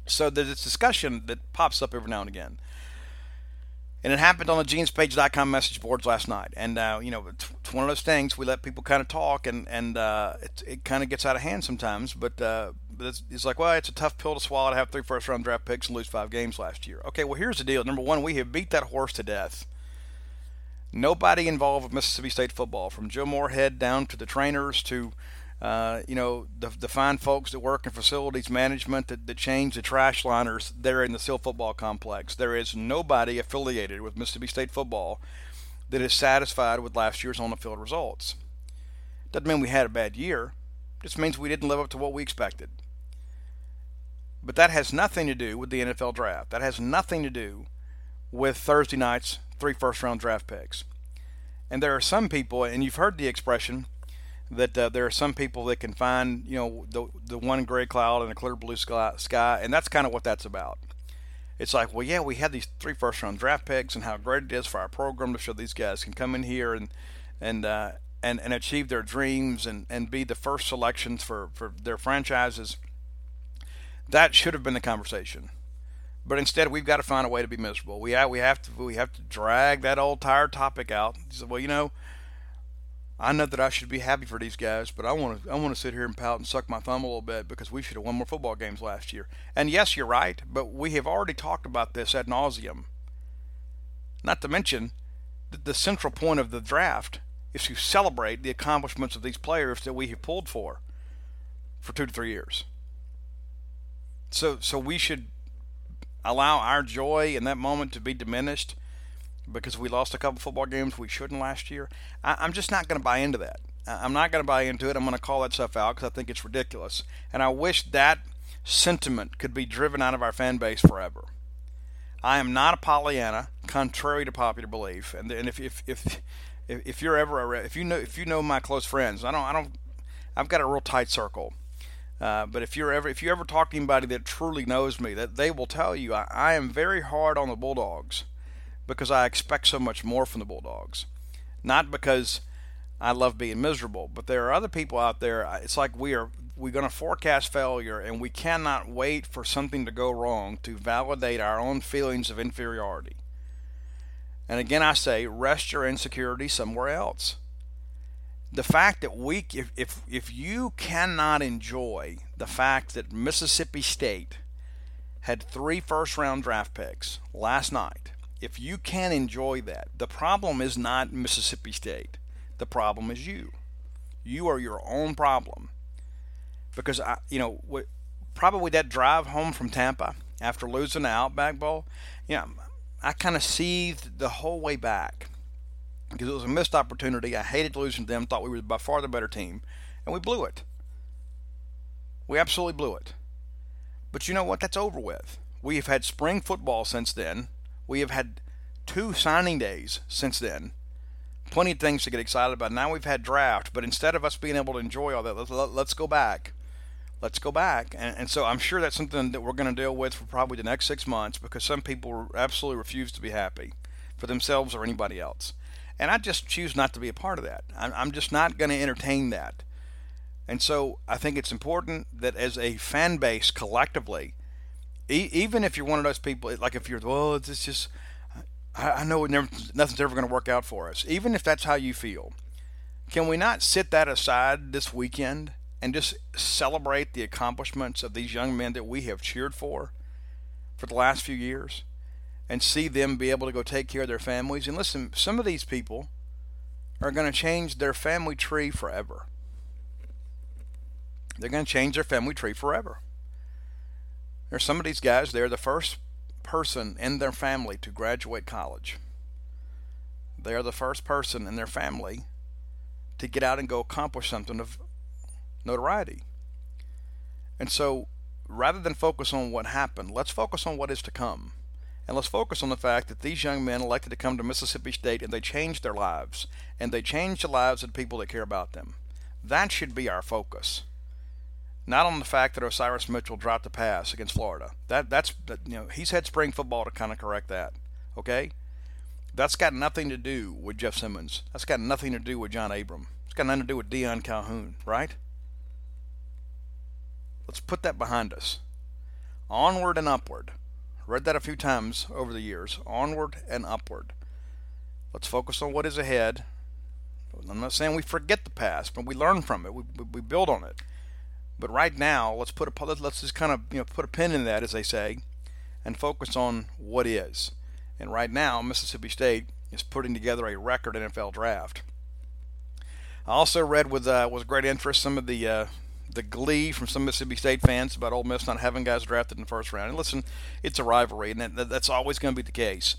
So 0.08 0.30
there's 0.30 0.48
this 0.48 0.62
discussion 0.62 1.22
that 1.26 1.52
pops 1.52 1.82
up 1.82 1.94
every 1.94 2.08
now 2.08 2.20
and 2.20 2.28
again. 2.28 2.58
And 4.04 4.12
it 4.12 4.20
happened 4.20 4.48
on 4.48 4.58
the 4.58 4.64
genespage.com 4.64 5.50
message 5.50 5.80
boards 5.80 6.06
last 6.06 6.28
night. 6.28 6.54
And, 6.56 6.78
uh, 6.78 7.00
you 7.02 7.10
know, 7.10 7.26
it's 7.26 7.72
one 7.72 7.82
of 7.82 7.88
those 7.88 8.00
things 8.00 8.38
we 8.38 8.46
let 8.46 8.62
people 8.62 8.82
kind 8.82 9.00
of 9.00 9.08
talk 9.08 9.46
and, 9.46 9.66
and 9.68 9.98
uh, 9.98 10.34
it, 10.40 10.62
it 10.66 10.84
kind 10.84 11.02
of 11.02 11.08
gets 11.08 11.26
out 11.26 11.34
of 11.34 11.42
hand 11.42 11.64
sometimes. 11.64 12.14
But, 12.14 12.40
uh, 12.40 12.72
it's, 13.00 13.22
it's, 13.28 13.44
like, 13.44 13.58
well, 13.58 13.72
it's 13.72 13.88
a 13.88 13.92
tough 13.92 14.16
pill 14.16 14.34
to 14.34 14.40
swallow 14.40 14.70
to 14.70 14.76
have 14.76 14.90
three 14.90 15.02
first 15.02 15.28
round 15.28 15.44
draft 15.44 15.64
picks 15.64 15.88
and 15.88 15.96
lose 15.96 16.06
five 16.06 16.30
games 16.30 16.60
last 16.60 16.86
year. 16.86 17.02
Okay, 17.06 17.24
well, 17.24 17.34
here's 17.34 17.58
the 17.58 17.64
deal. 17.64 17.82
Number 17.82 18.02
one, 18.02 18.22
we 18.22 18.34
have 18.34 18.52
beat 18.52 18.70
that 18.70 18.84
horse 18.84 19.12
to 19.14 19.24
death. 19.24 19.66
Nobody 20.92 21.48
involved 21.48 21.84
with 21.84 21.92
Mississippi 21.92 22.30
State 22.30 22.52
football, 22.52 22.90
from 22.90 23.10
Joe 23.10 23.26
Moorhead 23.26 23.78
down 23.78 24.06
to 24.06 24.16
the 24.16 24.26
trainers 24.26 24.82
to 24.84 25.12
uh, 25.60 26.02
you 26.06 26.14
know, 26.14 26.46
the, 26.56 26.68
the 26.68 26.88
fine 26.88 27.18
folks 27.18 27.50
that 27.50 27.58
work 27.58 27.84
in 27.84 27.92
facilities 27.92 28.48
management 28.48 29.08
that, 29.08 29.26
that 29.26 29.36
change 29.36 29.74
the 29.74 29.82
trash 29.82 30.24
liners 30.24 30.72
there 30.78 31.02
in 31.02 31.12
the 31.12 31.18
Seal 31.18 31.38
football 31.38 31.74
complex. 31.74 32.34
There 32.34 32.54
is 32.54 32.76
nobody 32.76 33.38
affiliated 33.38 34.00
with 34.00 34.16
Mississippi 34.16 34.46
State 34.46 34.70
football 34.70 35.20
that 35.90 36.00
is 36.00 36.12
satisfied 36.12 36.80
with 36.80 36.94
last 36.94 37.24
year's 37.24 37.40
on 37.40 37.50
the 37.50 37.56
field 37.56 37.80
results. 37.80 38.36
Doesn't 39.32 39.48
mean 39.48 39.60
we 39.60 39.68
had 39.68 39.86
a 39.86 39.90
bad 39.90 40.16
year, 40.16 40.52
just 41.02 41.18
means 41.18 41.38
we 41.38 41.48
didn't 41.48 41.68
live 41.68 41.80
up 41.80 41.88
to 41.90 41.98
what 41.98 42.12
we 42.12 42.22
expected. 42.22 42.68
But 44.42 44.54
that 44.56 44.70
has 44.70 44.92
nothing 44.92 45.26
to 45.26 45.34
do 45.34 45.58
with 45.58 45.70
the 45.70 45.80
NFL 45.80 46.14
draft. 46.14 46.50
That 46.50 46.62
has 46.62 46.78
nothing 46.78 47.24
to 47.24 47.30
do 47.30 47.66
with 48.30 48.56
Thursday 48.56 48.96
night's 48.96 49.40
three 49.58 49.74
first 49.74 50.02
round 50.02 50.20
draft 50.20 50.46
picks. 50.46 50.84
And 51.68 51.82
there 51.82 51.96
are 51.96 52.00
some 52.00 52.28
people, 52.28 52.62
and 52.64 52.84
you've 52.84 52.94
heard 52.94 53.18
the 53.18 53.26
expression 53.26 53.86
that 54.50 54.76
uh, 54.76 54.88
there 54.88 55.04
are 55.04 55.10
some 55.10 55.34
people 55.34 55.64
that 55.66 55.76
can 55.76 55.92
find, 55.92 56.44
you 56.46 56.56
know, 56.56 56.86
the, 56.90 57.06
the 57.24 57.38
one 57.38 57.64
gray 57.64 57.86
cloud 57.86 58.22
and 58.22 58.32
a 58.32 58.34
clear 58.34 58.56
blue 58.56 58.76
sky, 58.76 59.12
sky, 59.16 59.60
and 59.62 59.72
that's 59.72 59.88
kind 59.88 60.06
of 60.06 60.12
what 60.12 60.24
that's 60.24 60.44
about. 60.44 60.78
It's 61.58 61.74
like, 61.74 61.92
well, 61.92 62.06
yeah, 62.06 62.20
we 62.20 62.36
had 62.36 62.52
these 62.52 62.68
three 62.78 62.94
first 62.94 63.22
round 63.22 63.38
draft 63.38 63.66
picks, 63.66 63.94
and 63.94 64.04
how 64.04 64.16
great 64.16 64.44
it 64.44 64.52
is 64.52 64.66
for 64.66 64.78
our 64.78 64.88
program 64.88 65.32
to 65.32 65.38
show 65.38 65.52
these 65.52 65.74
guys 65.74 66.04
can 66.04 66.12
come 66.14 66.34
in 66.34 66.44
here 66.44 66.72
and 66.72 66.88
and 67.40 67.64
uh, 67.64 67.92
and 68.22 68.40
and 68.40 68.52
achieve 68.52 68.88
their 68.88 69.02
dreams 69.02 69.66
and 69.66 69.84
and 69.90 70.10
be 70.10 70.24
the 70.24 70.36
first 70.36 70.68
selections 70.68 71.22
for 71.24 71.50
for 71.54 71.72
their 71.82 71.98
franchises. 71.98 72.76
That 74.08 74.34
should 74.34 74.54
have 74.54 74.62
been 74.62 74.74
the 74.74 74.80
conversation. 74.80 75.50
But 76.24 76.38
instead, 76.38 76.68
we've 76.68 76.84
got 76.84 76.98
to 76.98 77.02
find 77.02 77.26
a 77.26 77.28
way 77.28 77.42
to 77.42 77.48
be 77.48 77.56
miserable. 77.56 78.00
We 78.00 78.12
have, 78.12 78.28
we 78.28 78.38
have 78.38 78.60
to 78.62 78.70
we 78.72 78.94
have 78.94 79.12
to 79.14 79.22
drag 79.22 79.80
that 79.82 79.98
old 79.98 80.20
tired 80.20 80.52
topic 80.52 80.90
out. 80.90 81.16
He 81.16 81.22
said, 81.30 81.50
"Well, 81.50 81.60
you 81.60 81.68
know, 81.68 81.90
I 83.20 83.32
know 83.32 83.46
that 83.46 83.58
I 83.58 83.68
should 83.68 83.88
be 83.88 83.98
happy 83.98 84.26
for 84.26 84.38
these 84.38 84.54
guys, 84.54 84.92
but 84.92 85.04
I 85.04 85.12
want 85.12 85.42
to 85.42 85.50
I 85.50 85.56
want 85.56 85.74
to 85.74 85.80
sit 85.80 85.92
here 85.92 86.04
and 86.04 86.16
pout 86.16 86.38
and 86.38 86.46
suck 86.46 86.68
my 86.68 86.78
thumb 86.78 87.02
a 87.02 87.06
little 87.06 87.22
bit 87.22 87.48
because 87.48 87.72
we 87.72 87.82
should 87.82 87.96
have 87.96 88.04
won 88.04 88.14
more 88.14 88.26
football 88.26 88.54
games 88.54 88.80
last 88.80 89.12
year." 89.12 89.26
And 89.56 89.68
yes, 89.68 89.96
you're 89.96 90.06
right, 90.06 90.40
but 90.46 90.66
we 90.66 90.92
have 90.92 91.06
already 91.06 91.34
talked 91.34 91.66
about 91.66 91.94
this 91.94 92.14
ad 92.14 92.26
nauseum. 92.26 92.84
Not 94.22 94.40
to 94.42 94.48
mention, 94.48 94.92
that 95.50 95.64
the 95.64 95.74
central 95.74 96.12
point 96.12 96.38
of 96.38 96.50
the 96.50 96.60
draft 96.60 97.20
is 97.54 97.64
to 97.64 97.74
celebrate 97.74 98.42
the 98.42 98.50
accomplishments 98.50 99.16
of 99.16 99.22
these 99.22 99.36
players 99.36 99.80
that 99.80 99.94
we 99.94 100.08
have 100.08 100.22
pulled 100.22 100.48
for 100.48 100.80
for 101.80 101.92
two 101.92 102.06
to 102.06 102.12
three 102.12 102.30
years. 102.30 102.64
So 104.30 104.58
so 104.60 104.78
we 104.78 104.96
should 104.96 105.26
allow 106.24 106.58
our 106.58 106.82
joy 106.82 107.34
in 107.34 107.44
that 107.44 107.58
moment 107.58 107.92
to 107.94 108.00
be 108.00 108.14
diminished 108.14 108.76
because 109.52 109.78
we 109.78 109.88
lost 109.88 110.14
a 110.14 110.18
couple 110.18 110.40
football 110.40 110.66
games 110.66 110.98
we 110.98 111.08
shouldn't 111.08 111.40
last 111.40 111.70
year. 111.70 111.88
I, 112.22 112.44
am 112.44 112.52
just 112.52 112.70
not 112.70 112.88
going 112.88 113.00
to 113.00 113.04
buy 113.04 113.18
into 113.18 113.38
that. 113.38 113.60
I'm 113.86 114.12
not 114.12 114.30
going 114.30 114.42
to 114.42 114.46
buy 114.46 114.62
into 114.62 114.90
it. 114.90 114.96
I'm 114.96 115.04
going 115.04 115.14
to 115.14 115.20
call 115.20 115.42
that 115.42 115.54
stuff 115.54 115.76
out 115.76 115.96
because 115.96 116.08
I 116.08 116.10
think 116.10 116.28
it's 116.28 116.44
ridiculous. 116.44 117.02
And 117.32 117.42
I 117.42 117.48
wish 117.48 117.84
that 117.84 118.18
sentiment 118.64 119.38
could 119.38 119.54
be 119.54 119.64
driven 119.64 120.02
out 120.02 120.14
of 120.14 120.22
our 120.22 120.32
fan 120.32 120.58
base 120.58 120.80
forever. 120.80 121.24
I 122.22 122.38
am 122.38 122.52
not 122.52 122.74
a 122.74 122.76
Pollyanna, 122.76 123.48
contrary 123.66 124.24
to 124.24 124.32
popular 124.32 124.68
belief. 124.68 125.14
And, 125.14 125.30
and 125.30 125.48
if, 125.48 125.58
if, 125.58 125.82
if, 125.86 126.20
if 126.68 127.00
you're 127.00 127.16
ever 127.16 127.54
a, 127.54 127.60
if 127.60 127.76
you 127.76 127.84
know 127.84 127.96
if 127.96 128.18
you 128.18 128.24
know 128.24 128.42
my 128.42 128.60
close 128.60 128.84
friends, 128.84 129.24
I 129.24 129.30
don't 129.30 129.44
I 129.44 129.52
don't 129.52 129.72
I've 130.36 130.48
got 130.48 130.60
a 130.60 130.66
real 130.66 130.80
tight 130.80 131.08
circle. 131.08 131.54
Uh, 132.20 132.46
but 132.46 132.62
if 132.62 132.76
you're 132.76 132.92
ever 132.92 133.08
if 133.08 133.22
you 133.22 133.30
ever 133.30 133.44
talk 133.44 133.70
to 133.70 133.76
anybody 133.76 134.06
that 134.08 134.24
truly 134.24 134.66
knows 134.66 135.00
me, 135.00 135.14
that 135.14 135.36
they 135.36 135.50
will 135.50 135.66
tell 135.66 135.96
you 135.96 136.12
I, 136.12 136.26
I 136.30 136.54
am 136.54 136.68
very 136.68 137.00
hard 137.00 137.38
on 137.38 137.48
the 137.48 137.56
Bulldogs 137.56 138.24
because 138.88 139.12
I 139.12 139.24
expect 139.24 139.68
so 139.68 139.78
much 139.78 140.02
more 140.02 140.26
from 140.26 140.40
the 140.40 140.44
Bulldogs. 140.44 141.06
Not 141.62 141.92
because 141.92 142.40
I 143.00 143.12
love 143.12 143.38
being 143.38 143.60
miserable, 143.60 144.10
but 144.12 144.26
there 144.26 144.46
are 144.46 144.52
other 144.52 144.66
people 144.66 144.98
out 144.98 145.20
there. 145.20 145.48
It's 145.62 145.76
like 145.76 145.96
we 145.96 146.14
are 146.14 146.30
we're 146.56 146.72
going 146.72 146.88
to 146.88 146.90
forecast 146.90 147.52
failure, 147.52 148.00
and 148.00 148.20
we 148.20 148.30
cannot 148.30 148.88
wait 148.88 149.24
for 149.24 149.44
something 149.44 149.86
to 149.86 149.92
go 149.92 150.10
wrong 150.10 150.58
to 150.64 150.76
validate 150.76 151.40
our 151.40 151.60
own 151.60 151.80
feelings 151.80 152.30
of 152.30 152.40
inferiority. 152.40 153.14
And 154.48 154.58
again, 154.58 154.82
I 154.82 154.94
say, 154.94 155.28
rest 155.28 155.72
your 155.72 155.86
insecurity 155.86 156.48
somewhere 156.48 156.88
else 156.88 157.36
the 158.52 158.62
fact 158.62 159.00
that 159.02 159.16
we 159.16 159.46
if, 159.52 159.70
if 159.76 160.02
if 160.10 160.32
you 160.32 160.72
cannot 160.76 161.42
enjoy 161.42 162.16
the 162.36 162.46
fact 162.46 162.94
that 162.94 163.12
Mississippi 163.12 163.82
State 163.82 164.38
had 165.22 165.42
three 165.42 165.80
first 165.80 166.16
round 166.16 166.42
draft 166.42 166.74
picks 166.74 167.18
last 167.34 167.72
night 167.72 168.12
if 168.40 168.60
you 168.60 168.78
can 168.78 169.12
enjoy 169.12 169.60
that 169.60 169.88
the 169.96 170.06
problem 170.06 170.60
is 170.60 170.78
not 170.78 171.12
Mississippi 171.12 171.72
State 171.72 172.18
the 172.58 172.66
problem 172.66 173.10
is 173.10 173.26
you 173.26 173.52
you 174.24 174.48
are 174.48 174.58
your 174.58 174.80
own 174.86 175.14
problem 175.14 175.70
because 176.78 177.00
I, 177.00 177.18
you 177.28 177.40
know, 177.40 177.60
probably 178.34 178.70
that 178.70 178.88
drive 178.88 179.26
home 179.26 179.52
from 179.52 179.68
Tampa 179.68 180.14
after 180.40 180.70
losing 180.70 181.02
the 181.02 181.08
Outback 181.08 181.58
Bowl, 181.58 181.86
you 182.28 182.36
know, 182.36 182.50
I 183.02 183.12
kind 183.12 183.34
of 183.34 183.42
seethed 183.42 184.20
the 184.20 184.28
whole 184.28 184.60
way 184.60 184.76
back 184.76 185.28
because 186.10 186.28
it 186.28 186.32
was 186.32 186.44
a 186.44 186.48
missed 186.48 186.76
opportunity. 186.76 187.36
I 187.36 187.42
hated 187.42 187.74
losing 187.74 188.06
to 188.06 188.12
them. 188.12 188.26
Thought 188.26 188.44
we 188.44 188.50
were 188.50 188.62
by 188.62 188.78
far 188.78 189.00
the 189.00 189.08
better 189.08 189.26
team, 189.26 189.62
and 190.06 190.12
we 190.12 190.20
blew 190.20 190.44
it. 190.44 190.62
We 192.28 192.38
absolutely 192.38 192.74
blew 192.74 192.94
it. 192.94 193.14
But 194.12 194.28
you 194.28 194.34
know 194.34 194.44
what? 194.44 194.60
That's 194.60 194.76
over 194.76 195.00
with. 195.00 195.38
We 195.62 195.76
have 195.76 195.88
had 195.88 196.04
spring 196.04 196.40
football 196.40 196.84
since 196.84 197.12
then. 197.12 197.48
We 197.88 198.00
have 198.00 198.10
had 198.10 198.40
two 198.86 199.12
signing 199.12 199.58
days 199.58 200.00
since 200.06 200.38
then. 200.38 200.70
Plenty 201.50 201.72
of 201.72 201.80
things 201.80 202.04
to 202.04 202.10
get 202.10 202.20
excited 202.20 202.52
about. 202.52 202.70
Now 202.70 202.92
we've 202.92 203.04
had 203.04 203.22
draft, 203.22 203.72
but 203.72 203.82
instead 203.82 204.14
of 204.14 204.24
us 204.24 204.36
being 204.36 204.54
able 204.54 204.74
to 204.74 204.78
enjoy 204.78 205.14
all 205.14 205.22
that, 205.22 205.34
let's, 205.34 205.94
go 205.94 206.06
back. 206.06 206.52
Let's 207.22 207.38
go 207.38 207.50
back. 207.50 207.94
And, 207.98 208.16
and 208.16 208.30
so 208.30 208.44
I'm 208.44 208.58
sure 208.58 208.80
that's 208.80 208.94
something 208.94 209.32
that 209.32 209.40
we're 209.40 209.54
going 209.54 209.74
to 209.74 209.82
deal 209.82 209.96
with 209.96 210.14
for 210.14 210.26
probably 210.26 210.58
the 210.58 210.62
next 210.62 210.86
six 210.86 211.06
months 211.06 211.38
because 211.38 211.64
some 211.64 211.80
people 211.80 212.28
absolutely 212.36 212.76
refuse 212.76 213.10
to 213.12 213.22
be 213.22 213.30
happy 213.30 213.72
for 214.18 214.26
themselves 214.26 214.74
or 214.74 214.84
anybody 214.84 215.18
else. 215.18 215.54
And 215.98 216.10
I 216.10 216.18
just 216.18 216.46
choose 216.46 216.76
not 216.76 216.92
to 216.92 217.00
be 217.00 217.08
a 217.08 217.14
part 217.14 217.38
of 217.38 217.44
that. 217.44 217.64
I'm 217.76 218.12
just 218.12 218.30
not 218.30 218.58
going 218.58 218.70
to 218.70 218.80
entertain 218.80 219.30
that. 219.30 219.64
And 220.46 220.62
so 220.62 220.98
I 221.08 221.16
think 221.16 221.36
it's 221.36 221.52
important 221.52 222.06
that 222.12 222.36
as 222.36 222.56
a 222.56 222.76
fan 222.76 223.16
base 223.16 223.50
collectively, 223.50 224.34
even 225.08 225.64
if 225.64 225.76
you're 225.76 225.86
one 225.86 225.98
of 225.98 226.04
those 226.04 226.18
people, 226.18 226.54
like 226.60 226.74
if 226.74 226.88
you're, 226.88 227.00
well, 227.00 227.34
it's 227.34 227.64
just, 227.64 227.88
I, 228.74 228.90
I 228.90 229.04
know 229.04 229.24
never, 229.26 229.48
nothing's 229.74 230.00
ever 230.00 230.14
going 230.14 230.26
to 230.26 230.32
work 230.32 230.48
out 230.48 230.64
for 230.64 230.88
us. 230.88 231.04
Even 231.08 231.34
if 231.34 231.42
that's 231.42 231.64
how 231.64 231.74
you 231.74 231.94
feel, 231.94 232.32
can 233.10 233.26
we 233.26 233.36
not 233.36 233.62
sit 233.62 233.90
that 233.90 234.08
aside 234.08 234.72
this 234.72 234.92
weekend 234.92 235.52
and 235.80 235.94
just 235.94 236.14
celebrate 236.36 237.14
the 237.14 237.22
accomplishments 237.22 238.02
of 238.02 238.12
these 238.12 238.34
young 238.34 238.56
men 238.56 238.74
that 238.74 238.86
we 238.86 239.02
have 239.02 239.22
cheered 239.22 239.54
for 239.54 239.92
for 240.76 240.86
the 240.86 240.94
last 240.94 241.22
few 241.22 241.34
years 241.34 241.84
and 242.48 242.62
see 242.62 242.88
them 242.88 243.16
be 243.16 243.30
able 243.30 243.46
to 243.46 243.52
go 243.52 243.62
take 243.62 243.88
care 243.88 244.02
of 244.02 244.08
their 244.08 244.18
families? 244.18 244.68
And 244.68 244.76
listen, 244.76 245.12
some 245.14 245.38
of 245.38 245.46
these 245.46 245.64
people 245.64 246.08
are 247.00 247.10
going 247.10 247.30
to 247.30 247.36
change 247.36 247.78
their 247.78 247.94
family 247.94 248.36
tree 248.36 248.70
forever. 248.70 249.26
They're 251.38 251.50
going 251.50 251.64
to 251.64 251.70
change 251.70 251.94
their 251.94 252.04
family 252.04 252.34
tree 252.34 252.52
forever. 252.52 252.98
There's 254.50 254.64
some 254.64 254.78
of 254.78 254.84
these 254.84 255.00
guys, 255.00 255.32
they're 255.32 255.48
the 255.48 255.56
first 255.56 255.98
person 256.42 256.96
in 256.98 257.18
their 257.18 257.32
family 257.32 257.76
to 257.82 257.90
graduate 257.90 258.46
college. 258.46 258.98
They 260.38 260.54
are 260.54 260.62
the 260.62 260.72
first 260.72 261.04
person 261.04 261.46
in 261.46 261.56
their 261.56 261.66
family 261.66 262.22
to 263.18 263.28
get 263.28 263.42
out 263.42 263.58
and 263.58 263.68
go 263.68 263.80
accomplish 263.80 264.30
something 264.30 264.60
of 264.60 264.78
notoriety. 265.64 266.22
And 267.58 267.70
so, 267.70 268.08
rather 268.48 268.78
than 268.78 268.94
focus 268.94 269.32
on 269.32 269.50
what 269.50 269.66
happened, 269.66 270.10
let's 270.10 270.30
focus 270.30 270.66
on 270.66 270.76
what 270.76 270.90
is 270.90 271.02
to 271.02 271.10
come. 271.10 271.52
And 272.06 272.14
let's 272.14 272.28
focus 272.28 272.62
on 272.62 272.70
the 272.70 272.76
fact 272.76 273.08
that 273.08 273.20
these 273.20 273.44
young 273.44 273.62
men 273.64 273.82
elected 273.82 274.10
to 274.10 274.16
come 274.16 274.38
to 274.38 274.42
Mississippi 274.42 274.92
State 274.92 275.22
and 275.22 275.30
they 275.30 275.42
changed 275.42 275.82
their 275.82 275.92
lives. 275.92 276.46
And 276.80 276.90
they 276.90 277.02
changed 277.02 277.44
the 277.44 277.48
lives 277.48 277.82
of 277.82 277.92
the 277.92 277.98
people 277.98 278.18
that 278.18 278.28
care 278.28 278.42
about 278.42 278.72
them. 278.72 278.94
That 279.44 279.70
should 279.70 279.94
be 279.94 280.08
our 280.08 280.22
focus 280.22 280.84
not 281.88 282.06
on 282.06 282.18
the 282.18 282.24
fact 282.24 282.54
that 282.54 282.62
Osiris 282.62 283.08
Mitchell 283.08 283.36
dropped 283.36 283.64
a 283.64 283.70
pass 283.70 284.12
against 284.12 284.34
Florida. 284.34 284.72
That 284.88 285.08
that's 285.08 285.32
that, 285.46 285.60
you 285.66 285.74
know 285.74 285.86
he's 285.92 286.10
had 286.10 286.26
spring 286.26 286.52
football 286.52 286.84
to 286.84 286.90
kind 286.90 287.10
of 287.10 287.18
correct 287.18 287.48
that. 287.48 287.72
Okay, 288.16 288.50
that's 289.34 289.56
got 289.56 289.72
nothing 289.72 290.10
to 290.10 290.18
do 290.18 290.52
with 290.52 290.76
Jeff 290.76 290.96
Simmons. 290.96 291.42
That's 291.52 291.64
got 291.64 291.80
nothing 291.80 292.12
to 292.12 292.18
do 292.18 292.38
with 292.38 292.52
John 292.52 292.70
Abram. 292.70 293.06
It's 293.24 293.34
got 293.34 293.46
nothing 293.46 293.62
to 293.62 293.66
do 293.66 293.76
with 293.76 293.88
Deion 293.90 294.22
Calhoun, 294.22 294.74
right? 294.84 295.16
Let's 297.46 297.60
put 297.60 297.82
that 297.82 297.98
behind 297.98 298.34
us. 298.34 298.58
Onward 299.48 299.96
and 299.96 300.08
upward. 300.08 300.52
Read 301.06 301.24
that 301.24 301.36
a 301.36 301.40
few 301.40 301.56
times 301.56 302.06
over 302.14 302.34
the 302.34 302.42
years. 302.42 302.80
Onward 302.86 303.36
and 303.48 303.64
upward. 303.64 304.12
Let's 305.14 305.26
focus 305.26 305.62
on 305.62 305.72
what 305.72 305.86
is 305.86 305.96
ahead. 305.96 306.44
I'm 307.48 307.60
not 307.60 307.72
saying 307.72 307.96
we 307.96 308.02
forget 308.02 308.44
the 308.44 308.50
past, 308.50 308.92
but 308.92 309.06
we 309.06 309.14
learn 309.14 309.40
from 309.40 309.64
it. 309.64 309.72
We, 309.72 309.84
we, 309.96 310.04
we 310.12 310.20
build 310.20 310.50
on 310.50 310.64
it. 310.64 310.82
But 311.58 311.70
right 311.70 311.96
now, 311.96 312.32
let's 312.34 312.52
put 312.52 312.68
a 312.68 312.84
let's 312.84 313.20
just 313.20 313.34
kind 313.34 313.52
of 313.52 313.60
you 313.72 313.78
know 313.78 313.84
put 313.84 314.04
a 314.04 314.08
pin 314.08 314.32
in 314.32 314.44
that, 314.44 314.62
as 314.62 314.72
they 314.72 314.82
say, 314.82 315.18
and 315.84 315.96
focus 315.96 316.36
on 316.36 316.66
what 316.78 317.06
is. 317.06 317.50
And 317.98 318.12
right 318.12 318.30
now, 318.30 318.62
Mississippi 318.62 319.08
State 319.08 319.46
is 319.72 319.82
putting 319.82 320.14
together 320.14 320.46
a 320.46 320.56
record 320.56 320.94
NFL 320.94 321.32
draft. 321.32 321.82
I 323.26 323.32
also 323.32 323.64
read 323.66 323.90
with 323.90 324.06
uh, 324.06 324.28
with 324.30 324.46
great 324.46 324.64
interest 324.64 325.02
some 325.02 325.18
of 325.18 325.26
the 325.26 325.48
uh, 325.48 325.66
the 326.14 326.22
glee 326.22 326.70
from 326.70 326.86
some 326.86 327.04
Mississippi 327.04 327.34
State 327.34 327.60
fans 327.60 327.96
about 327.96 328.12
Ole 328.12 328.24
Miss 328.24 328.46
not 328.46 328.60
having 328.60 328.84
guys 328.84 329.02
drafted 329.02 329.36
in 329.38 329.42
the 329.42 329.48
first 329.48 329.72
round. 329.72 329.88
And 329.88 329.98
listen, 329.98 330.22
it's 330.62 330.78
a 330.78 330.84
rivalry, 330.84 331.32
and 331.32 331.40
that, 331.40 331.68
that's 331.68 331.90
always 331.90 332.20
going 332.20 332.34
to 332.34 332.36
be 332.36 332.46
the 332.46 332.52
case. 332.52 332.94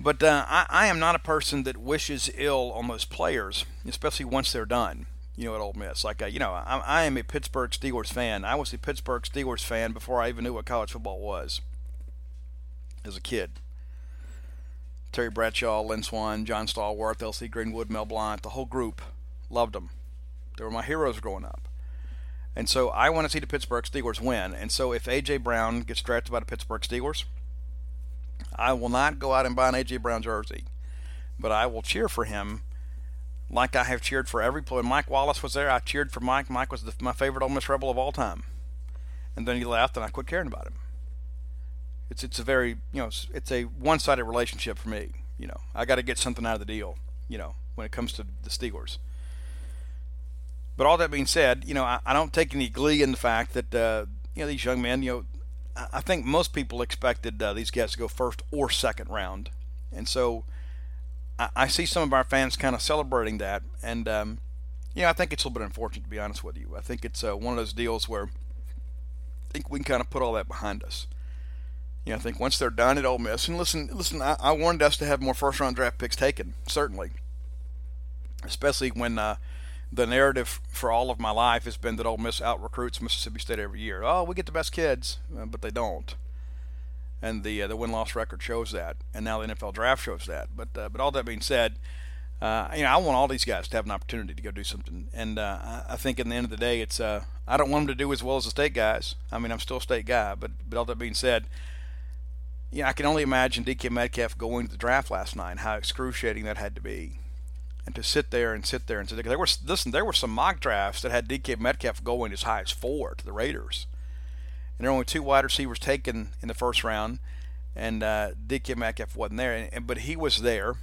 But 0.00 0.22
uh, 0.22 0.46
I, 0.48 0.66
I 0.70 0.86
am 0.86 1.00
not 1.00 1.16
a 1.16 1.18
person 1.18 1.64
that 1.64 1.76
wishes 1.76 2.30
ill 2.36 2.72
on 2.72 2.86
those 2.86 3.04
players, 3.04 3.66
especially 3.84 4.26
once 4.26 4.52
they're 4.52 4.64
done 4.64 5.06
you 5.38 5.44
know, 5.44 5.54
at 5.54 5.60
Ole 5.60 5.72
Miss. 5.74 6.02
Like, 6.02 6.20
uh, 6.20 6.26
you 6.26 6.40
know, 6.40 6.50
I, 6.50 6.82
I 6.84 7.04
am 7.04 7.16
a 7.16 7.22
Pittsburgh 7.22 7.70
Steelers 7.70 8.12
fan. 8.12 8.44
I 8.44 8.56
was 8.56 8.72
a 8.72 8.78
Pittsburgh 8.78 9.22
Steelers 9.22 9.62
fan 9.62 9.92
before 9.92 10.20
I 10.20 10.28
even 10.28 10.42
knew 10.42 10.52
what 10.52 10.66
college 10.66 10.90
football 10.90 11.20
was 11.20 11.60
as 13.04 13.16
a 13.16 13.20
kid. 13.20 13.52
Terry 15.12 15.30
Bradshaw, 15.30 15.80
Lynn 15.80 16.02
Swann, 16.02 16.44
John 16.44 16.66
Stallworth, 16.66 17.22
L.C. 17.22 17.46
Greenwood, 17.46 17.88
Mel 17.88 18.04
Blount, 18.04 18.42
the 18.42 18.50
whole 18.50 18.66
group 18.66 19.00
loved 19.48 19.74
them. 19.74 19.90
They 20.56 20.64
were 20.64 20.72
my 20.72 20.82
heroes 20.82 21.20
growing 21.20 21.44
up. 21.44 21.68
And 22.56 22.68
so 22.68 22.88
I 22.88 23.08
want 23.08 23.24
to 23.24 23.30
see 23.30 23.38
the 23.38 23.46
Pittsburgh 23.46 23.84
Steelers 23.84 24.20
win. 24.20 24.52
And 24.52 24.72
so 24.72 24.92
if 24.92 25.06
A.J. 25.06 25.38
Brown 25.38 25.82
gets 25.82 26.02
drafted 26.02 26.32
by 26.32 26.40
the 26.40 26.46
Pittsburgh 26.46 26.82
Steelers, 26.82 27.24
I 28.56 28.72
will 28.72 28.88
not 28.88 29.20
go 29.20 29.34
out 29.34 29.46
and 29.46 29.54
buy 29.54 29.68
an 29.68 29.76
A.J. 29.76 29.98
Brown 29.98 30.22
jersey, 30.22 30.64
but 31.38 31.52
I 31.52 31.66
will 31.66 31.82
cheer 31.82 32.08
for 32.08 32.24
him 32.24 32.62
like 33.50 33.74
I 33.74 33.84
have 33.84 34.02
cheered 34.02 34.28
for 34.28 34.42
every 34.42 34.62
player. 34.62 34.82
Mike 34.82 35.10
Wallace 35.10 35.42
was 35.42 35.54
there. 35.54 35.70
I 35.70 35.78
cheered 35.78 36.12
for 36.12 36.20
Mike. 36.20 36.50
Mike 36.50 36.70
was 36.70 36.82
the, 36.82 36.92
my 37.00 37.12
favorite 37.12 37.42
Ole 37.42 37.48
Miss 37.48 37.68
Rebel 37.68 37.90
of 37.90 37.98
all 37.98 38.12
time. 38.12 38.42
And 39.36 39.46
then 39.46 39.56
he 39.56 39.64
left, 39.64 39.96
and 39.96 40.04
I 40.04 40.08
quit 40.08 40.26
caring 40.26 40.48
about 40.48 40.66
him. 40.66 40.74
It's 42.10 42.24
it's 42.24 42.38
a 42.38 42.42
very 42.42 42.70
you 42.92 43.00
know 43.00 43.06
it's, 43.06 43.26
it's 43.32 43.52
a 43.52 43.64
one-sided 43.64 44.24
relationship 44.24 44.78
for 44.78 44.88
me. 44.88 45.10
You 45.38 45.46
know, 45.46 45.60
I 45.74 45.84
got 45.84 45.96
to 45.96 46.02
get 46.02 46.18
something 46.18 46.44
out 46.44 46.54
of 46.54 46.60
the 46.60 46.66
deal. 46.66 46.96
You 47.28 47.38
know, 47.38 47.54
when 47.74 47.84
it 47.84 47.92
comes 47.92 48.12
to 48.14 48.26
the 48.42 48.50
Steelers. 48.50 48.98
But 50.76 50.86
all 50.86 50.96
that 50.98 51.10
being 51.10 51.26
said, 51.26 51.64
you 51.66 51.74
know, 51.74 51.84
I, 51.84 52.00
I 52.06 52.12
don't 52.12 52.32
take 52.32 52.54
any 52.54 52.68
glee 52.68 53.02
in 53.02 53.10
the 53.10 53.16
fact 53.16 53.54
that 53.54 53.74
uh, 53.74 54.06
you 54.34 54.42
know 54.42 54.48
these 54.48 54.64
young 54.64 54.82
men. 54.82 55.02
You 55.02 55.12
know, 55.12 55.24
I, 55.76 55.98
I 55.98 56.00
think 56.00 56.24
most 56.24 56.52
people 56.52 56.82
expected 56.82 57.42
uh, 57.42 57.52
these 57.52 57.70
guys 57.70 57.92
to 57.92 57.98
go 57.98 58.08
first 58.08 58.42
or 58.50 58.70
second 58.70 59.08
round, 59.10 59.50
and 59.92 60.08
so 60.08 60.44
I, 61.38 61.68
see 61.68 61.86
some 61.86 62.02
of 62.02 62.12
our 62.12 62.24
fans 62.24 62.56
kind 62.56 62.74
of 62.74 62.82
celebrating 62.82 63.38
that, 63.38 63.62
and 63.82 64.08
um, 64.08 64.38
yeah, 64.94 65.08
I 65.08 65.12
think 65.12 65.32
it's 65.32 65.44
a 65.44 65.48
little 65.48 65.60
bit 65.60 65.66
unfortunate 65.66 66.04
to 66.04 66.10
be 66.10 66.18
honest 66.18 66.42
with 66.42 66.56
you. 66.56 66.74
I 66.76 66.80
think 66.80 67.04
it's 67.04 67.22
uh, 67.22 67.36
one 67.36 67.52
of 67.52 67.58
those 67.58 67.72
deals 67.72 68.08
where 68.08 68.24
I 68.24 69.52
think 69.52 69.70
we 69.70 69.78
can 69.78 69.84
kind 69.84 70.00
of 70.00 70.10
put 70.10 70.20
all 70.20 70.32
that 70.32 70.48
behind 70.48 70.82
us. 70.82 71.06
You 72.04 72.12
know, 72.12 72.16
I 72.16 72.20
think 72.20 72.40
once 72.40 72.58
they're 72.58 72.70
done 72.70 72.98
at 72.98 73.04
Ole 73.04 73.18
Miss, 73.18 73.46
and 73.46 73.56
listen, 73.56 73.88
listen, 73.92 74.20
I, 74.20 74.36
I 74.40 74.52
wanted 74.52 74.82
us 74.82 74.96
to 74.96 75.06
have 75.06 75.22
more 75.22 75.34
first-round 75.34 75.76
draft 75.76 75.98
picks 75.98 76.16
taken, 76.16 76.54
certainly, 76.66 77.10
especially 78.42 78.88
when 78.88 79.18
uh, 79.18 79.36
the 79.92 80.06
narrative 80.06 80.60
for 80.70 80.90
all 80.90 81.10
of 81.10 81.20
my 81.20 81.30
life 81.30 81.64
has 81.64 81.76
been 81.76 81.96
that 81.96 82.06
Ole 82.06 82.16
Miss 82.16 82.42
out 82.42 82.60
recruits 82.60 83.00
Mississippi 83.00 83.38
State 83.38 83.58
every 83.60 83.80
year. 83.80 84.02
Oh, 84.02 84.24
we 84.24 84.34
get 84.34 84.46
the 84.46 84.52
best 84.52 84.72
kids, 84.72 85.18
uh, 85.38 85.46
but 85.46 85.62
they 85.62 85.70
don't 85.70 86.16
and 87.20 87.42
the 87.42 87.62
uh, 87.62 87.66
the 87.66 87.76
win 87.76 87.90
loss 87.92 88.14
record 88.14 88.42
shows 88.42 88.72
that, 88.72 88.96
and 89.12 89.24
now 89.24 89.40
the 89.40 89.54
NFL 89.54 89.74
draft 89.74 90.02
shows 90.02 90.26
that. 90.26 90.50
But 90.56 90.68
uh, 90.76 90.88
but 90.88 91.00
all 91.00 91.10
that 91.12 91.24
being 91.24 91.40
said, 91.40 91.76
uh, 92.40 92.68
you 92.74 92.82
know 92.82 92.90
I 92.90 92.96
want 92.96 93.16
all 93.16 93.28
these 93.28 93.44
guys 93.44 93.68
to 93.68 93.76
have 93.76 93.86
an 93.86 93.90
opportunity 93.90 94.34
to 94.34 94.42
go 94.42 94.50
do 94.50 94.64
something, 94.64 95.08
and 95.12 95.38
uh, 95.38 95.82
I 95.88 95.96
think 95.96 96.18
in 96.18 96.28
the 96.28 96.36
end 96.36 96.44
of 96.44 96.50
the 96.50 96.56
day, 96.56 96.80
it's 96.80 97.00
uh, 97.00 97.24
I 97.46 97.56
don't 97.56 97.70
want 97.70 97.86
them 97.86 97.96
to 97.96 98.04
do 98.04 98.12
as 98.12 98.22
well 98.22 98.36
as 98.36 98.44
the 98.44 98.50
state 98.50 98.74
guys. 98.74 99.14
I 99.32 99.38
mean 99.38 99.52
I'm 99.52 99.60
still 99.60 99.78
a 99.78 99.82
state 99.82 100.06
guy, 100.06 100.34
but 100.34 100.52
but 100.68 100.78
all 100.78 100.84
that 100.86 100.98
being 100.98 101.14
said. 101.14 101.46
Yeah, 102.70 102.86
I 102.86 102.92
can 102.92 103.06
only 103.06 103.22
imagine 103.22 103.64
DK 103.64 103.90
Metcalf 103.90 104.36
going 104.36 104.66
to 104.66 104.72
the 104.72 104.76
draft 104.76 105.10
last 105.10 105.34
night. 105.34 105.60
How 105.60 105.76
excruciating 105.76 106.44
that 106.44 106.58
had 106.58 106.74
to 106.74 106.82
be, 106.82 107.18
and 107.86 107.94
to 107.94 108.02
sit 108.02 108.30
there 108.30 108.52
and 108.52 108.66
sit 108.66 108.86
there 108.86 109.00
and 109.00 109.08
sit 109.08 109.16
there. 109.16 109.22
There 109.22 109.38
were 109.38 109.48
listen, 109.66 109.90
there 109.90 110.04
were 110.04 110.12
some 110.12 110.30
mock 110.30 110.60
drafts 110.60 111.00
that 111.00 111.10
had 111.10 111.26
DK 111.28 111.58
Metcalf 111.58 112.04
going 112.04 112.30
as 112.30 112.42
high 112.42 112.60
as 112.60 112.70
four 112.70 113.14
to 113.14 113.24
the 113.24 113.32
Raiders 113.32 113.86
and 114.78 114.84
there 114.84 114.90
were 114.90 114.94
only 114.94 115.04
two 115.04 115.22
wide 115.22 115.44
receivers 115.44 115.78
taken 115.78 116.30
in 116.40 116.48
the 116.48 116.54
first 116.54 116.84
round, 116.84 117.18
and 117.74 118.02
uh, 118.02 118.30
DK 118.46 118.76
Metcalf 118.76 119.16
wasn't 119.16 119.38
there, 119.38 119.68
and, 119.72 119.86
but 119.86 119.98
he 119.98 120.16
was 120.16 120.42
there. 120.42 120.74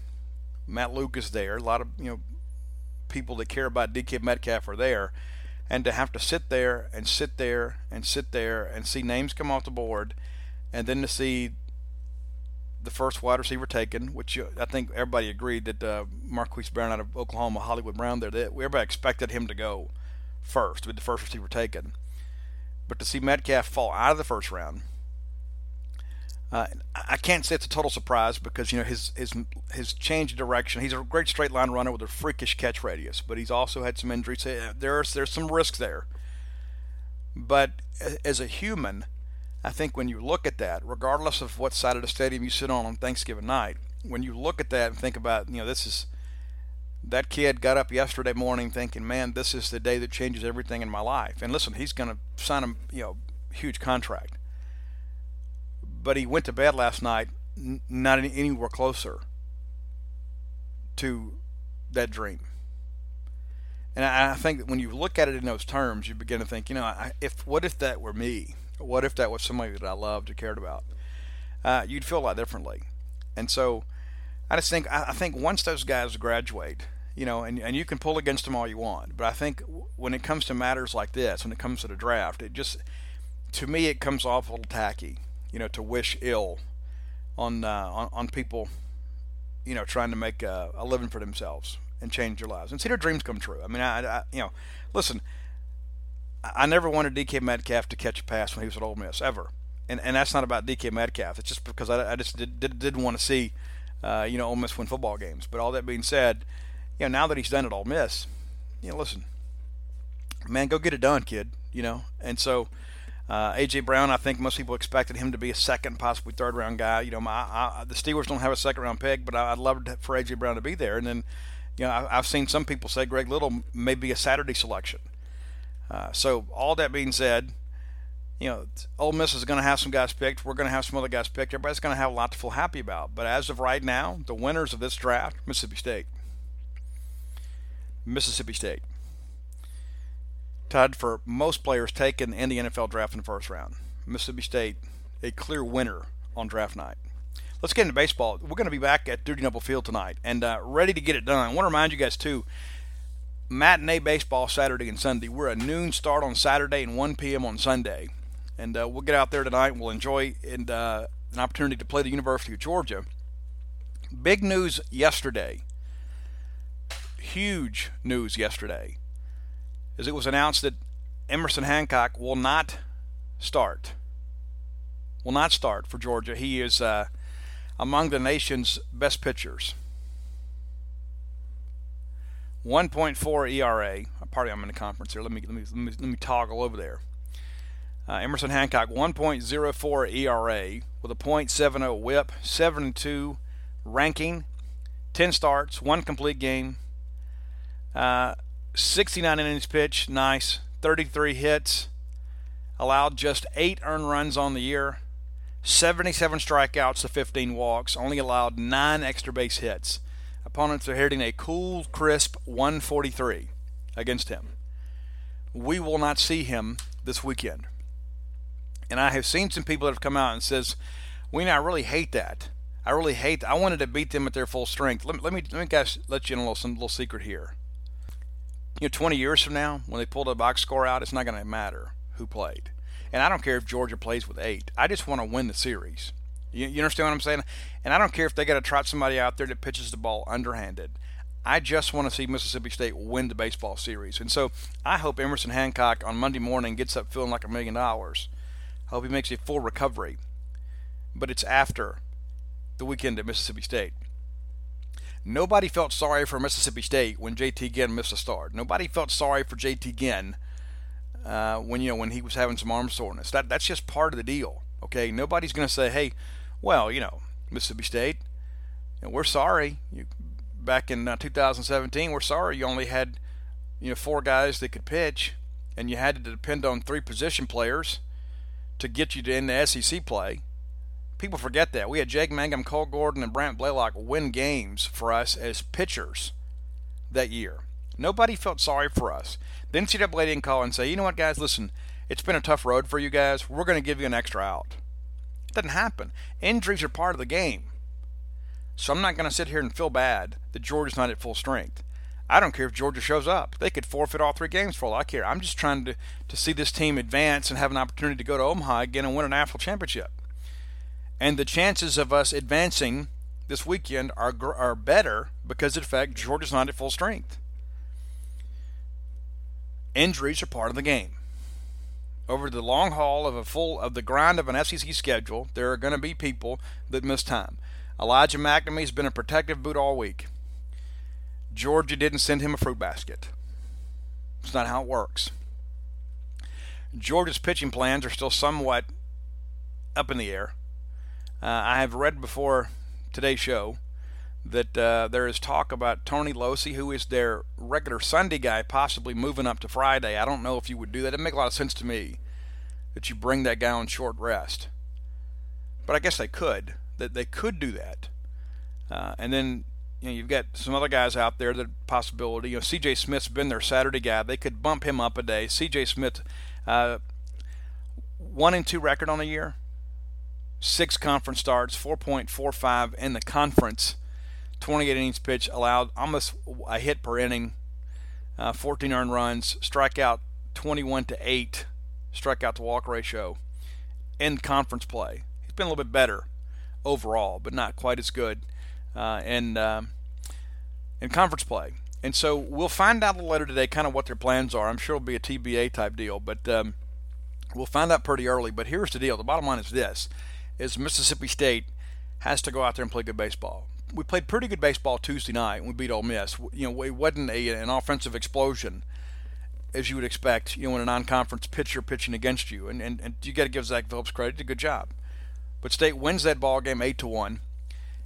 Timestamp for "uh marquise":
15.84-16.70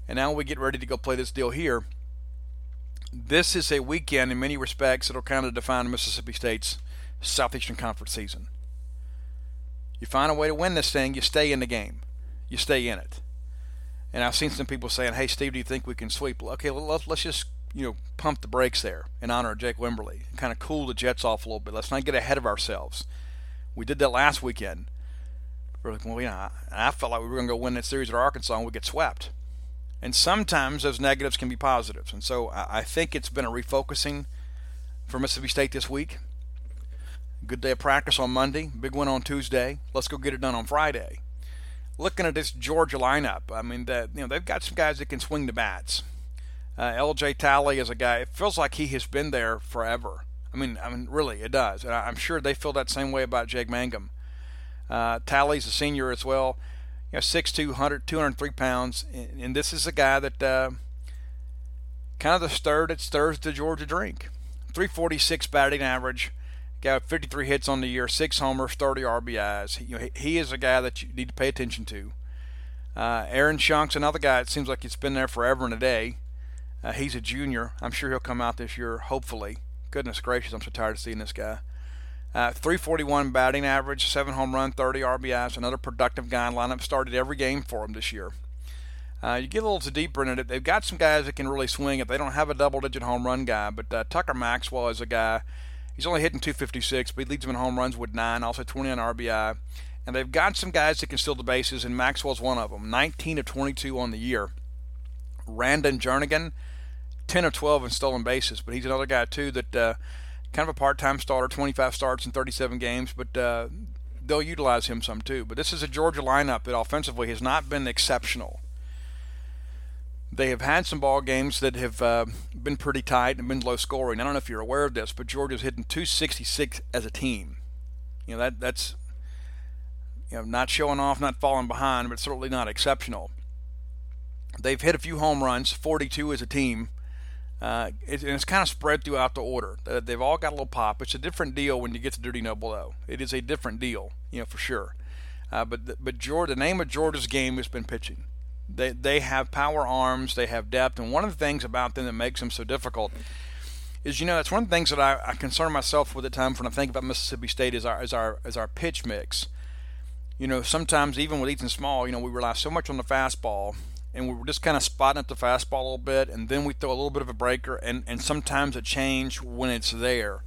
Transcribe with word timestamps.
and 0.10 0.16
now 0.16 0.32
we 0.32 0.44
get 0.44 0.58
ready 0.58 0.80
to 0.80 0.88
go 0.88 0.98
play 0.98 1.16
this 1.16 1.32
deal 1.32 1.52
here. 1.52 1.84
This 3.14 3.56
is 3.56 3.72
a 3.72 3.80
weekend 3.80 4.32
in 4.32 4.40
many 4.40 4.58
respects 4.58 5.08
that'll 5.08 5.22
kind 5.22 5.46
of 5.46 5.54
define 5.54 5.92
Mississippi 5.92 6.34
State's 6.34 6.80
Southeastern 7.22 7.76
Conference 7.76 8.12
season. 8.12 8.48
You 10.00 10.08
find 10.08 10.32
a 10.32 10.36
way 10.36 10.48
to 10.48 10.56
win 10.56 10.74
this 10.74 10.92
thing, 10.92 11.14
you 11.14 11.22
stay 11.22 11.52
in 11.52 11.60
the 11.60 11.68
game, 11.68 12.02
you 12.50 12.58
stay 12.58 12.88
in 12.88 12.98
it. 12.98 13.22
And 14.12 14.24
I've 14.24 14.36
seen 14.36 14.50
some 14.50 14.66
people 14.66 14.90
saying, 14.90 15.14
"Hey, 15.14 15.28
Steve, 15.28 15.54
do 15.54 15.60
you 15.60 15.64
think 15.64 15.86
we 15.86 15.94
can 15.94 16.10
sweep?" 16.10 16.42
Okay, 16.42 16.72
let's 16.72 17.06
let's 17.06 17.22
just 17.22 17.46
you 17.76 17.84
know 17.84 17.96
pump 18.18 18.42
the 18.42 18.48
brakes 18.48 18.82
there 18.82 19.06
in 19.22 19.30
honor 19.30 19.52
of 19.52 19.60
Jake 19.60 19.78
Wimberly, 19.78 20.22
kind 20.38 20.52
of 20.52 20.58
cool 20.58 20.88
the 20.88 20.96
Jets 20.96 21.24
off 21.24 21.46
a 21.46 21.50
little 21.50 21.60
bit. 21.60 21.76
Let's 21.76 21.92
not 21.92 22.04
get 22.04 22.16
ahead 22.16 22.40
of 22.40 22.48
ourselves. 22.48 23.06
We 23.76 23.86
did 23.86 24.00
that 24.00 24.10
last 24.10 24.42
weekend. 24.42 24.86
We're 25.84 25.92
like, 25.92 26.04
well, 26.04 26.20
yeah, 26.20 26.50
I 26.72 26.90
felt 26.90 27.12
like 27.12 27.22
we 27.22 27.28
were 27.28 27.36
going 27.36 27.48
to 27.48 27.54
go 27.54 27.58
win 27.58 27.76
that 27.76 27.86
series 27.86 28.10
at 28.10 28.16
Arkansas 28.16 28.56
and 28.56 28.66
we 28.66 28.72
get 28.72 28.86
swept. 28.86 29.30
And 30.02 30.16
sometimes 30.16 30.84
those 30.84 31.00
negatives 31.00 31.38
can 31.38 31.50
be 31.50 31.56
positives. 31.56 32.14
And 32.14 32.24
so 32.24 32.52
I 32.54 32.84
think 32.84 33.16
it's 33.16 33.30
been 33.30 33.46
a 33.46 33.52
refocusing 33.52 34.26
for 35.08 35.20
Mississippi 35.20 35.50
State 35.50 35.72
this 35.72 35.90
week. 35.90 36.20
Good 37.46 37.62
day 37.62 37.72
of 37.72 37.80
practice 37.80 38.20
on 38.20 38.32
Monday, 38.32 38.70
big 38.80 38.96
win 38.96 39.08
on 39.08 39.22
Tuesday. 39.22 39.80
Let's 39.94 40.08
go 40.08 40.18
get 40.18 40.34
it 40.34 40.42
done 40.42 40.56
on 40.56 40.66
Friday 40.66 41.20
looking 42.00 42.26
at 42.26 42.34
this 42.34 42.50
Georgia 42.50 42.98
lineup, 42.98 43.42
I 43.54 43.62
mean, 43.62 43.86
that 43.86 44.10
you 44.16 44.22
know 44.22 44.28
they've 44.28 44.44
got 44.44 44.64
some 44.64 44.74
guys 44.74 44.98
that 44.98 45.10
can 45.10 45.20
swing 45.20 45.46
the 45.46 45.54
bats. 45.54 46.02
Uh, 46.78 46.94
L.J. 46.96 47.34
Talley 47.36 47.78
is 47.78 47.90
a 47.90 47.96
guy. 47.96 48.20
It 48.20 48.30
feels 48.30 48.58
like 48.58 48.76
he 48.76 48.88
has 48.88 49.06
been 49.06 49.32
there 49.32 49.60
forever. 49.60 50.24
I 50.54 50.58
mean, 50.58 50.80
I 50.82 50.90
mean, 50.90 51.08
really, 51.12 51.42
it 51.42 51.52
does. 51.52 51.84
And 51.84 51.94
I'm 51.94 52.16
sure 52.16 52.40
they 52.40 52.54
feel 52.54 52.74
that 52.74 52.90
same 52.90 53.12
way 53.12 53.22
about 53.22 53.48
Jake 53.48 53.70
Mangum. 53.70 54.10
Uh, 54.90 55.20
Talley's 55.26 55.68
a 55.68 55.72
senior 55.72 56.10
as 56.10 56.24
well. 56.24 56.58
You 57.12 57.18
know, 57.18 57.20
6'2", 57.20 57.68
100, 57.68 58.06
203 58.06 58.50
pounds, 58.52 59.06
and, 59.14 59.42
and 59.42 59.56
this 59.56 59.74
is 59.74 59.88
a 59.88 59.92
guy 59.92 60.20
that 60.20 60.44
uh, 60.44 60.72
kind 62.20 62.36
of 62.36 62.42
the 62.42 62.50
stir 62.50 62.88
that 62.88 63.02
stirs 63.02 63.40
the 63.40 63.52
Georgia 63.52 63.86
drink. 63.86 64.30
346 64.74 65.48
batting 65.48 65.82
average, 65.82 66.32
got 66.82 67.04
53 67.04 67.48
hits 67.48 67.68
on 67.68 67.82
the 67.82 67.88
year, 67.88 68.08
six 68.08 68.40
homers, 68.40 68.74
30 68.74 69.02
RBIs. 69.02 69.78
He, 69.78 69.86
you 69.86 69.98
know, 69.98 70.08
he 70.16 70.38
is 70.38 70.52
a 70.52 70.58
guy 70.58 70.82
that 70.82 71.02
you 71.02 71.10
need 71.16 71.30
to 71.30 71.34
pay 71.34 71.48
attention 71.48 71.86
to. 71.86 72.12
Uh, 72.96 73.26
Aaron 73.30 73.58
Schunk's 73.58 73.96
another 73.96 74.20
guy. 74.20 74.42
It 74.42 74.50
seems 74.50 74.68
like 74.68 74.84
he's 74.84 74.96
been 74.96 75.14
there 75.14 75.28
forever 75.28 75.66
and 75.66 75.74
a 75.74 75.78
day. 75.78 76.18
Uh, 76.84 76.92
he's 76.94 77.16
a 77.16 77.22
junior. 77.22 77.74
I'm 77.82 77.92
sure 77.92 78.10
he'll 78.10 78.20
come 78.20 78.42
out 78.42 78.58
this 78.58 78.78
year, 78.78 79.00
hopefully. 79.00 79.58
Goodness 79.92 80.22
gracious, 80.22 80.54
I'm 80.54 80.62
so 80.62 80.72
tired 80.72 80.92
of 80.92 81.00
seeing 81.00 81.18
this 81.18 81.34
guy. 81.34 81.60
Uh, 82.34 82.52
341 82.52 83.32
batting 83.32 83.66
average, 83.66 84.08
seven 84.08 84.36
home 84.36 84.54
run, 84.54 84.72
30 84.72 85.02
RBIs. 85.02 85.58
Another 85.58 85.78
productive 85.78 86.30
guy 86.30 86.48
in 86.48 86.54
lineup. 86.54 86.82
Started 86.82 87.14
every 87.16 87.36
game 87.36 87.62
for 87.62 87.84
him 87.84 87.94
this 87.94 88.14
year. 88.14 88.32
Uh, 89.22 89.40
you 89.42 89.48
get 89.48 89.64
a 89.64 89.70
little 89.70 89.92
deeper 89.92 90.24
in 90.24 90.40
it. 90.40 90.48
They've 90.48 90.64
got 90.64 90.86
some 90.86 90.98
guys 90.98 91.26
that 91.26 91.36
can 91.36 91.50
really 91.50 91.68
swing 91.68 92.00
it. 92.00 92.08
They 92.08 92.18
don't 92.18 92.32
have 92.32 92.50
a 92.50 92.54
double-digit 92.54 93.04
home 93.04 93.26
run 93.26 93.44
guy, 93.46 93.70
but 93.70 93.94
uh, 93.94 94.04
Tucker 94.10 94.34
Maxwell 94.34 94.88
is 94.88 95.02
a 95.02 95.06
guy 95.06 95.42
He's 96.00 96.08
only 96.08 96.22
hitting 96.22 96.40
256, 96.40 97.12
but 97.12 97.26
he 97.26 97.30
leads 97.30 97.42
them 97.42 97.50
in 97.50 97.58
home 97.58 97.78
runs 97.78 97.98
with 97.98 98.14
nine, 98.14 98.42
also 98.42 98.64
20 98.64 98.90
on 98.90 99.00
RBI. 99.00 99.58
And 100.08 100.16
they've 100.16 100.32
got 100.32 100.56
some 100.56 100.72
guys 100.72 101.02
that 101.02 101.08
can 101.08 101.18
steal 101.18 101.36
the 101.36 101.44
bases, 101.44 101.84
and 101.84 101.98
Maxwell's 101.98 102.40
one 102.40 102.58
of 102.58 102.72
them. 102.72 102.90
19 102.90 103.38
of 103.38 103.44
22 103.44 104.00
on 104.00 104.12
the 104.12 104.18
year. 104.18 104.52
Randon 105.46 106.00
Jernigan, 106.00 106.54
10 107.28 107.44
of 107.44 107.52
12 107.52 107.84
in 107.84 107.90
stolen 107.90 108.24
bases, 108.24 108.62
but 108.62 108.74
he's 108.74 108.86
another 108.86 109.06
guy 109.06 109.26
too 109.26 109.52
that 109.52 109.76
uh, 109.76 109.94
kind 110.54 110.68
of 110.68 110.76
a 110.76 110.78
part-time 110.78 111.20
starter, 111.20 111.48
25 111.48 111.96
starts 111.96 112.26
in 112.26 112.32
37 112.32 112.78
games, 112.78 113.14
but 113.16 113.36
uh, 113.38 113.68
they'll 114.26 114.42
utilize 114.42 114.88
him 114.88 115.02
some 115.02 115.22
too. 115.22 115.46
But 115.46 115.58
this 115.58 115.74
is 115.74 115.84
a 115.84 115.88
Georgia 115.88 116.22
lineup 116.22 116.64
that 116.64 116.78
offensively 116.78 117.28
has 117.30 117.42
not 117.42 117.70
been 117.70 117.88
exceptional. 117.88 118.60
They 120.32 120.50
have 120.50 120.62
had 120.62 120.86
some 120.86 121.00
ball 121.00 121.22
games 121.22 121.60
that 121.60 121.76
have 121.76 122.02
uh, 122.02 122.26
been 122.56 122.78
pretty 122.78 123.02
tight 123.02 123.40
and 123.40 123.48
been 123.48 123.62
low 123.62 123.76
scoring. 123.76 124.20
I 124.20 124.24
don't 124.24 124.34
know 124.34 124.38
if 124.38 124.50
you're 124.50 124.60
aware 124.60 124.86
of 124.86 124.94
this, 124.94 125.12
but 125.12 125.28
Georgia's 125.28 125.62
hitting 125.62 125.84
266 125.84 126.82
as 126.94 127.06
a 127.06 127.12
team. 127.12 127.58
You 128.28 128.36
know 128.36 128.40
that 128.40 128.60
that's 128.60 128.96
you 130.30 130.38
know 130.38 130.44
not 130.44 130.70
showing 130.70 131.00
off, 131.00 131.20
not 131.20 131.40
falling 131.40 131.68
behind, 131.68 132.10
but 132.10 132.20
certainly 132.20 132.48
not 132.48 132.68
exceptional. 132.68 133.32
They've 134.62 134.80
hit 134.80 134.94
a 134.94 135.00
few 135.00 135.18
home 135.18 135.44
runs, 135.44 135.72
42 135.72 136.34
as 136.34 136.42
a 136.42 136.46
team, 136.46 136.90
uh, 137.62 137.92
it, 138.08 138.24
and 138.24 138.32
it's 138.32 138.46
kind 138.46 138.62
of 138.62 138.70
spread 138.70 139.04
throughout 139.04 139.36
the 139.36 139.42
order. 139.42 139.78
They've 139.84 140.22
all 140.22 140.38
got 140.38 140.50
a 140.50 140.52
little 140.52 140.66
pop. 140.66 141.02
It's 141.02 141.16
a 141.16 141.20
different 141.20 141.56
deal 141.56 141.80
when 141.80 141.94
you 141.94 142.00
get 142.00 142.14
to 142.14 142.22
Dudy 142.22 142.42
Noble, 142.42 142.72
though. 142.72 142.94
It 143.08 143.22
is 143.22 143.34
a 143.34 143.42
different 143.42 143.80
deal, 143.80 144.14
you 144.32 144.40
know, 144.40 144.46
for 144.46 144.58
sure. 144.58 144.96
Uh, 145.52 145.66
but 145.66 146.04
but 146.04 146.18
Georgia, 146.18 146.54
the 146.54 146.60
name 146.60 146.80
of 146.80 146.88
Georgia's 146.88 147.28
game 147.28 147.58
has 147.58 147.68
been 147.68 147.84
pitching. 147.84 148.24
They 148.74 148.92
they 148.92 149.20
have 149.20 149.52
power 149.52 149.86
arms, 149.86 150.36
they 150.36 150.46
have 150.46 150.70
depth, 150.70 151.00
and 151.00 151.12
one 151.12 151.24
of 151.24 151.32
the 151.32 151.38
things 151.38 151.64
about 151.64 151.96
them 151.96 152.06
that 152.06 152.14
makes 152.14 152.40
them 152.40 152.52
so 152.52 152.64
difficult 152.64 153.12
is 154.04 154.20
you 154.20 154.26
know 154.26 154.36
that's 154.36 154.52
one 154.52 154.64
of 154.64 154.70
the 154.70 154.76
things 154.76 154.92
that 154.92 155.00
I, 155.00 155.20
I 155.26 155.34
concern 155.34 155.72
myself 155.72 156.16
with 156.16 156.26
at 156.26 156.32
times 156.32 156.60
when 156.60 156.68
I 156.68 156.70
think 156.70 156.92
about 156.92 157.04
Mississippi 157.04 157.48
State 157.48 157.74
is 157.74 157.86
our 157.86 158.02
is 158.04 158.14
our 158.14 158.40
is 158.46 158.56
our 158.56 158.68
pitch 158.68 159.06
mix. 159.06 159.48
You 160.38 160.48
know, 160.48 160.62
sometimes 160.62 161.20
even 161.20 161.42
with 161.42 161.50
Ethan 161.50 161.68
Small, 161.68 162.08
you 162.08 162.14
know, 162.14 162.20
we 162.20 162.32
rely 162.32 162.54
so 162.54 162.70
much 162.70 162.90
on 162.90 162.96
the 162.96 163.04
fastball 163.04 163.76
and 164.14 164.28
we 164.28 164.34
were 164.34 164.46
just 164.46 164.62
kind 164.62 164.78
of 164.78 164.84
spotting 164.84 165.20
at 165.20 165.28
the 165.28 165.36
fastball 165.36 165.82
a 165.82 165.84
little 165.84 165.98
bit, 165.98 166.30
and 166.30 166.50
then 166.50 166.66
we 166.66 166.74
throw 166.74 166.90
a 166.90 166.94
little 166.94 167.10
bit 167.10 167.22
of 167.22 167.30
a 167.30 167.34
breaker, 167.34 167.76
and, 167.78 168.04
and 168.08 168.22
sometimes 168.22 168.76
a 168.76 168.82
change 168.82 169.42
when 169.42 169.70
it's 169.70 169.92
there. 169.92 170.44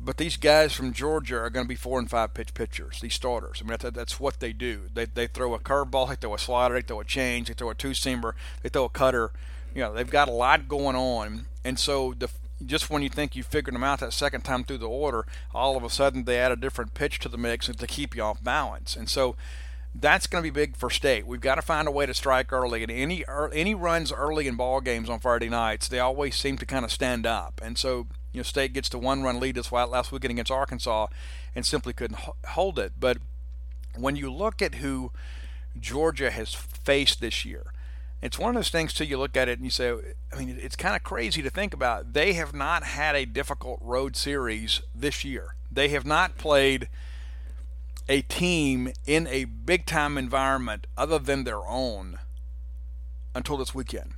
But 0.00 0.18
these 0.18 0.36
guys 0.36 0.72
from 0.72 0.92
Georgia 0.92 1.38
are 1.38 1.50
going 1.50 1.64
to 1.64 1.68
be 1.68 1.76
four 1.76 1.98
and 1.98 2.10
five 2.10 2.34
pitch 2.34 2.52
pitchers. 2.52 3.00
These 3.00 3.14
starters. 3.14 3.62
I 3.62 3.68
mean, 3.68 3.78
that's 3.94 4.20
what 4.20 4.40
they 4.40 4.52
do. 4.52 4.82
They, 4.92 5.06
they 5.06 5.26
throw 5.26 5.54
a 5.54 5.58
curveball, 5.58 6.10
they 6.10 6.16
throw 6.16 6.34
a 6.34 6.38
slider, 6.38 6.74
they 6.74 6.82
throw 6.82 7.00
a 7.00 7.04
change, 7.04 7.48
they 7.48 7.54
throw 7.54 7.70
a 7.70 7.74
two 7.74 7.90
seamer, 7.90 8.34
they 8.62 8.68
throw 8.68 8.84
a 8.84 8.90
cutter. 8.90 9.32
You 9.74 9.82
know, 9.82 9.94
they've 9.94 10.10
got 10.10 10.28
a 10.28 10.32
lot 10.32 10.68
going 10.68 10.94
on, 10.94 11.46
and 11.64 11.78
so 11.78 12.14
the 12.16 12.28
just 12.64 12.88
when 12.88 13.02
you 13.02 13.08
think 13.08 13.34
you 13.34 13.42
figured 13.42 13.74
them 13.74 13.84
out 13.84 14.00
that 14.00 14.12
second 14.12 14.42
time 14.42 14.64
through 14.64 14.78
the 14.78 14.88
order, 14.88 15.26
all 15.52 15.76
of 15.76 15.84
a 15.84 15.90
sudden 15.90 16.24
they 16.24 16.38
add 16.38 16.52
a 16.52 16.56
different 16.56 16.94
pitch 16.94 17.18
to 17.20 17.28
the 17.28 17.36
mix 17.36 17.66
to 17.66 17.86
keep 17.86 18.14
you 18.14 18.22
off 18.22 18.42
balance. 18.42 18.96
And 18.96 19.08
so 19.08 19.36
that's 19.94 20.26
going 20.26 20.42
to 20.42 20.50
be 20.50 20.52
big 20.52 20.76
for 20.76 20.90
state. 20.90 21.26
We've 21.26 21.40
got 21.40 21.54
to 21.54 21.62
find 21.62 21.86
a 21.86 21.90
way 21.90 22.04
to 22.04 22.14
strike 22.14 22.52
early. 22.52 22.82
And 22.82 22.90
any 22.90 23.24
any 23.52 23.74
runs 23.74 24.12
early 24.12 24.48
in 24.48 24.56
ball 24.56 24.80
games 24.80 25.08
on 25.08 25.20
Friday 25.20 25.48
nights, 25.48 25.86
they 25.86 26.00
always 26.00 26.34
seem 26.34 26.58
to 26.58 26.66
kind 26.66 26.84
of 26.84 26.90
stand 26.90 27.26
up. 27.26 27.60
And 27.62 27.78
so 27.78 28.08
You 28.34 28.40
know, 28.40 28.42
State 28.42 28.72
gets 28.72 28.88
to 28.90 28.98
one 28.98 29.22
run 29.22 29.38
lead 29.38 29.54
this 29.54 29.70
last 29.70 30.10
weekend 30.10 30.32
against 30.32 30.50
Arkansas 30.50 31.06
and 31.54 31.64
simply 31.64 31.92
couldn't 31.92 32.18
hold 32.48 32.80
it. 32.80 32.94
But 32.98 33.18
when 33.96 34.16
you 34.16 34.30
look 34.32 34.60
at 34.60 34.76
who 34.76 35.12
Georgia 35.78 36.32
has 36.32 36.52
faced 36.52 37.20
this 37.20 37.44
year, 37.44 37.62
it's 38.20 38.38
one 38.38 38.50
of 38.50 38.54
those 38.56 38.70
things 38.70 38.92
too. 38.92 39.04
You 39.04 39.18
look 39.18 39.36
at 39.36 39.48
it 39.48 39.58
and 39.58 39.64
you 39.64 39.70
say, 39.70 39.94
I 40.32 40.36
mean, 40.36 40.58
it's 40.60 40.74
kind 40.74 40.96
of 40.96 41.04
crazy 41.04 41.42
to 41.42 41.50
think 41.50 41.72
about. 41.72 42.12
They 42.12 42.32
have 42.32 42.52
not 42.52 42.82
had 42.82 43.14
a 43.14 43.24
difficult 43.24 43.78
road 43.80 44.16
series 44.16 44.82
this 44.92 45.24
year. 45.24 45.54
They 45.70 45.90
have 45.90 46.04
not 46.04 46.36
played 46.36 46.88
a 48.08 48.22
team 48.22 48.92
in 49.06 49.26
a 49.28 49.44
big 49.44 49.86
time 49.86 50.18
environment 50.18 50.86
other 50.96 51.18
than 51.18 51.44
their 51.44 51.66
own 51.66 52.18
until 53.34 53.56
this 53.56 53.74
weekend. 53.74 54.14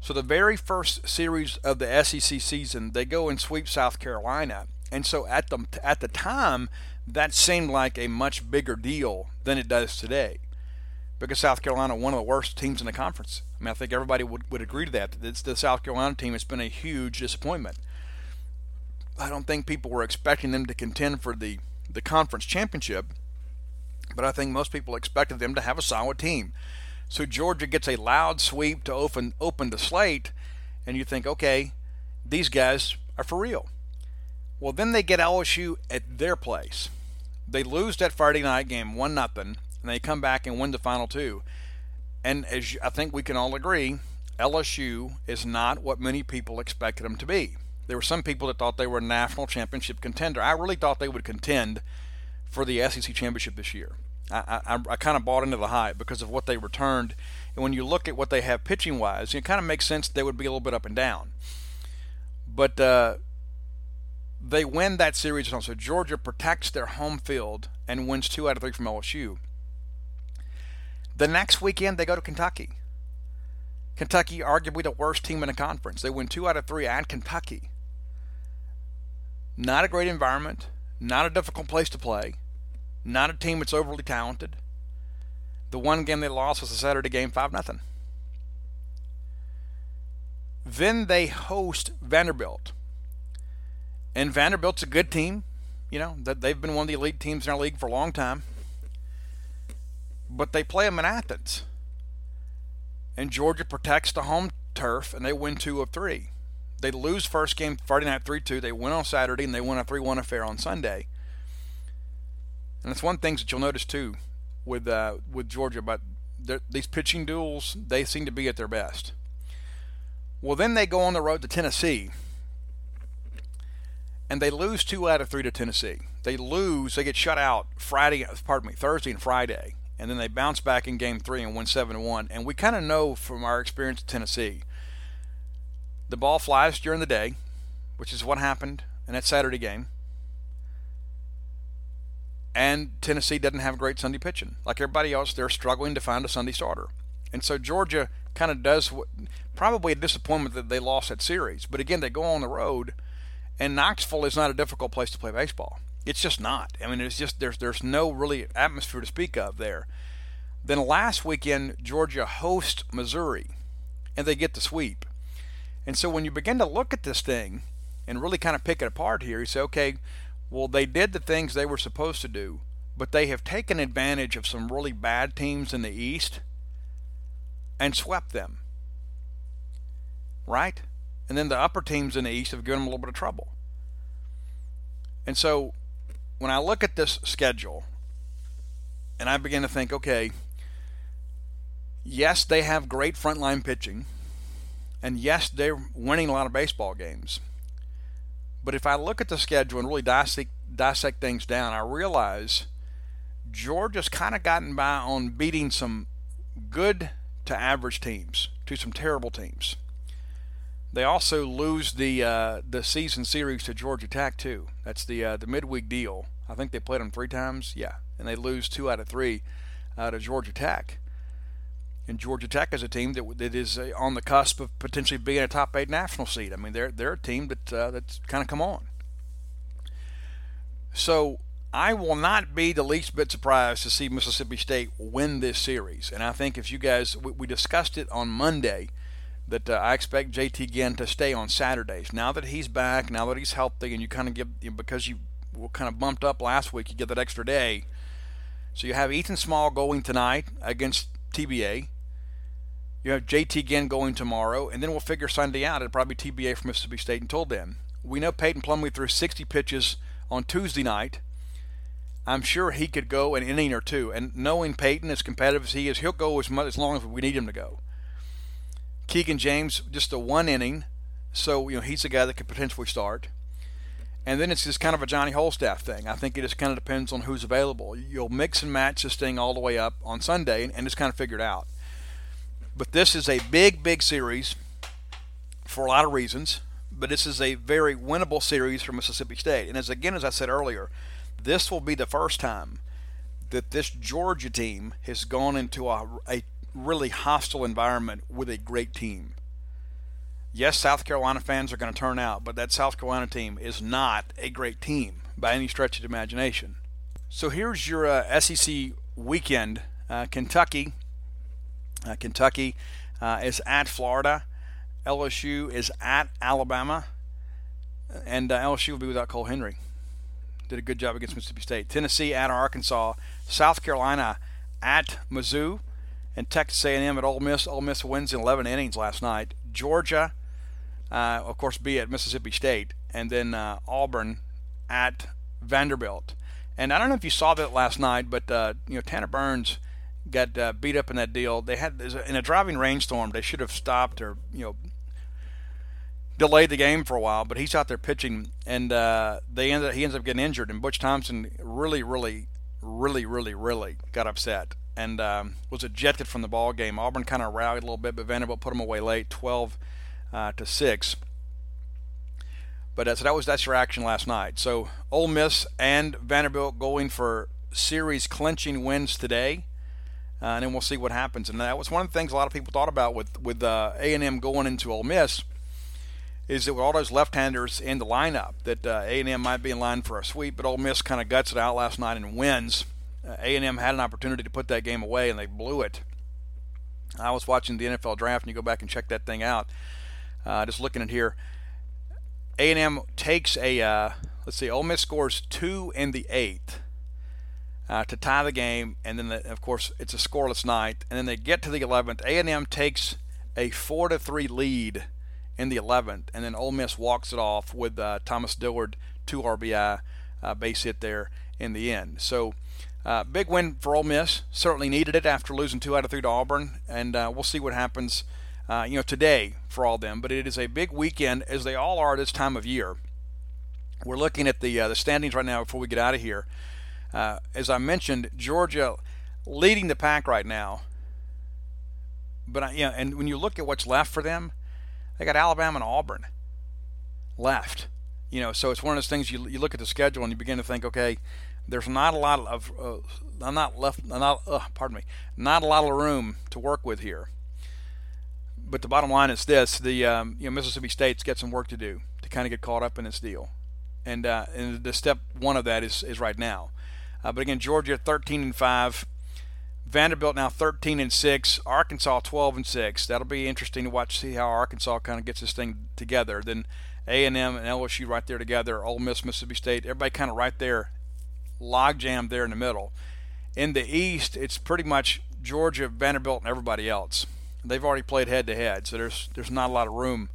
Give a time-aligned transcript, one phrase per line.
[0.00, 4.66] So the very first series of the SEC season, they go and sweep South Carolina.
[4.90, 6.68] And so at the at the time,
[7.06, 10.38] that seemed like a much bigger deal than it does today.
[11.18, 13.42] Because South Carolina, one of the worst teams in the conference.
[13.60, 15.16] I mean, I think everybody would, would agree to that.
[15.22, 17.76] It's the South Carolina team has been a huge disappointment.
[19.18, 21.58] I don't think people were expecting them to contend for the,
[21.92, 23.06] the conference championship,
[24.14, 26.52] but I think most people expected them to have a solid team.
[27.08, 30.32] So Georgia gets a loud sweep to open open the slate,
[30.86, 31.72] and you think, okay,
[32.24, 33.68] these guys are for real.
[34.60, 36.88] Well, then they get LSU at their place.
[37.48, 40.78] They lose that Friday night game one nothing, and they come back and win the
[40.78, 41.42] final two.
[42.22, 43.98] And as I think we can all agree,
[44.38, 47.56] LSU is not what many people expected them to be.
[47.90, 50.40] There were some people that thought they were a national championship contender.
[50.40, 51.82] I really thought they would contend
[52.48, 53.96] for the SEC championship this year.
[54.30, 57.16] I, I, I kind of bought into the hype because of what they returned.
[57.56, 60.06] And when you look at what they have pitching wise, it kind of makes sense
[60.06, 61.32] they would be a little bit up and down.
[62.46, 63.16] But uh,
[64.40, 65.48] they win that series.
[65.48, 69.38] So Georgia protects their home field and wins two out of three from LSU.
[71.16, 72.70] The next weekend, they go to Kentucky.
[73.96, 76.02] Kentucky, arguably the worst team in the conference.
[76.02, 77.69] They win two out of three at Kentucky.
[79.60, 82.32] Not a great environment, not a difficult place to play.
[83.04, 84.56] Not a team that's overly talented.
[85.70, 87.78] The one game they lost was a Saturday game, 5 0.
[90.64, 92.72] Then they host Vanderbilt.
[94.14, 95.44] And Vanderbilt's a good team.
[95.90, 97.92] You know, that they've been one of the elite teams in our league for a
[97.92, 98.44] long time.
[100.30, 101.64] But they play them in Athens.
[103.14, 106.29] And Georgia protects the home turf and they win two of three.
[106.80, 108.60] They lose first game Friday night 3 2.
[108.60, 111.06] They win on Saturday and they win a 3 1 affair on Sunday.
[112.82, 114.14] And it's one thing that you'll notice too
[114.64, 116.00] with uh, with Georgia, but
[116.70, 119.12] these pitching duels they seem to be at their best.
[120.42, 122.10] Well, then they go on the road to Tennessee,
[124.30, 125.98] and they lose two out of three to Tennessee.
[126.22, 130.28] They lose, they get shut out Friday, pardon me, Thursday and Friday, and then they
[130.28, 132.28] bounce back in Game Three and win seven one.
[132.30, 134.62] And we kind of know from our experience at Tennessee,
[136.10, 137.34] the ball flies during the day,
[137.96, 139.86] which is what happened in that Saturday game
[142.54, 144.56] and Tennessee doesn't have great Sunday pitching.
[144.64, 146.88] Like everybody else, they're struggling to find a Sunday starter.
[147.32, 149.08] And so Georgia kind of does what,
[149.54, 151.66] probably a disappointment that they lost that series.
[151.66, 152.94] But again, they go on the road,
[153.58, 155.80] and Knoxville is not a difficult place to play baseball.
[156.04, 156.76] It's just not.
[156.82, 159.86] I mean, it's just there's there's no really atmosphere to speak of there.
[160.64, 163.50] Then last weekend, Georgia hosts Missouri,
[164.16, 165.04] and they get the sweep.
[165.86, 167.62] And so when you begin to look at this thing
[168.06, 169.94] and really kind of pick it apart here, you say, okay,
[170.50, 172.60] well, they did the things they were supposed to do,
[172.96, 176.40] but they have taken advantage of some really bad teams in the East
[177.78, 178.58] and swept them.
[180.46, 180.82] Right?
[181.28, 183.14] And then the upper teams in the East have given them a little bit of
[183.14, 183.48] trouble.
[185.26, 185.72] And so
[186.38, 187.84] when I look at this schedule
[189.18, 190.32] and I begin to think, okay,
[192.02, 194.06] yes, they have great frontline pitching,
[195.02, 197.40] and yes, they're winning a lot of baseball games.
[198.62, 202.66] But if I look at the schedule and really dissect, dissect things down, I realize
[203.50, 206.06] Georgia's kind of gotten by on beating some
[206.68, 207.10] good
[207.46, 209.76] to average teams to some terrible teams.
[210.92, 214.66] They also lose the uh, the season series to Georgia Tech too.
[214.84, 216.26] That's the uh, the midweek deal.
[216.48, 217.74] I think they played them three times.
[217.76, 219.42] Yeah, and they lose two out of three
[219.96, 220.98] uh, to Georgia Tech.
[222.10, 225.16] And Georgia Tech is a team that, that is uh, on the cusp of potentially
[225.16, 226.52] being a top eight national seed.
[226.52, 228.88] I mean, they're they're a team that uh, that's kind of come on.
[230.92, 231.38] So
[231.72, 236.10] I will not be the least bit surprised to see Mississippi State win this series.
[236.12, 238.88] And I think if you guys we, we discussed it on Monday
[239.46, 242.12] that uh, I expect JT Ginn to stay on Saturdays.
[242.12, 245.20] Now that he's back, now that he's healthy, and you kind of give because you
[245.56, 247.84] were kind of bumped up last week, you get that extra day.
[248.74, 251.86] So you have Ethan Small going tonight against TBA.
[253.02, 255.80] You have JT Ginn going tomorrow, and then we'll figure Sunday out.
[255.80, 257.76] It'll probably be TBA from Mississippi State until then.
[258.04, 259.96] We know Peyton Plumlee threw 60 pitches
[260.30, 261.20] on Tuesday night.
[262.26, 264.12] I'm sure he could go an inning or two.
[264.12, 267.04] And knowing Peyton, as competitive as he is, he'll go as much as long as
[267.04, 267.80] we need him to go.
[269.06, 270.84] Keegan James, just a one inning,
[271.32, 273.28] So, you know, he's a guy that could potentially start.
[274.26, 276.06] And then it's just kind of a Johnny Holstaff thing.
[276.06, 277.96] I think it just kind of depends on who's available.
[277.96, 280.98] You'll mix and match this thing all the way up on Sunday and, and just
[280.98, 281.66] kind of figure it out.
[282.80, 284.56] But this is a big, big series
[285.66, 286.60] for a lot of reasons.
[286.90, 289.68] But this is a very winnable series for Mississippi State.
[289.68, 290.88] And as again, as I said earlier,
[291.42, 292.78] this will be the first time
[293.50, 296.42] that this Georgia team has gone into a, a
[296.74, 299.34] really hostile environment with a great team
[300.52, 303.80] yes, South Carolina fans are going to turn out, but that South Carolina team is
[303.80, 306.76] not a great team by any stretch of the imagination.
[307.28, 309.82] So here's your uh, SEC weekend.
[310.08, 310.94] Uh, Kentucky,
[312.06, 312.74] uh, Kentucky
[313.20, 314.44] uh, is at Florida.
[315.06, 317.06] LSU is at Alabama,
[318.26, 319.76] and uh, LSU will be without Cole Henry.
[320.68, 321.88] Did a good job against Mississippi State.
[321.88, 323.14] Tennessee at Arkansas.
[323.46, 324.38] South Carolina
[324.82, 325.80] at Mizzou
[326.36, 327.66] and Texas A&M at Ole Miss.
[327.66, 329.54] Ole Miss wins in 11 innings last night.
[329.72, 330.32] Georgia
[331.10, 334.38] uh, of course, be at Mississippi State, and then uh, Auburn
[334.88, 335.26] at
[335.60, 336.34] Vanderbilt.
[336.78, 339.26] And I don't know if you saw that last night, but uh, you know Tanner
[339.26, 339.78] Burns
[340.30, 341.62] got uh, beat up in that deal.
[341.62, 343.30] They had in a driving rainstorm.
[343.30, 344.76] They should have stopped or you know
[346.38, 349.94] delayed the game for a while, but he's out there pitching, and uh, they ended
[349.94, 350.70] he ends up getting injured.
[350.70, 352.46] And Butch Thompson really, really,
[352.82, 356.98] really, really, really got upset and um, was ejected from the ball game.
[356.98, 359.78] Auburn kind of rallied a little bit, but Vanderbilt put him away late, 12
[360.32, 361.16] uh, to six.
[362.96, 364.58] But uh, so that was that's your action last night.
[364.58, 369.64] So Ole Miss and Vanderbilt going for series clinching wins today,
[370.42, 371.50] uh, and then we'll see what happens.
[371.50, 373.62] And that was one of the things a lot of people thought about with with
[373.62, 375.42] uh, A and M going into Ole Miss,
[376.48, 379.62] is that with all those left-handers in the lineup, that uh, A and M might
[379.62, 381.98] be in line for a sweep, but Ole Miss kind of guts it out last
[381.98, 382.84] night and wins.
[383.26, 385.82] Uh, A and M had an opportunity to put that game away, and they blew
[385.82, 386.00] it.
[387.18, 389.68] I was watching the NFL draft, and you go back and check that thing out.
[390.46, 391.36] Uh, just looking at here,
[392.58, 394.10] A&M takes a uh,
[394.46, 396.80] let's see, Ole Miss scores two in the eighth
[397.90, 401.18] uh, to tie the game, and then the, of course it's a scoreless night, and
[401.18, 402.24] then they get to the 11th.
[402.24, 403.16] A&M takes
[403.56, 405.06] a four to three lead
[405.58, 409.42] in the 11th, and then Ole Miss walks it off with uh, Thomas Dillard two
[409.42, 409.98] RBI
[410.40, 412.20] uh, base hit there in the end.
[412.20, 412.54] So.
[413.02, 414.42] Uh, big win for Ole Miss.
[414.50, 417.58] Certainly needed it after losing two out of three to Auburn, and uh, we'll see
[417.58, 418.24] what happens
[418.68, 420.20] uh, you know, today for all them.
[420.20, 422.96] But it is a big weekend, as they all are this time of year.
[424.04, 426.44] We're looking at the the standings right now before we get out of here.
[427.12, 428.96] Uh, as I mentioned, Georgia
[429.46, 430.82] leading the pack right now.
[432.46, 434.52] But yeah, and when you look at what's left for them,
[435.18, 436.26] they got Alabama and Auburn
[437.38, 437.86] left.
[438.30, 440.32] You know, so it's one of those things you you look at the schedule and
[440.32, 441.18] you begin to think, okay,
[441.68, 445.02] there's not a lot of uh, not left, not uh, pardon me,
[445.36, 447.28] not a lot of room to work with here
[448.70, 451.66] but the bottom line is this: the um, you know Mississippi State's got some work
[451.68, 453.50] to do to kind of get caught up in this deal,
[454.06, 456.70] and uh, and the step one of that is is right now.
[457.24, 459.04] Uh, but again, Georgia 13 and five,
[459.86, 463.06] Vanderbilt now 13 and six, Arkansas 12 and six.
[463.06, 466.42] That'll be interesting to watch, see how Arkansas kind of gets this thing together.
[466.44, 466.66] Then
[467.06, 470.90] A and LSU right there together, Ole Miss, Mississippi State, everybody kind of right there,
[471.58, 472.92] log jammed there in the middle.
[473.56, 477.26] In the East, it's pretty much Georgia, Vanderbilt, and everybody else
[477.64, 480.28] they've already played head to head, so there's there's not a lot of room,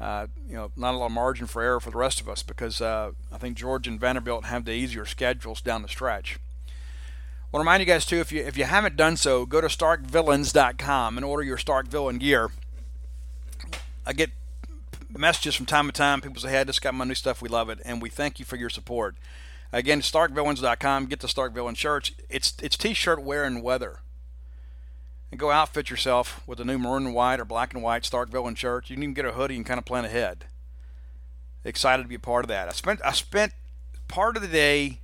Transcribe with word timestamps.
uh, 0.00 0.26
you 0.48 0.54
know, 0.54 0.70
not 0.76 0.94
a 0.94 0.96
lot 0.96 1.06
of 1.06 1.12
margin 1.12 1.46
for 1.46 1.62
error 1.62 1.80
for 1.80 1.90
the 1.90 1.98
rest 1.98 2.20
of 2.20 2.28
us 2.28 2.42
because 2.42 2.80
uh, 2.80 3.12
I 3.32 3.38
think 3.38 3.56
Georgia 3.56 3.90
and 3.90 4.00
Vanderbilt 4.00 4.44
have 4.44 4.64
the 4.64 4.72
easier 4.72 5.04
schedules 5.04 5.60
down 5.60 5.82
the 5.82 5.88
stretch. 5.88 6.38
I 6.66 7.56
want 7.56 7.62
to 7.62 7.66
remind 7.66 7.80
you 7.80 7.86
guys 7.86 8.06
too, 8.06 8.18
if 8.18 8.30
you 8.30 8.42
if 8.42 8.56
you 8.56 8.64
haven't 8.64 8.96
done 8.96 9.16
so, 9.16 9.46
go 9.46 9.60
to 9.60 9.68
StarkVillains.com 9.68 11.16
and 11.16 11.24
order 11.24 11.42
your 11.42 11.56
Stark 11.56 11.88
Villain 11.88 12.18
gear. 12.18 12.50
I 14.06 14.12
get 14.12 14.30
messages 15.16 15.54
from 15.54 15.66
time 15.66 15.86
to 15.86 15.92
time. 15.92 16.20
People 16.20 16.40
say, 16.40 16.50
"Hey, 16.50 16.60
I 16.60 16.64
just 16.64 16.82
got 16.82 16.94
my 16.94 17.04
new 17.04 17.14
stuff. 17.14 17.40
We 17.40 17.48
love 17.48 17.70
it, 17.70 17.80
and 17.84 18.02
we 18.02 18.10
thank 18.10 18.38
you 18.38 18.44
for 18.44 18.56
your 18.56 18.70
support." 18.70 19.16
Again, 19.72 20.00
StarkVillains.com. 20.00 21.06
Get 21.06 21.20
the 21.20 21.28
Stark 21.28 21.54
Villain 21.54 21.74
shirts. 21.74 22.12
It's 22.28 22.54
it's 22.62 22.76
t-shirt 22.76 23.22
wearing 23.22 23.62
weather 23.62 24.00
and 25.30 25.38
go 25.38 25.50
outfit 25.50 25.90
yourself 25.90 26.42
with 26.46 26.60
a 26.60 26.64
new 26.64 26.78
maroon 26.78 27.06
and 27.06 27.14
white 27.14 27.40
or 27.40 27.44
black 27.44 27.74
and 27.74 27.82
white 27.82 28.02
Starkville 28.02 28.30
Villain 28.30 28.54
shirt. 28.54 28.88
You 28.88 28.96
can 28.96 29.02
even 29.02 29.14
get 29.14 29.24
a 29.24 29.32
hoodie 29.32 29.56
and 29.56 29.66
kind 29.66 29.78
of 29.78 29.84
plan 29.84 30.04
ahead. 30.04 30.46
Excited 31.64 32.02
to 32.02 32.08
be 32.08 32.14
a 32.14 32.20
part 32.20 32.44
of 32.44 32.48
that. 32.48 32.68
I 32.68 32.72
spent 32.72 33.00
I 33.04 33.12
spent 33.12 33.52
part 34.06 34.36
of 34.36 34.42
the 34.42 34.48
day 34.48 35.00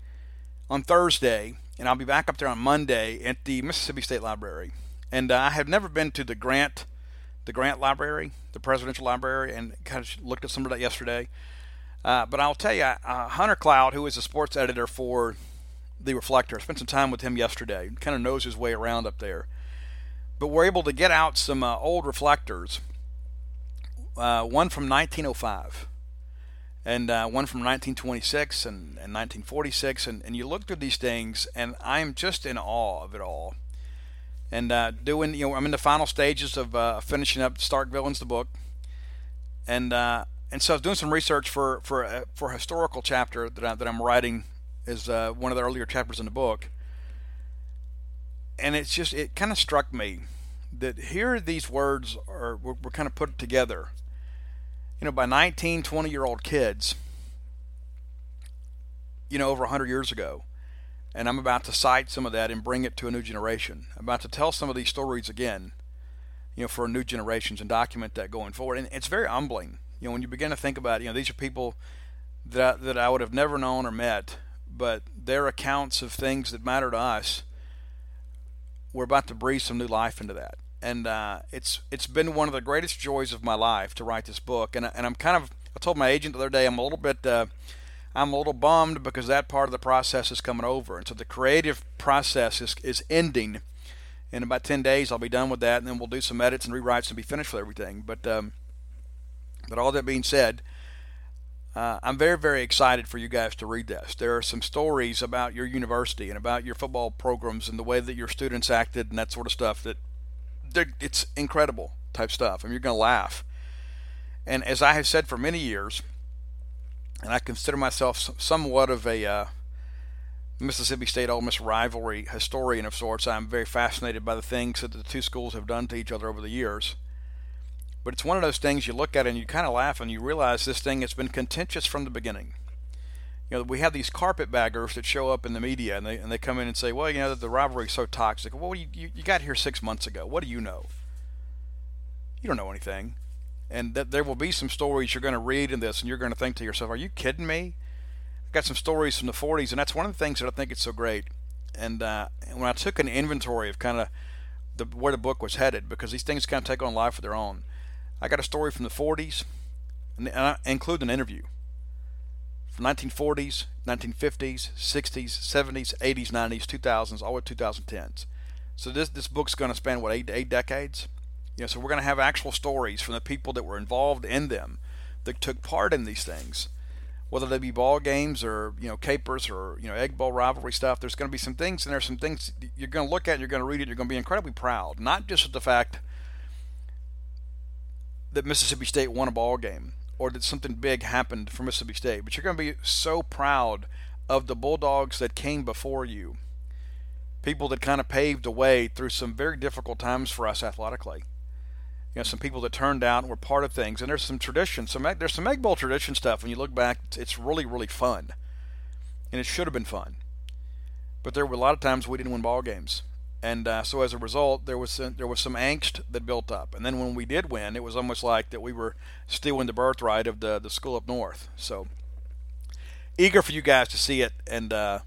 on 0.71 0.83
Thursday, 0.83 1.59
and 1.79 1.89
I'll 1.89 1.95
be 1.95 2.05
back 2.05 2.29
up 2.29 2.39
there 2.39 2.49
on 2.49 2.59
Monday 2.59 3.23
at 3.23 3.45
the 3.45 3.61
Mississippi 3.63 4.01
State 4.01 4.23
Library. 4.23 4.73
And 5.13 5.31
uh, 5.31 5.39
I 5.39 5.51
have 5.51 5.69
never 5.69 5.89
been 5.89 6.11
to 6.13 6.25
the 6.25 6.35
Grant, 6.35 6.87
the 7.45 7.53
Grant 7.53 7.81
Library, 7.81 8.33
the 8.53 8.61
Presidential 8.61 9.05
Library, 9.05 9.55
and 9.55 9.75
kind 9.85 10.05
of 10.05 10.25
looked 10.25 10.45
at 10.45 10.51
some 10.51 10.65
of 10.65 10.71
that 10.71 10.81
yesterday. 10.81 11.29
Uh, 12.05 12.25
but 12.27 12.41
I'll 12.41 12.55
tell 12.55 12.75
you, 12.75 12.83
uh, 12.83 13.29
Hunter 13.29 13.57
Cloud, 13.57 13.95
who 13.95 14.07
is 14.07 14.17
a 14.17 14.23
sports 14.23 14.57
editor 14.57 14.87
for 14.87 15.37
the 16.01 16.15
Reflector, 16.15 16.57
I 16.57 16.63
spent 16.63 16.79
some 16.79 16.87
time 16.87 17.11
with 17.11 17.21
him 17.21 17.37
yesterday. 17.37 17.91
Kind 18.01 18.15
of 18.15 18.21
knows 18.21 18.45
his 18.45 18.57
way 18.57 18.73
around 18.73 19.07
up 19.07 19.19
there 19.19 19.47
but 20.39 20.49
we're 20.49 20.65
able 20.65 20.83
to 20.83 20.93
get 20.93 21.11
out 21.11 21.39
some 21.39 21.63
uh, 21.63 21.77
old 21.79 22.07
reflectors. 22.07 22.81
Uh, 24.17 24.45
one 24.45 24.69
from 24.69 24.89
1905 24.89 25.89
and 26.85 27.11
uh, 27.11 27.25
one 27.25 27.47
from 27.47 27.61
1926 27.61 28.67
and, 28.67 28.75
and 28.75 29.13
1946 29.13 30.07
and, 30.07 30.23
and 30.25 30.37
you 30.37 30.47
look 30.47 30.67
through 30.67 30.77
these 30.77 30.97
things 30.97 31.49
and 31.55 31.75
i'm 31.81 32.15
just 32.15 32.45
in 32.45 32.59
awe 32.59 33.03
of 33.03 33.15
it 33.15 33.21
all 33.21 33.55
and 34.53 34.71
uh, 34.71 34.91
doing 34.91 35.35
you 35.35 35.49
know 35.49 35.55
i'm 35.55 35.65
in 35.65 35.71
the 35.71 35.79
final 35.79 36.07
stages 36.07 36.57
of 36.57 36.75
uh, 36.75 37.01
finishing 37.01 37.43
up 37.43 37.59
stark 37.59 37.89
villains 37.89 38.19
the 38.19 38.25
book 38.25 38.49
and 39.67 39.93
uh, 39.93 40.25
and 40.53 40.63
so 40.63 40.75
i 40.75 40.77
was 40.77 40.83
doing 40.83 40.95
some 40.95 41.13
research 41.13 41.49
for 41.49 41.81
for 41.83 42.05
uh, 42.05 42.23
for 42.35 42.51
a 42.51 42.53
historical 42.53 43.03
chapter 43.03 43.49
that, 43.49 43.65
I, 43.65 43.75
that 43.75 43.89
i'm 43.89 44.01
writing 44.01 44.45
is 44.87 45.09
one 45.09 45.51
of 45.51 45.57
the 45.57 45.65
earlier 45.65 45.87
chapters 45.87 46.19
in 46.19 46.27
the 46.27 46.31
book 46.31 46.69
and 48.59 48.77
it's 48.77 48.93
just 48.95 49.13
it 49.15 49.35
kind 49.35 49.53
of 49.53 49.59
struck 49.59 49.93
me 49.93 50.21
that 50.77 50.99
here 50.99 51.39
these 51.41 51.71
words 51.71 52.17
are 52.29 52.57
were, 52.57 52.75
were 52.75 52.91
kind 52.91 53.07
of 53.07 53.15
put 53.15 53.39
together. 53.39 53.89
you 55.01 55.05
know, 55.07 55.13
by 55.13 55.27
19, 55.27 55.83
20 55.83 56.11
year 56.11 56.25
old 56.25 56.43
kids, 56.43 56.95
you 59.29 59.39
know, 59.39 59.51
over 59.51 59.61
100 59.63 59.87
years 59.89 60.11
ago. 60.13 60.45
And 61.15 61.29
I'm 61.29 61.39
about 61.39 61.63
to 61.65 61.73
cite 61.73 62.11
some 62.11 62.27
of 62.27 62.33
that 62.33 62.51
and 62.51 62.65
bring 62.65 62.85
it 62.85 62.97
to 62.97 63.07
a 63.07 63.11
new 63.11 63.23
generation. 63.23 63.87
I'm 63.97 64.05
about 64.05 64.21
to 64.23 64.29
tell 64.29 64.51
some 64.51 64.69
of 64.69 64.75
these 64.75 64.89
stories 64.89 65.29
again, 65.29 65.73
you 66.57 66.63
know, 66.65 66.69
for 66.69 66.89
new 66.89 67.05
generations 67.05 67.61
and 67.61 67.69
document 67.69 68.15
that 68.15 68.31
going 68.33 68.53
forward. 68.53 68.79
And 68.79 68.89
it's 68.91 69.07
very 69.07 69.29
humbling, 69.29 69.79
you 70.01 70.09
know, 70.09 70.13
when 70.13 70.23
you 70.23 70.29
begin 70.29 70.51
to 70.51 70.57
think 70.57 70.77
about, 70.77 71.03
you 71.03 71.07
know, 71.07 71.13
these 71.13 71.31
are 71.31 71.35
people 71.35 71.75
that 72.45 72.83
that 72.83 72.99
I 72.99 73.09
would 73.09 73.21
have 73.21 73.33
never 73.33 73.59
known 73.59 73.87
or 73.87 73.93
met, 73.93 74.39
but 74.69 75.03
their 75.17 75.47
accounts 75.47 76.03
of 76.03 76.13
things 76.13 76.51
that 76.51 76.65
matter 76.65 76.91
to 76.91 76.99
us, 76.99 77.43
we're 78.95 79.05
about 79.05 79.27
to 79.27 79.35
breathe 79.35 79.61
some 79.61 79.77
new 79.77 79.87
life 79.87 80.23
into 80.23 80.33
that. 80.33 80.55
And 80.81 81.07
uh, 81.07 81.41
it's 81.53 81.81
it's 81.91 82.07
been 82.07 82.35
one 82.35 82.49
of 82.49 82.55
the 82.55 82.61
greatest 82.63 82.99
joys 82.99 83.33
of 83.33 83.45
my 83.45 83.55
life 83.55 83.95
to 83.97 84.05
write 84.05 84.25
this 84.25 84.39
book. 84.39 84.75
And 84.75 84.91
and 84.95 85.05
I'm 85.05 85.15
kind 85.15 85.37
of 85.37 85.51
I 85.77 85.81
told 85.81 85.99
my 85.99 86.09
agent 86.09 86.35
the 86.35 86.39
other 86.39 86.49
day 86.49 86.65
I'm 86.67 86.79
a 86.79 86.83
little 86.83 86.99
bit. 86.99 87.27
Uh, 87.27 87.47
I'm 88.15 88.33
a 88.33 88.39
little 88.39 88.53
bummed 88.53 89.03
because 89.03 89.27
that 89.27 89.49
part 89.49 89.67
of 89.69 89.73
the 89.73 89.79
process 89.79 90.31
is 90.31 90.41
coming 90.41 90.65
over. 90.65 90.99
And 90.99 91.09
so 91.09 91.15
the 91.15 91.25
creative 91.25 91.85
process 91.99 92.61
is, 92.61 92.77
is 92.85 93.05
ending. 93.11 93.61
In 94.31 94.43
about 94.43 94.65
10 94.65 94.83
days, 94.83 95.11
I'll 95.11 95.19
be 95.19 95.29
done 95.29 95.49
with 95.49 95.61
that, 95.61 95.79
and 95.79 95.87
then 95.87 95.99
we'll 95.99 96.09
do 96.09 96.21
some 96.21 96.41
edits 96.41 96.65
and 96.65 96.75
rewrites 96.75 97.09
and 97.09 97.17
be 97.17 97.23
finished 97.23 97.53
with 97.53 97.61
everything. 97.61 98.03
But, 98.05 98.27
um, 98.27 98.53
but 99.69 99.79
all 99.79 99.93
that 99.93 100.07
being 100.07 100.23
said, 100.23 100.63
uh, 101.75 101.99
I'm 102.03 102.17
very, 102.17 102.39
very 102.39 102.63
excited 102.63 103.09
for 103.09 103.19
you 103.19 103.29
guys 103.29 103.55
to 103.57 103.67
read 103.67 103.89
this. 103.89 104.15
There 104.15 104.37
are 104.37 104.43
some 104.43 104.63
stories 104.63 105.23
about 105.23 105.55
your 105.55 105.67
university 105.67 106.29
and 106.29 106.39
about 106.39 106.65
your 106.65 106.75
football 106.75 107.11
programs 107.11 107.69
and 107.69 107.79
the 107.79 107.83
way 107.83 108.01
that 108.01 108.15
your 108.15 108.29
students 108.29 108.71
acted 108.71 109.11
and 109.11 109.19
that 109.19 109.33
sort 109.33 109.47
of 109.47 109.53
stuff 109.53 109.83
that 109.83 109.97
it's 111.01 111.27
incredible 111.37 111.93
type 112.13 112.31
stuff. 112.31 112.65
I 112.65 112.69
mean, 112.69 112.73
you're 112.73 112.81
going 112.81 112.95
to 112.95 113.01
laugh. 113.01 113.45
And 114.47 114.63
as 114.65 114.83
I 114.83 114.93
have 114.93 115.07
said 115.07 115.27
for 115.27 115.37
many 115.37 115.59
years, 115.59 116.03
and 117.23 117.33
I 117.33 117.39
consider 117.39 117.77
myself 117.77 118.31
somewhat 118.39 118.91
of 118.91 119.07
a 119.07 119.25
uh, 119.25 119.45
Mississippi 120.61 121.07
State 121.07 121.31
Ole 121.31 121.41
Miss 121.41 121.61
rivalry 121.61 122.27
historian 122.31 122.87
of 122.87 122.95
sorts. 122.95 123.27
I'm 123.27 123.49
very 123.49 123.65
fascinated 123.65 124.25
by 124.25 124.35
the 124.35 124.43
things 124.43 124.81
that 124.81 124.93
the 124.93 125.03
two 125.03 125.23
schools 125.23 125.55
have 125.55 125.67
done 125.67 125.87
to 125.89 125.97
each 125.97 126.13
other 126.13 126.29
over 126.29 126.41
the 126.41 126.51
years. 126.51 126.97
But 128.05 128.13
it's 128.13 128.25
one 128.25 128.37
of 128.37 128.43
those 128.43 128.59
things 128.59 128.87
you 128.87 128.93
look 128.93 129.17
at 129.17 129.27
and 129.27 129.37
you 129.37 129.47
kind 129.47 129.67
of 129.67 129.73
laugh 129.73 130.01
and 130.01 130.11
you 130.11 130.21
realize 130.21 130.65
this 130.65 130.81
thing 130.81 131.01
has 131.01 131.15
been 131.15 131.29
contentious 131.29 131.87
from 131.87 132.05
the 132.05 132.11
beginning. 132.11 132.53
You 133.51 133.59
know, 133.59 133.63
we 133.63 133.81
have 133.81 133.93
these 133.93 134.11
carpetbaggers 134.11 134.95
that 134.95 135.05
show 135.05 135.31
up 135.31 135.47
in 135.47 135.55
the 135.55 135.61
media 135.61 135.97
and 135.97 136.07
they 136.07 136.19
and 136.19 136.31
they 136.31 136.39
come 136.39 136.59
in 136.59 136.69
and 136.69 136.77
say, 136.77 136.93
well, 136.93 137.11
you 137.11 137.19
know, 137.19 137.35
the 137.35 137.51
rivalry 137.51 137.87
is 137.87 137.93
so 137.93 138.07
toxic. 138.07 138.55
Well, 138.55 138.75
you, 138.75 138.87
you, 138.93 139.11
you 139.15 139.23
got 139.23 139.41
here 139.41 139.55
six 139.55 139.83
months 139.83 140.07
ago. 140.07 140.27
What 140.27 140.45
do 140.45 140.49
you 140.49 140.61
know? 140.61 140.87
You 142.43 142.49
don't 142.49 142.57
know 142.57 142.71
anything 142.71 143.17
and 143.71 143.95
that 143.95 144.11
there 144.11 144.25
will 144.25 144.35
be 144.35 144.53
some 144.53 144.69
stories 144.69 145.15
you're 145.15 145.21
going 145.21 145.33
to 145.33 145.39
read 145.39 145.73
in 145.73 145.81
this 145.81 146.01
and 146.01 146.09
you're 146.09 146.19
going 146.19 146.33
to 146.33 146.39
think 146.39 146.57
to 146.57 146.65
yourself 146.65 146.91
are 146.91 146.97
you 146.97 147.09
kidding 147.09 147.47
me 147.47 147.75
i've 148.47 148.53
got 148.53 148.65
some 148.65 148.77
stories 148.77 149.19
from 149.19 149.27
the 149.27 149.33
40s 149.33 149.71
and 149.71 149.79
that's 149.79 149.95
one 149.95 150.07
of 150.07 150.13
the 150.13 150.19
things 150.19 150.41
that 150.41 150.47
i 150.47 150.51
think 150.51 150.71
is 150.71 150.79
so 150.79 150.93
great 150.93 151.25
and 151.75 152.03
uh, 152.03 152.29
when 152.53 152.69
i 152.69 152.73
took 152.73 152.99
an 152.99 153.09
inventory 153.09 153.69
of 153.69 153.79
kind 153.79 153.99
of 153.99 154.09
the, 154.77 154.85
where 154.85 155.13
the 155.13 155.19
book 155.19 155.43
was 155.43 155.57
headed 155.57 155.89
because 155.89 156.13
these 156.13 156.23
things 156.23 156.47
kind 156.47 156.63
of 156.63 156.67
take 156.67 156.83
on 156.83 156.95
life 156.95 157.19
of 157.19 157.23
their 157.23 157.35
own 157.35 157.63
i 158.25 158.29
got 158.29 158.41
a 158.41 158.45
story 158.45 158.71
from 158.71 158.85
the 158.85 158.91
40s 158.91 159.45
and 160.17 160.29
i 160.31 160.57
include 160.65 161.03
an 161.03 161.11
interview. 161.11 161.43
From 162.69 162.87
1940s 162.87 163.67
1950s 163.87 164.71
60s 164.77 165.29
70s 165.29 165.95
80s 165.99 166.31
90s 166.31 166.67
2000s 166.67 167.23
all 167.23 167.29
the 167.29 167.33
way 167.33 167.41
to 167.45 167.55
2010s 167.55 168.27
so 168.77 168.91
this 168.91 169.09
this 169.09 169.29
book's 169.29 169.55
going 169.55 169.71
to 169.71 169.77
span 169.77 170.01
what 170.01 170.13
eight 170.13 170.31
eight 170.31 170.49
decades? 170.49 171.09
You 171.57 171.63
know, 171.63 171.67
so 171.69 171.79
we're 171.79 171.89
going 171.89 172.01
to 172.01 172.05
have 172.05 172.19
actual 172.19 172.53
stories 172.53 173.01
from 173.01 173.15
the 173.15 173.21
people 173.21 173.53
that 173.53 173.65
were 173.65 173.79
involved 173.79 174.25
in 174.25 174.49
them, 174.49 174.79
that 175.23 175.41
took 175.41 175.63
part 175.63 175.95
in 175.95 176.05
these 176.05 176.25
things, 176.25 176.69
whether 177.31 177.47
they 177.47 177.59
be 177.59 177.71
ball 177.71 178.01
games 178.01 178.43
or 178.43 178.75
you 178.81 178.89
know 178.89 178.97
capers 178.97 179.49
or 179.49 179.79
you 179.81 179.89
know 179.89 179.95
egg 179.95 180.19
bowl 180.19 180.33
rivalry 180.33 180.73
stuff. 180.73 180.99
There's 180.99 181.15
going 181.15 181.29
to 181.29 181.33
be 181.33 181.39
some 181.39 181.55
things, 181.55 181.87
and 181.87 181.93
there's 181.93 182.05
some 182.05 182.17
things 182.17 182.53
you're 182.77 182.89
going 182.89 183.07
to 183.07 183.11
look 183.11 183.29
at, 183.29 183.39
you're 183.39 183.49
going 183.49 183.61
to 183.61 183.67
read 183.67 183.81
it, 183.81 183.87
you're 183.87 183.97
going 183.97 184.09
to 184.09 184.13
be 184.13 184.19
incredibly 184.19 184.53
proud, 184.53 184.99
not 184.99 185.29
just 185.29 185.47
at 185.47 185.53
the 185.53 185.61
fact 185.61 186.01
that 188.35 188.47
Mississippi 188.47 188.85
State 188.85 189.13
won 189.13 189.29
a 189.29 189.33
ball 189.33 189.57
game 189.57 189.95
or 190.19 190.31
that 190.31 190.45
something 190.45 190.75
big 190.75 191.03
happened 191.03 191.51
for 191.51 191.63
Mississippi 191.63 191.95
State, 191.95 192.25
but 192.25 192.37
you're 192.37 192.45
going 192.45 192.57
to 192.57 192.73
be 192.73 192.79
so 192.83 193.23
proud 193.23 193.87
of 194.29 194.47
the 194.47 194.55
Bulldogs 194.55 195.19
that 195.19 195.35
came 195.35 195.65
before 195.65 196.05
you, 196.05 196.37
people 197.43 197.69
that 197.69 197.81
kind 197.81 198.01
of 198.01 198.09
paved 198.09 198.45
the 198.45 198.51
way 198.51 198.89
through 198.89 199.09
some 199.09 199.35
very 199.35 199.57
difficult 199.57 199.99
times 199.99 200.31
for 200.31 200.47
us 200.47 200.63
athletically 200.63 201.25
you 202.15 202.21
know, 202.21 202.25
some 202.25 202.39
people 202.39 202.61
that 202.61 202.73
turned 202.73 203.03
out 203.03 203.25
and 203.25 203.31
were 203.31 203.37
part 203.37 203.65
of 203.65 203.73
things. 203.73 204.01
And 204.01 204.09
there's 204.09 204.23
some 204.23 204.39
tradition, 204.39 204.87
some 204.87 205.03
there's 205.19 205.35
some 205.35 205.49
egg 205.49 205.61
bowl 205.61 205.75
tradition 205.75 206.15
stuff. 206.15 206.43
When 206.43 206.51
you 206.51 206.57
look 206.57 206.75
back, 206.75 207.01
it's 207.17 207.39
really 207.39 207.67
really 207.67 207.89
fun, 207.89 208.31
and 209.33 209.41
it 209.41 209.47
should 209.47 209.67
have 209.67 209.73
been 209.73 209.85
fun. 209.85 210.17
But 211.23 211.35
there 211.35 211.45
were 211.45 211.57
a 211.57 211.59
lot 211.59 211.75
of 211.75 211.81
times 211.81 212.07
we 212.07 212.19
didn't 212.19 212.33
win 212.33 212.43
ball 212.43 212.63
games, 212.63 213.03
and 213.45 213.69
uh, 213.69 213.83
so 213.83 214.01
as 214.01 214.15
a 214.15 214.19
result, 214.19 214.65
there 214.65 214.79
was 214.79 214.91
some, 214.91 215.17
there 215.19 215.27
was 215.27 215.39
some 215.39 215.55
angst 215.55 216.01
that 216.11 216.25
built 216.25 216.51
up. 216.51 216.75
And 216.75 216.85
then 216.85 216.99
when 216.99 217.15
we 217.15 217.27
did 217.27 217.53
win, 217.53 217.77
it 217.77 217.83
was 217.83 217.95
almost 217.95 218.25
like 218.25 218.49
that 218.49 218.63
we 218.63 218.73
were 218.73 218.97
stealing 219.27 219.67
the 219.67 219.75
birthright 219.75 220.27
of 220.27 220.41
the 220.41 220.59
the 220.59 220.71
school 220.71 220.97
up 220.97 221.07
north. 221.07 221.51
So 221.55 221.87
eager 223.19 223.43
for 223.43 223.53
you 223.53 223.61
guys 223.61 223.89
to 223.89 223.99
see 223.99 224.23
it, 224.23 224.33
and 224.47 224.73
uh, 224.73 225.01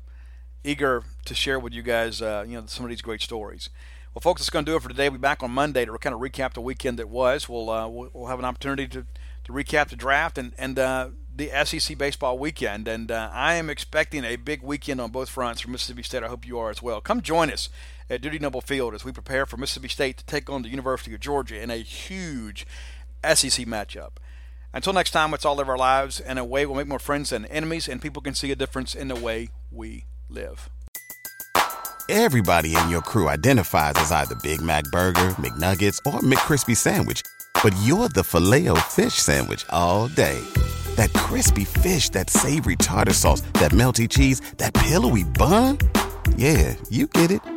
eager 0.64 1.04
to 1.26 1.34
share 1.34 1.60
with 1.60 1.74
you 1.74 1.82
guys, 1.82 2.22
uh, 2.22 2.46
you 2.48 2.62
know, 2.62 2.68
some 2.68 2.86
of 2.86 2.90
these 2.90 3.02
great 3.02 3.22
stories. 3.22 3.72
Well, 4.14 4.22
folks, 4.22 4.42
that's 4.42 4.52
going 4.52 4.66
to 4.66 4.72
do 4.72 4.76
it 4.76 4.84
for 4.84 4.90
today. 4.90 5.10
We'll 5.10 5.18
be 5.18 5.22
back 5.22 5.42
on 5.42 5.50
Monday 5.50 5.86
to 5.86 5.98
kind 5.98 6.14
of 6.14 6.22
recap 6.22 6.54
the 6.54 6.62
weekend 6.62 7.00
that 7.00 7.10
was. 7.10 7.50
We'll 7.50 7.72
uh, 7.72 7.88
we'll 7.88 8.28
have 8.28 8.38
an 8.38 8.46
opportunity 8.46 8.88
to, 8.90 9.06
to 9.46 9.52
recap 9.52 9.90
the 9.90 9.96
draft 9.96 10.38
and 10.38 10.54
and 10.60 10.78
uh, 10.78 11.10
the 11.36 11.50
SEC 11.66 11.98
baseball 11.98 12.38
weekend. 12.38 12.88
And 12.88 13.10
uh, 13.10 13.32
I 13.34 13.56
am 13.56 13.68
expecting 13.68 14.24
a 14.24 14.36
big 14.36 14.62
weekend 14.62 15.02
on 15.02 15.10
both 15.10 15.30
fronts 15.30 15.62
for 15.62 15.72
Mississippi 15.72 16.04
State. 16.04 16.22
I 16.22 16.28
hope 16.28 16.46
you 16.46 16.60
are 16.60 16.70
as 16.70 16.84
well. 16.84 17.02
Come 17.02 17.22
join 17.22 17.50
us 17.50 17.70
at 18.10 18.22
Dudy 18.22 18.40
Noble 18.40 18.62
Field 18.62 18.94
as 18.94 19.04
we 19.04 19.12
prepare 19.12 19.46
for 19.46 19.58
Mississippi 19.58 19.90
State 19.90 20.18
to 20.18 20.26
take 20.26 20.50
on 20.50 20.62
the 20.62 20.70
University 20.70 21.14
of 21.14 21.20
Georgia 21.20 21.62
in 21.62 21.70
a 21.70 21.78
huge 21.78 22.66
SEC 23.24 23.66
matchup. 23.66 24.12
Until 24.74 24.94
next 24.94 25.12
time, 25.12 25.34
it's 25.34 25.46
all 25.46 25.56
live 25.56 25.70
our 25.70 25.78
lives 25.78 26.20
in 26.20 26.38
a 26.38 26.46
way 26.46 26.66
we'll 26.66 26.76
make 26.76 26.88
more 26.88 27.00
friends 27.00 27.32
than 27.32 27.46
enemies, 27.46 27.88
and 27.88 28.02
people 28.02 28.22
can 28.22 28.36
see 28.36 28.52
a 28.52 28.56
difference 28.56 28.96
in 28.96 29.08
the 29.08 29.16
way 29.16 29.50
we 29.72 30.06
live. 30.30 30.70
Everybody 32.10 32.76
in 32.76 32.90
your 32.90 33.02
crew 33.02 33.28
identifies 33.28 33.94
as 33.98 34.12
either 34.12 34.36
Big 34.36 34.62
Mac 34.62 34.86
Burger, 34.86 35.30
McNuggets, 35.40 36.00
or 36.06 36.22
McCrispy 36.22 36.76
Sandwich. 36.78 37.22
But 37.62 37.76
you're 37.84 38.08
the 38.08 38.24
filet 38.24 38.68
fish 38.82 39.16
Sandwich 39.16 39.66
all 39.70 40.08
day. 40.08 40.40
That 40.96 41.12
crispy 41.14 41.66
fish, 41.66 42.10
that 42.12 42.30
savory 42.30 42.78
tartar 42.78 43.14
sauce, 43.14 43.42
that 43.54 43.72
melty 43.72 44.10
cheese, 44.10 44.40
that 44.58 44.74
pillowy 44.74 45.26
bun. 45.26 45.80
Yeah, 46.38 46.76
you 46.90 47.08
get 47.08 47.32
it. 47.32 47.57